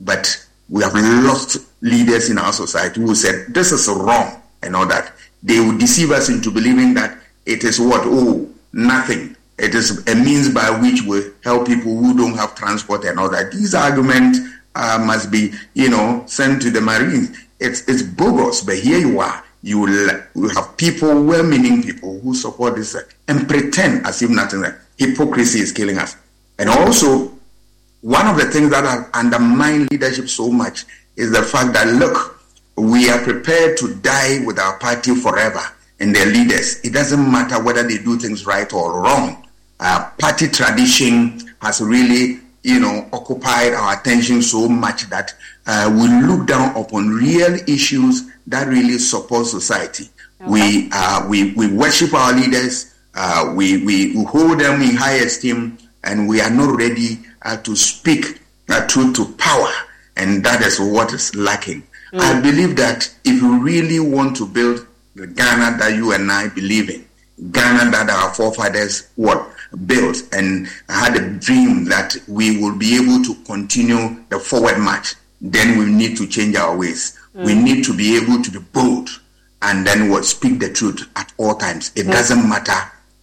but 0.00 0.46
we 0.68 0.82
have 0.82 0.94
lost 0.94 1.58
leaders 1.80 2.30
in 2.30 2.38
our 2.38 2.52
society 2.52 3.00
who 3.00 3.14
said 3.14 3.46
this 3.54 3.72
is 3.72 3.88
wrong 3.88 4.40
and 4.62 4.76
all 4.76 4.86
that. 4.86 5.12
They 5.42 5.60
would 5.60 5.78
deceive 5.78 6.10
us 6.10 6.28
into 6.28 6.50
believing 6.50 6.94
that 6.94 7.18
it 7.46 7.64
is 7.64 7.80
what? 7.80 8.02
Oh, 8.04 8.48
nothing. 8.72 9.36
It 9.58 9.74
is 9.74 10.06
a 10.06 10.14
means 10.14 10.52
by 10.52 10.70
which 10.70 11.02
we 11.02 11.22
help 11.42 11.66
people 11.66 11.94
who 11.96 12.16
don't 12.16 12.36
have 12.36 12.54
transport 12.54 13.04
and 13.04 13.18
all 13.18 13.30
that. 13.30 13.52
These 13.52 13.74
arguments 13.74 14.38
uh, 14.74 15.02
must 15.04 15.30
be, 15.30 15.52
you 15.74 15.90
know, 15.90 16.22
sent 16.26 16.62
to 16.62 16.70
the 16.70 16.80
Marines. 16.80 17.36
It's, 17.58 17.86
it's 17.88 18.02
bogus, 18.02 18.62
but 18.62 18.78
here 18.78 18.98
you 18.98 19.20
are. 19.20 19.44
You 19.62 19.80
will, 19.80 20.50
have 20.54 20.76
people, 20.78 21.22
well-meaning 21.24 21.82
people 21.82 22.20
who 22.20 22.34
support 22.34 22.76
this 22.76 22.96
and 23.28 23.46
pretend 23.46 24.06
as 24.06 24.22
if 24.22 24.30
nothing. 24.30 24.64
Hypocrisy 24.96 25.60
is 25.60 25.72
killing 25.72 25.98
us. 25.98 26.16
And 26.58 26.70
also, 26.70 27.32
one 28.02 28.26
of 28.26 28.36
the 28.36 28.46
things 28.46 28.70
that 28.70 28.84
have 28.84 29.10
undermined 29.12 29.90
leadership 29.90 30.28
so 30.28 30.50
much 30.50 30.84
is 31.16 31.30
the 31.32 31.42
fact 31.42 31.72
that 31.74 31.86
look, 31.88 32.40
we 32.76 33.10
are 33.10 33.22
prepared 33.22 33.76
to 33.78 33.94
die 33.96 34.44
with 34.44 34.58
our 34.58 34.78
party 34.78 35.14
forever 35.14 35.60
and 35.98 36.14
their 36.14 36.26
leaders. 36.26 36.80
It 36.82 36.94
doesn't 36.94 37.30
matter 37.30 37.62
whether 37.62 37.82
they 37.82 37.98
do 37.98 38.18
things 38.18 38.46
right 38.46 38.72
or 38.72 39.02
wrong. 39.02 39.46
Uh, 39.78 40.10
party 40.18 40.48
tradition 40.48 41.40
has 41.60 41.80
really, 41.82 42.40
you 42.62 42.80
know, 42.80 43.06
occupied 43.12 43.74
our 43.74 43.98
attention 43.98 44.40
so 44.40 44.66
much 44.68 45.08
that 45.10 45.34
uh, 45.66 45.90
we 45.92 46.08
look 46.26 46.46
down 46.46 46.74
upon 46.76 47.08
real 47.08 47.54
issues 47.68 48.30
that 48.46 48.66
really 48.66 48.96
support 48.98 49.46
society. 49.46 50.08
Okay. 50.40 50.50
We, 50.50 50.88
uh, 50.92 51.26
we, 51.28 51.52
we 51.52 51.68
worship 51.68 52.14
our 52.14 52.32
leaders, 52.32 52.94
uh, 53.14 53.52
we, 53.54 53.84
we, 53.84 54.16
we 54.16 54.24
hold 54.24 54.60
them 54.60 54.80
in 54.80 54.96
high 54.96 55.16
esteem, 55.16 55.76
and 56.02 56.26
we 56.26 56.40
are 56.40 56.50
not 56.50 56.76
ready 56.76 57.18
uh, 57.42 57.56
to 57.58 57.76
speak 57.76 58.40
uh, 58.68 58.86
truth 58.86 59.16
to 59.16 59.26
power, 59.34 59.70
and 60.16 60.44
that 60.44 60.62
is 60.62 60.78
what 60.80 61.12
is 61.12 61.34
lacking. 61.34 61.82
Mm. 62.12 62.20
I 62.20 62.40
believe 62.40 62.76
that 62.76 63.12
if 63.24 63.40
you 63.40 63.58
really 63.60 64.00
want 64.00 64.36
to 64.36 64.46
build 64.46 64.86
the 65.14 65.26
Ghana 65.26 65.78
that 65.78 65.94
you 65.94 66.12
and 66.12 66.30
I 66.30 66.48
believe 66.48 66.90
in, 66.90 67.04
Ghana 67.52 67.90
that 67.90 68.10
our 68.10 68.34
forefathers 68.34 69.08
what 69.16 69.48
built 69.86 70.22
and 70.32 70.68
had 70.88 71.16
a 71.16 71.30
dream 71.38 71.84
that 71.86 72.16
we 72.28 72.60
will 72.60 72.76
be 72.76 72.96
able 72.96 73.22
to 73.24 73.34
continue 73.44 74.22
the 74.28 74.38
forward 74.38 74.78
march, 74.78 75.14
then 75.40 75.78
we 75.78 75.86
need 75.86 76.16
to 76.16 76.26
change 76.26 76.56
our 76.56 76.76
ways. 76.76 77.18
Mm. 77.34 77.44
We 77.44 77.54
need 77.54 77.84
to 77.84 77.96
be 77.96 78.16
able 78.16 78.42
to 78.42 78.50
be 78.50 78.58
bold 78.58 79.08
and 79.62 79.86
then 79.86 80.10
what 80.10 80.24
speak 80.24 80.58
the 80.58 80.72
truth 80.72 81.08
at 81.16 81.32
all 81.36 81.54
times. 81.54 81.92
It 81.94 82.06
mm. 82.06 82.12
doesn't 82.12 82.48
matter 82.48 82.74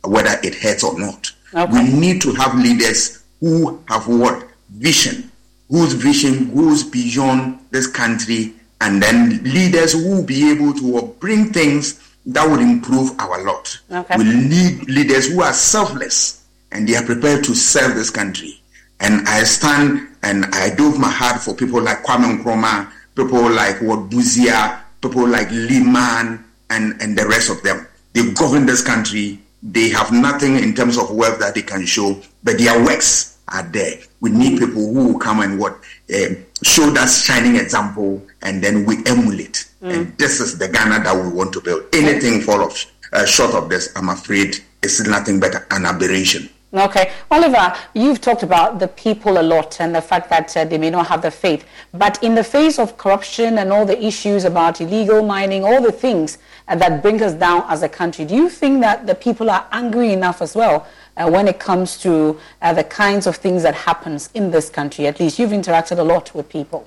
whether 0.04 0.40
it 0.44 0.56
hurts 0.56 0.84
or 0.84 0.98
not. 1.00 1.32
Okay. 1.54 1.72
We 1.72 1.92
need 1.94 2.22
to 2.22 2.34
have 2.34 2.56
leaders 2.56 3.24
who 3.40 3.82
have 3.88 4.08
what 4.08 4.48
vision, 4.70 5.32
whose 5.70 5.94
vision 5.94 6.54
goes 6.56 6.84
beyond 6.84 7.60
this 7.72 7.88
country, 7.88 8.54
and 8.82 9.02
then 9.02 9.44
leaders 9.44 9.94
who 9.94 10.10
will 10.10 10.24
be 10.24 10.52
able 10.52 10.74
to 10.74 11.16
bring 11.20 11.52
things 11.52 12.04
that 12.28 12.48
would 12.48 12.60
improve 12.60 13.18
our 13.20 13.44
lot. 13.44 13.80
Okay. 13.92 14.18
We 14.18 14.24
need 14.26 14.90
leaders 14.90 15.32
who 15.32 15.42
are 15.42 15.54
selfless 15.54 16.46
and 16.72 16.88
they 16.88 16.96
are 16.96 17.06
prepared 17.06 17.44
to 17.46 17.56
serve 17.56 17.96
this 17.96 18.10
country. 18.10 18.62
And 19.00 19.28
I 19.28 19.44
stand 19.44 20.08
and 20.24 20.46
I 20.54 20.76
do 20.76 20.94
my 20.98 21.10
heart 21.10 21.42
for 21.42 21.56
people 21.56 21.82
like 21.82 22.04
Kwame 22.04 22.38
Nkrumah, 22.38 22.92
people 23.16 23.50
like 23.50 23.82
what 23.82 24.10
Busia, 24.10 24.82
people 25.02 25.28
like 25.28 25.48
Limann, 25.50 26.44
and, 26.70 27.02
and 27.02 27.18
the 27.18 27.26
rest 27.28 27.50
of 27.50 27.64
them. 27.64 27.88
They 28.14 28.32
govern 28.34 28.66
this 28.66 28.84
country 28.84 29.40
they 29.64 29.90
have 29.90 30.12
nothing 30.12 30.58
in 30.58 30.74
terms 30.74 30.98
of 30.98 31.12
wealth 31.12 31.40
that 31.40 31.56
they 31.56 31.62
can 31.62 31.86
show, 31.86 32.22
but 32.44 32.58
their 32.58 32.84
works 32.84 33.40
are 33.50 33.64
there. 33.64 34.00
We 34.20 34.30
need 34.30 34.60
people 34.60 34.94
who 34.94 35.14
will 35.14 35.20
come 35.20 35.42
and 35.42 35.60
what 35.60 35.80
uh, 36.14 36.36
show 36.64 36.90
that 36.92 37.10
shining 37.10 37.56
example, 37.56 38.22
and 38.42 38.64
then 38.64 38.86
we 38.86 38.98
emulate. 39.06 39.68
Mm. 39.82 39.94
And 39.94 40.18
this 40.18 40.40
is 40.40 40.58
the 40.58 40.68
Ghana 40.68 41.04
that 41.04 41.16
we 41.16 41.30
want 41.30 41.54
to 41.54 41.62
build. 41.62 41.84
Anything 41.94 42.42
fall 42.42 42.62
of, 42.62 42.86
uh, 43.14 43.26
short 43.26 43.54
of 43.54 43.70
this, 43.70 43.90
I'm 43.96 44.10
afraid, 44.10 44.58
is 44.84 45.00
nothing 45.08 45.40
but 45.40 45.56
an 45.72 45.86
aberration. 45.86 46.50
Okay. 46.74 47.12
Oliver, 47.32 47.74
you've 47.94 48.20
talked 48.20 48.44
about 48.44 48.78
the 48.80 48.90
people 48.90 49.40
a 49.40 49.42
lot 49.42 49.80
and 49.80 49.96
the 49.96 50.02
fact 50.02 50.30
that 50.30 50.56
uh, 50.58 50.66
they 50.66 50.78
may 50.78 50.90
not 50.90 51.08
have 51.08 51.22
the 51.22 51.32
faith. 51.32 51.66
But 51.94 52.22
in 52.22 52.36
the 52.36 52.44
face 52.44 52.78
of 52.78 52.98
corruption 52.98 53.58
and 53.58 53.72
all 53.72 53.86
the 53.86 54.04
issues 54.04 54.44
about 54.44 54.82
illegal 54.82 55.24
mining, 55.24 55.64
all 55.64 55.82
the 55.82 55.94
things 55.94 56.38
uh, 56.68 56.76
that 56.76 57.02
bring 57.02 57.22
us 57.22 57.34
down 57.34 57.64
as 57.70 57.84
a 57.84 57.90
country, 57.90 58.26
do 58.26 58.36
you 58.36 58.50
think 58.50 58.82
that 58.82 59.08
the 59.08 59.16
people 59.16 59.50
are 59.50 59.66
angry 59.72 60.12
enough 60.12 60.42
as 60.42 60.56
well 60.56 60.86
uh, 61.16 61.30
when 61.30 61.48
it 61.48 61.58
comes 61.58 61.98
to 62.00 62.38
uh, 62.62 62.74
the 62.74 62.84
kinds 62.84 63.28
of 63.28 63.38
things 63.38 63.64
that 63.64 63.74
happens 63.74 64.30
in 64.34 64.52
this 64.52 64.70
country? 64.70 65.08
At 65.08 65.22
least 65.22 65.40
you've 65.40 65.52
interacted 65.52 66.00
a 66.00 66.04
lot 66.04 66.36
with 66.36 66.50
people. 66.50 66.86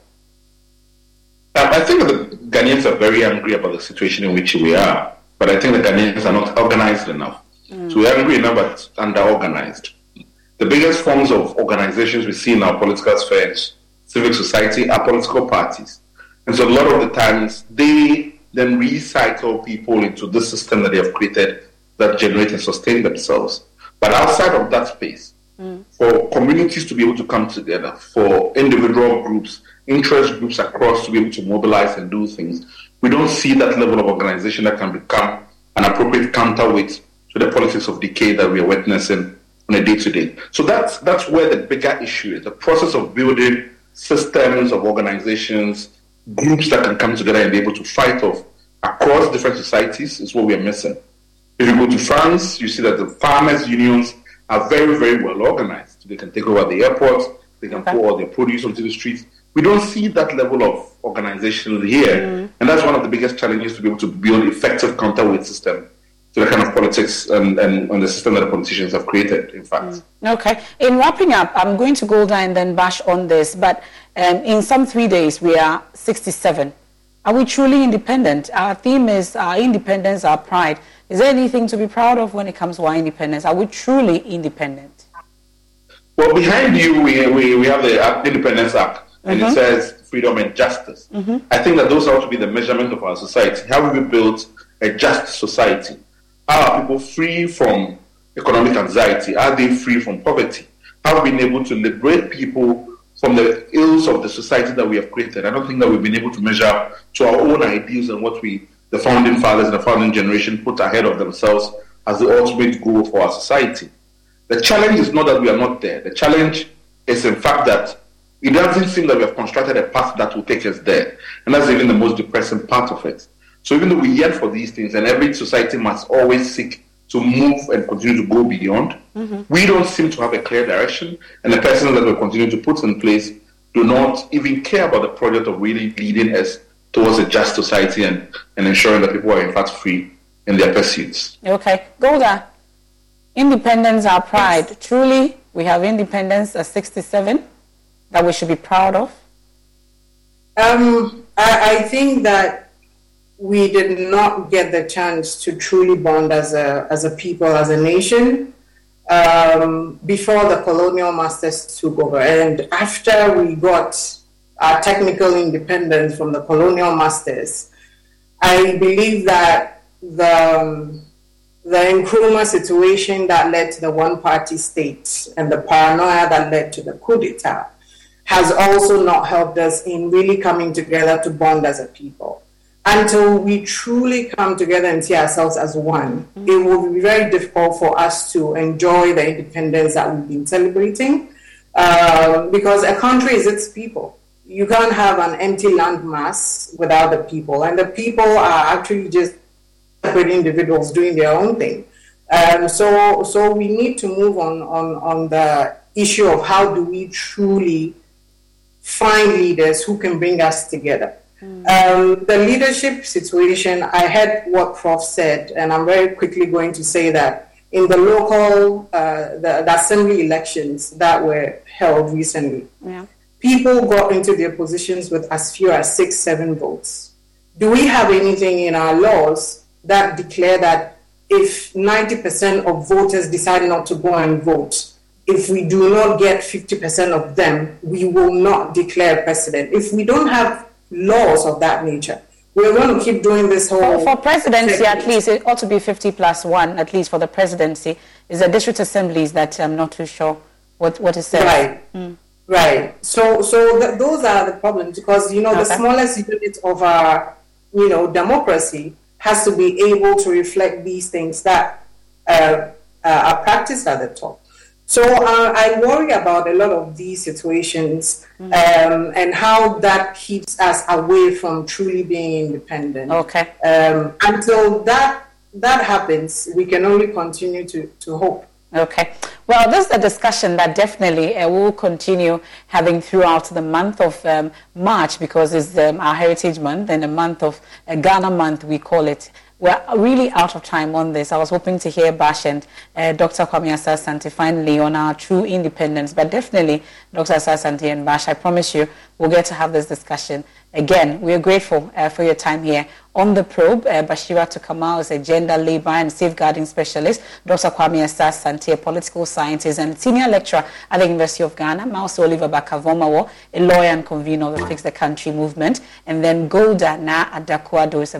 Um, 1.54 1.68
I 1.68 1.80
think 1.80 2.06
the 2.06 2.36
Ghanaians 2.50 2.84
are 2.84 2.96
very 2.96 3.24
angry 3.24 3.54
about 3.54 3.72
the 3.72 3.80
situation 3.80 4.24
in 4.26 4.34
which 4.34 4.54
we 4.54 4.76
are. 4.76 5.14
But 5.38 5.48
I 5.48 5.58
think 5.58 5.74
the 5.74 5.82
Ghanaians 5.82 6.26
are 6.26 6.32
not 6.32 6.58
organized 6.58 7.08
enough. 7.08 7.42
So 7.70 8.00
we're 8.00 8.18
angry 8.18 8.36
enough, 8.36 8.56
but 8.56 8.88
under-organized. 8.98 9.90
The 10.58 10.66
biggest 10.66 11.02
forms 11.02 11.30
of 11.30 11.56
organizations 11.56 12.26
we 12.26 12.32
see 12.32 12.52
in 12.52 12.62
our 12.64 12.76
political 12.76 13.16
spheres, 13.16 13.74
civic 14.06 14.34
society, 14.34 14.90
are 14.90 15.04
political 15.04 15.48
parties. 15.48 16.00
And 16.46 16.56
so 16.56 16.68
a 16.68 16.70
lot 16.70 16.92
of 16.92 17.00
the 17.00 17.14
times, 17.14 17.64
they 17.70 18.34
then 18.52 18.80
recycle 18.80 19.64
people 19.64 20.02
into 20.02 20.26
the 20.26 20.40
system 20.40 20.82
that 20.82 20.90
they 20.90 20.98
have 20.98 21.14
created 21.14 21.62
that 21.98 22.18
generate 22.18 22.50
and 22.50 22.60
sustain 22.60 23.04
themselves. 23.04 23.64
But 24.00 24.12
outside 24.14 24.60
of 24.60 24.68
that 24.72 24.88
space, 24.88 25.34
mm. 25.60 25.84
for 25.92 26.28
communities 26.30 26.86
to 26.86 26.94
be 26.94 27.04
able 27.04 27.16
to 27.18 27.24
come 27.24 27.46
together, 27.46 27.92
for 27.92 28.52
individual 28.56 29.22
groups, 29.22 29.60
interest 29.86 30.40
groups 30.40 30.58
across 30.58 31.06
to 31.06 31.12
be 31.12 31.20
able 31.20 31.30
to 31.30 31.42
mobilize 31.42 31.96
and 31.96 32.10
do 32.10 32.26
things, 32.26 32.66
we 33.00 33.10
don't 33.10 33.28
see 33.28 33.54
that 33.54 33.78
level 33.78 34.00
of 34.00 34.06
organization 34.06 34.64
that 34.64 34.78
can 34.78 34.90
become 34.90 35.44
an 35.76 35.84
appropriate 35.84 36.32
counterweight 36.32 37.00
to 37.32 37.38
the 37.38 37.50
politics 37.50 37.88
of 37.88 38.00
decay 38.00 38.34
that 38.34 38.50
we 38.50 38.60
are 38.60 38.66
witnessing 38.66 39.36
on 39.68 39.74
a 39.76 39.84
day 39.84 39.96
to 39.96 40.10
day. 40.10 40.36
So 40.50 40.62
that's 40.62 40.98
that's 40.98 41.28
where 41.28 41.54
the 41.54 41.66
bigger 41.66 41.98
issue 42.02 42.36
is: 42.36 42.44
the 42.44 42.50
process 42.50 42.94
of 42.94 43.14
building 43.14 43.70
systems 43.92 44.72
of 44.72 44.84
organizations, 44.84 45.88
groups 46.34 46.70
that 46.70 46.84
can 46.84 46.96
come 46.96 47.16
together 47.16 47.40
and 47.40 47.52
be 47.52 47.58
able 47.58 47.74
to 47.74 47.84
fight 47.84 48.22
off 48.22 48.44
across 48.82 49.30
different 49.32 49.56
societies 49.56 50.20
is 50.20 50.34
what 50.34 50.46
we 50.46 50.54
are 50.54 50.62
missing. 50.62 50.96
If 51.58 51.68
you 51.68 51.74
go 51.74 51.86
to 51.86 51.98
France, 51.98 52.60
you 52.60 52.68
see 52.68 52.82
that 52.82 52.96
the 52.96 53.06
farmers' 53.06 53.68
unions 53.68 54.14
are 54.48 54.68
very, 54.68 54.98
very 54.98 55.22
well 55.22 55.42
organized. 55.42 56.08
They 56.08 56.16
can 56.16 56.32
take 56.32 56.46
over 56.46 56.64
the 56.64 56.82
airports, 56.82 57.26
they 57.60 57.68
can 57.68 57.82
okay. 57.82 57.92
pour 57.92 58.10
all 58.10 58.16
their 58.16 58.26
produce 58.26 58.64
onto 58.64 58.82
the 58.82 58.90
streets. 58.90 59.24
We 59.52 59.62
don't 59.62 59.82
see 59.82 60.08
that 60.08 60.34
level 60.36 60.62
of 60.62 60.90
organization 61.04 61.86
here, 61.86 62.16
mm. 62.16 62.50
and 62.60 62.68
that's 62.68 62.84
one 62.84 62.94
of 62.94 63.02
the 63.02 63.08
biggest 63.08 63.36
challenges 63.36 63.76
to 63.76 63.82
be 63.82 63.88
able 63.88 63.98
to 63.98 64.06
build 64.06 64.44
effective 64.44 64.96
counterweight 64.96 65.44
system 65.44 65.88
to 66.34 66.40
the 66.40 66.46
kind 66.46 66.62
of 66.62 66.72
politics 66.74 67.28
and, 67.28 67.58
and, 67.58 67.90
and 67.90 68.02
the 68.02 68.08
system 68.08 68.34
that 68.34 68.40
the 68.40 68.50
politicians 68.50 68.92
have 68.92 69.06
created, 69.06 69.50
in 69.50 69.64
fact. 69.64 70.02
Mm. 70.22 70.34
Okay. 70.34 70.62
In 70.78 70.96
wrapping 70.96 71.32
up, 71.32 71.50
I'm 71.54 71.76
going 71.76 71.94
to 71.96 72.06
go 72.06 72.26
down 72.26 72.44
and 72.44 72.56
then 72.56 72.74
bash 72.74 73.00
on 73.02 73.26
this, 73.26 73.54
but 73.54 73.82
um, 74.16 74.36
in 74.36 74.62
some 74.62 74.86
three 74.86 75.08
days, 75.08 75.42
we 75.42 75.56
are 75.56 75.82
67. 75.94 76.72
Are 77.24 77.34
we 77.34 77.44
truly 77.44 77.82
independent? 77.82 78.48
Our 78.54 78.74
theme 78.74 79.08
is 79.08 79.36
our 79.36 79.58
independence, 79.58 80.24
our 80.24 80.38
pride. 80.38 80.78
Is 81.08 81.18
there 81.18 81.28
anything 81.28 81.66
to 81.66 81.76
be 81.76 81.86
proud 81.86 82.18
of 82.18 82.32
when 82.32 82.46
it 82.46 82.54
comes 82.54 82.76
to 82.76 82.84
our 82.84 82.94
independence? 82.94 83.44
Are 83.44 83.54
we 83.54 83.66
truly 83.66 84.18
independent? 84.18 85.06
Well, 86.16 86.34
behind 86.34 86.76
you, 86.76 87.02
we, 87.02 87.26
we, 87.26 87.56
we 87.56 87.66
have 87.66 87.82
the 87.82 88.22
Independence 88.24 88.74
Arch, 88.74 88.98
and 89.24 89.40
mm-hmm. 89.40 89.50
it 89.50 89.54
says 89.54 90.08
freedom 90.08 90.38
and 90.38 90.54
justice. 90.54 91.08
Mm-hmm. 91.12 91.38
I 91.50 91.58
think 91.58 91.76
that 91.76 91.88
those 91.88 92.06
ought 92.08 92.20
to 92.20 92.28
be 92.28 92.36
the 92.36 92.46
measurement 92.46 92.92
of 92.92 93.02
our 93.02 93.16
society. 93.16 93.66
How 93.68 93.82
have 93.82 93.94
we 93.94 94.00
built 94.00 94.46
a 94.80 94.92
just 94.92 95.38
society? 95.38 95.96
Are 96.50 96.80
people 96.80 96.98
free 96.98 97.46
from 97.46 97.96
economic 98.36 98.76
anxiety? 98.76 99.36
Are 99.36 99.54
they 99.54 99.72
free 99.72 100.00
from 100.00 100.20
poverty? 100.20 100.66
Have 101.04 101.22
we 101.22 101.30
been 101.30 101.38
able 101.38 101.64
to 101.64 101.76
liberate 101.76 102.32
people 102.32 102.96
from 103.20 103.36
the 103.36 103.68
ills 103.72 104.08
of 104.08 104.24
the 104.24 104.28
society 104.28 104.72
that 104.72 104.88
we 104.88 104.96
have 104.96 105.12
created? 105.12 105.46
I 105.46 105.50
don't 105.50 105.68
think 105.68 105.78
that 105.78 105.88
we've 105.88 106.02
been 106.02 106.16
able 106.16 106.32
to 106.32 106.40
measure 106.40 106.90
to 107.14 107.24
our 107.28 107.40
own 107.40 107.62
ideals 107.62 108.08
and 108.08 108.20
what 108.20 108.42
we, 108.42 108.66
the 108.90 108.98
founding 108.98 109.40
fathers 109.40 109.66
and 109.66 109.74
the 109.74 109.80
founding 109.80 110.12
generation, 110.12 110.64
put 110.64 110.80
ahead 110.80 111.04
of 111.04 111.20
themselves 111.20 111.70
as 112.08 112.18
the 112.18 112.40
ultimate 112.40 112.82
goal 112.82 113.04
for 113.04 113.20
our 113.20 113.30
society. 113.30 113.88
The 114.48 114.60
challenge 114.60 114.98
is 114.98 115.12
not 115.12 115.26
that 115.26 115.40
we 115.40 115.50
are 115.50 115.56
not 115.56 115.80
there. 115.80 116.00
The 116.00 116.12
challenge 116.12 116.66
is, 117.06 117.24
in 117.26 117.36
fact, 117.36 117.64
that 117.66 117.96
it 118.42 118.50
doesn't 118.50 118.88
seem 118.88 119.06
that 119.06 119.18
we 119.18 119.22
have 119.22 119.36
constructed 119.36 119.76
a 119.76 119.84
path 119.84 120.16
that 120.16 120.34
will 120.34 120.42
take 120.42 120.66
us 120.66 120.80
there. 120.80 121.16
And 121.46 121.54
that's 121.54 121.70
even 121.70 121.86
the 121.86 121.94
most 121.94 122.16
depressing 122.16 122.66
part 122.66 122.90
of 122.90 123.06
it. 123.06 123.28
So 123.62 123.74
even 123.74 123.88
though 123.88 123.98
we 123.98 124.10
yearn 124.10 124.32
for 124.32 124.50
these 124.50 124.70
things, 124.70 124.94
and 124.94 125.06
every 125.06 125.32
society 125.34 125.76
must 125.76 126.08
always 126.08 126.54
seek 126.54 126.84
to 127.10 127.22
move 127.22 127.68
and 127.68 127.86
continue 127.88 128.22
to 128.22 128.26
go 128.26 128.44
beyond, 128.44 128.96
mm-hmm. 129.14 129.42
we 129.52 129.66
don't 129.66 129.86
seem 129.86 130.10
to 130.10 130.20
have 130.22 130.32
a 130.32 130.38
clear 130.38 130.66
direction, 130.66 131.18
and 131.44 131.52
the 131.52 131.60
persons 131.60 131.92
that 131.92 132.04
we 132.04 132.14
continue 132.14 132.50
to 132.50 132.56
put 132.56 132.82
in 132.82 133.00
place 133.00 133.32
do 133.74 133.84
not 133.84 134.26
even 134.32 134.62
care 134.62 134.88
about 134.88 135.02
the 135.02 135.08
project 135.08 135.46
of 135.46 135.60
really 135.60 135.90
leading 135.92 136.34
us 136.34 136.58
towards 136.92 137.18
a 137.18 137.28
just 137.28 137.54
society 137.54 138.04
and, 138.04 138.28
and 138.56 138.66
ensuring 138.66 139.00
that 139.02 139.12
people 139.12 139.30
are 139.32 139.46
in 139.46 139.52
fact 139.52 139.70
free 139.70 140.12
in 140.46 140.56
their 140.56 140.72
pursuits. 140.72 141.38
Okay, 141.44 141.86
Golda, 142.00 142.46
independence, 143.36 144.04
our 144.06 144.22
pride. 144.22 144.80
Truly, 144.80 145.36
we 145.52 145.64
have 145.64 145.84
independence 145.84 146.56
at 146.56 146.66
67 146.66 147.44
that 148.10 148.24
we 148.24 148.32
should 148.32 148.48
be 148.48 148.56
proud 148.56 148.96
of. 148.96 149.10
Um, 150.56 151.24
I, 151.36 151.76
I 151.76 151.82
think 151.82 152.24
that 152.24 152.69
we 153.40 153.72
did 153.72 153.98
not 154.10 154.50
get 154.50 154.70
the 154.70 154.84
chance 154.84 155.42
to 155.42 155.56
truly 155.56 155.96
bond 155.96 156.30
as 156.30 156.52
a 156.52 156.86
as 156.90 157.04
a 157.04 157.10
people, 157.10 157.48
as 157.48 157.70
a 157.70 157.76
nation, 157.76 158.52
um, 159.08 159.98
before 160.04 160.46
the 160.48 160.62
colonial 160.62 161.10
masters 161.10 161.78
took 161.80 161.98
over, 161.98 162.20
and 162.20 162.68
after 162.70 163.42
we 163.42 163.54
got 163.54 163.96
our 164.58 164.82
technical 164.82 165.34
independence 165.36 166.18
from 166.18 166.32
the 166.32 166.42
colonial 166.42 166.94
masters, 166.94 167.70
I 168.42 168.76
believe 168.76 169.24
that 169.24 169.82
the 170.02 170.60
um, 170.60 171.06
the 171.64 171.78
Nkrumah 171.78 172.44
situation 172.44 173.26
that 173.28 173.50
led 173.50 173.72
to 173.72 173.80
the 173.80 173.90
one-party 173.90 174.58
state 174.58 175.28
and 175.38 175.50
the 175.50 175.62
paranoia 175.62 176.28
that 176.28 176.50
led 176.52 176.74
to 176.74 176.82
the 176.82 176.94
coup 176.94 177.18
d'état 177.18 177.68
has 178.24 178.52
also 178.52 179.02
not 179.02 179.28
helped 179.28 179.56
us 179.58 179.86
in 179.86 180.10
really 180.10 180.36
coming 180.36 180.72
together 180.72 181.22
to 181.22 181.30
bond 181.30 181.64
as 181.64 181.80
a 181.80 181.86
people 181.86 182.42
until 182.86 183.38
we 183.38 183.64
truly 183.64 184.24
come 184.24 184.56
together 184.56 184.88
and 184.88 185.04
see 185.04 185.14
ourselves 185.14 185.56
as 185.56 185.76
one, 185.76 186.24
mm-hmm. 186.24 186.48
it 186.48 186.64
will 186.64 186.92
be 186.92 187.00
very 187.00 187.30
difficult 187.30 187.78
for 187.78 187.98
us 187.98 188.32
to 188.32 188.54
enjoy 188.54 189.12
the 189.14 189.36
independence 189.36 189.94
that 189.94 190.14
we've 190.14 190.28
been 190.28 190.46
celebrating 190.46 191.28
uh, 191.74 192.46
because 192.48 192.82
a 192.82 192.96
country 192.96 193.34
is 193.34 193.46
its 193.46 193.68
people. 193.68 194.18
You 194.46 194.66
can't 194.66 194.92
have 194.92 195.18
an 195.18 195.40
empty 195.40 195.68
landmass 195.68 196.76
without 196.78 197.10
the 197.10 197.18
people, 197.18 197.64
and 197.64 197.78
the 197.78 197.86
people 197.86 198.24
are 198.24 198.76
actually 198.76 199.08
just 199.08 199.34
separate 200.04 200.30
individuals 200.30 200.90
doing 200.90 201.14
their 201.14 201.30
own 201.30 201.56
thing. 201.56 201.84
Um, 202.30 202.68
so, 202.68 203.22
so 203.22 203.52
we 203.52 203.68
need 203.68 203.98
to 203.98 204.08
move 204.08 204.38
on, 204.38 204.62
on, 204.62 204.94
on 204.96 205.28
the 205.28 205.76
issue 205.94 206.26
of 206.26 206.46
how 206.46 206.74
do 206.74 206.84
we 206.84 207.08
truly 207.08 207.94
find 208.80 209.32
leaders 209.32 209.82
who 209.82 209.98
can 209.98 210.18
bring 210.18 210.40
us 210.40 210.68
together. 210.68 211.16
Mm. 211.40 211.66
Um, 211.66 212.24
the 212.26 212.38
leadership 212.38 213.06
situation, 213.06 213.82
I 213.82 214.08
heard 214.08 214.44
what 214.46 214.76
Prof 214.76 215.02
said, 215.02 215.52
and 215.52 215.72
I'm 215.72 215.86
very 215.86 216.14
quickly 216.14 216.46
going 216.46 216.72
to 216.72 216.84
say 216.84 217.10
that 217.10 217.54
in 217.72 217.86
the 217.88 217.96
local, 217.96 218.88
uh, 218.92 219.36
the, 219.36 219.62
the, 219.64 219.74
assembly 219.74 220.26
elections 220.26 220.90
that 220.92 221.22
were 221.24 221.60
held 221.72 222.12
recently, 222.12 222.66
yeah. 222.84 223.06
people 223.38 223.86
got 223.86 224.12
into 224.12 224.34
their 224.36 224.52
positions 224.52 225.10
with 225.10 225.30
as 225.32 225.56
few 225.56 225.70
as 225.70 225.96
six, 225.96 226.16
seven 226.16 226.56
votes. 226.56 227.12
Do 227.58 227.70
we 227.70 227.86
have 227.86 228.12
anything 228.12 228.60
in 228.60 228.74
our 228.74 229.00
laws 229.00 229.64
that 229.84 230.16
declare 230.16 230.58
that 230.58 230.98
if 231.28 231.72
90% 231.74 232.64
of 232.64 232.88
voters 232.88 233.30
decide 233.30 233.66
not 233.68 233.86
to 233.86 233.94
go 233.94 234.14
and 234.16 234.42
vote, 234.42 234.92
if 235.26 235.48
we 235.48 235.64
do 235.64 235.88
not 235.90 236.18
get 236.18 236.40
50% 236.40 237.12
of 237.12 237.36
them, 237.36 237.78
we 237.82 238.04
will 238.04 238.32
not 238.32 238.74
declare 238.74 239.22
president. 239.22 239.72
If 239.72 239.92
we 239.92 240.04
don't 240.04 240.26
have 240.26 240.69
laws 240.90 241.46
of 241.46 241.60
that 241.60 241.84
nature. 241.84 242.20
We're 242.54 242.74
going 242.74 242.98
to 242.98 243.04
keep 243.04 243.22
doing 243.22 243.48
this 243.48 243.70
whole. 243.70 243.80
Well, 243.80 244.00
for 244.00 244.16
presidency, 244.20 244.84
at 244.84 245.06
least, 245.06 245.28
it 245.28 245.46
ought 245.46 245.58
to 245.58 245.66
be 245.66 245.78
50 245.78 246.12
plus 246.12 246.44
one, 246.44 246.78
at 246.78 246.92
least 246.92 247.10
for 247.10 247.18
the 247.18 247.28
presidency. 247.28 247.96
Is 248.28 248.40
the 248.40 248.48
district 248.48 248.80
assemblies 248.80 249.32
that 249.32 249.58
I'm 249.60 249.76
not 249.76 249.92
too 249.92 250.06
sure 250.06 250.40
what, 250.78 250.98
what 250.98 251.16
is 251.16 251.26
said. 251.26 251.44
Right. 251.44 251.92
Mm. 251.94 252.16
Right. 252.46 253.04
So, 253.04 253.42
so 253.42 253.78
th- 253.78 253.98
those 253.98 254.24
are 254.24 254.50
the 254.50 254.56
problems 254.56 254.98
because, 254.98 255.32
you 255.32 255.42
know, 255.42 255.50
okay. 255.50 255.60
the 255.60 255.76
smallest 255.76 256.28
unit 256.28 256.58
of 256.64 256.82
our, 256.82 257.36
you 257.72 257.88
know, 257.88 258.10
democracy 258.10 258.94
has 259.18 259.44
to 259.44 259.56
be 259.56 259.80
able 259.82 260.16
to 260.16 260.30
reflect 260.30 260.84
these 260.84 261.10
things 261.10 261.42
that 261.42 261.86
uh, 262.26 262.70
uh, 263.04 263.34
are 263.34 263.42
practiced 263.44 263.86
at 263.86 264.00
the 264.00 264.14
top. 264.14 264.39
So 264.90 265.04
uh, 265.04 265.52
I 265.56 265.78
worry 265.78 266.10
about 266.10 266.48
a 266.48 266.52
lot 266.52 266.70
of 266.72 266.96
these 266.96 267.22
situations 267.22 268.26
mm-hmm. 268.40 268.52
um, 268.52 269.12
and 269.14 269.32
how 269.32 269.78
that 269.78 270.16
keeps 270.16 270.58
us 270.58 270.82
away 270.88 271.36
from 271.36 271.64
truly 271.64 272.02
being 272.02 272.46
independent. 272.46 273.12
Okay. 273.12 273.52
Um, 273.62 274.14
until 274.20 274.82
that 274.82 275.28
that 275.54 275.84
happens, 275.84 276.48
we 276.56 276.66
can 276.66 276.84
only 276.84 277.06
continue 277.06 277.64
to, 277.68 277.86
to 278.00 278.18
hope. 278.18 278.46
Okay. 278.74 279.12
Well, 279.46 279.70
this 279.70 279.86
is 279.86 279.92
a 279.92 279.98
discussion 279.98 280.56
that 280.56 280.74
definitely 280.74 281.36
uh, 281.36 281.48
will 281.48 281.72
continue 281.72 282.40
having 282.66 283.00
throughout 283.00 283.44
the 283.44 283.62
month 283.62 284.00
of 284.00 284.24
um, 284.26 284.50
March 284.74 285.20
because 285.20 285.54
it's 285.54 285.78
um, 285.78 286.00
our 286.00 286.16
Heritage 286.16 286.58
Month 286.58 286.90
and 286.90 287.04
a 287.04 287.08
month 287.08 287.44
of 287.44 287.60
uh, 287.86 287.94
Ghana 287.94 288.30
Month, 288.30 288.64
we 288.64 288.78
call 288.78 289.06
it 289.06 289.30
we're 289.60 289.78
really 289.94 290.30
out 290.30 290.56
of 290.56 290.62
time 290.62 290.94
on 290.94 291.12
this. 291.12 291.32
I 291.32 291.36
was 291.36 291.50
hoping 291.50 291.78
to 291.80 291.90
hear 291.90 292.12
Bash 292.12 292.46
and 292.46 292.66
uh, 292.96 293.12
Dr. 293.12 293.44
Kwame 293.44 293.68
Asah-Asante 293.68 294.32
finally 294.32 294.78
on 294.78 294.96
our 294.96 295.12
true 295.14 295.44
independence, 295.44 296.14
but 296.14 296.30
definitely 296.30 296.82
Dr. 297.12 297.34
Asah-Asante 297.34 297.82
and 297.82 298.04
Bash, 298.04 298.26
I 298.26 298.34
promise 298.34 298.74
you, 298.74 298.88
we'll 299.18 299.30
get 299.30 299.44
to 299.46 299.54
have 299.54 299.72
this 299.72 299.86
discussion 299.86 300.44
again. 300.72 301.20
We 301.20 301.34
are 301.34 301.38
grateful 301.38 301.92
uh, 301.94 302.08
for 302.08 302.22
your 302.22 302.34
time 302.34 302.62
here 302.64 302.86
on 303.14 303.34
the 303.34 303.44
probe. 303.44 303.86
Uh, 303.86 304.02
Bashiratu 304.02 304.64
Kamal 304.64 305.00
is 305.00 305.10
a 305.10 305.18
gender, 305.18 305.58
labor 305.58 305.90
and 305.90 306.10
safeguarding 306.10 306.64
specialist. 306.64 307.20
Dr. 307.44 307.70
Kwame 307.70 307.98
Asah-Asante, 308.04 308.72
a 308.72 308.76
political 308.78 309.26
scientist 309.26 309.78
and 309.78 309.98
senior 309.98 310.28
lecturer 310.28 310.64
at 310.90 310.98
the 310.98 311.06
University 311.06 311.42
of 311.42 311.54
Ghana. 311.56 311.84
Mawuse 311.84 312.18
Oliver 312.22 312.48
Barker-Vormawor, 312.48 313.28
a 313.52 313.60
lawyer 313.60 313.90
and 313.90 314.06
convener 314.06 314.46
of 314.46 314.58
the 314.58 314.66
Fix 314.66 314.82
the 314.82 314.92
Country 314.92 315.32
movement. 315.32 315.80
And 316.06 316.24
then 316.24 316.48
Golda 316.48 316.96
Na 316.96 317.26
Adakwado 317.26 317.94
is 317.94 318.02
a 318.02 318.06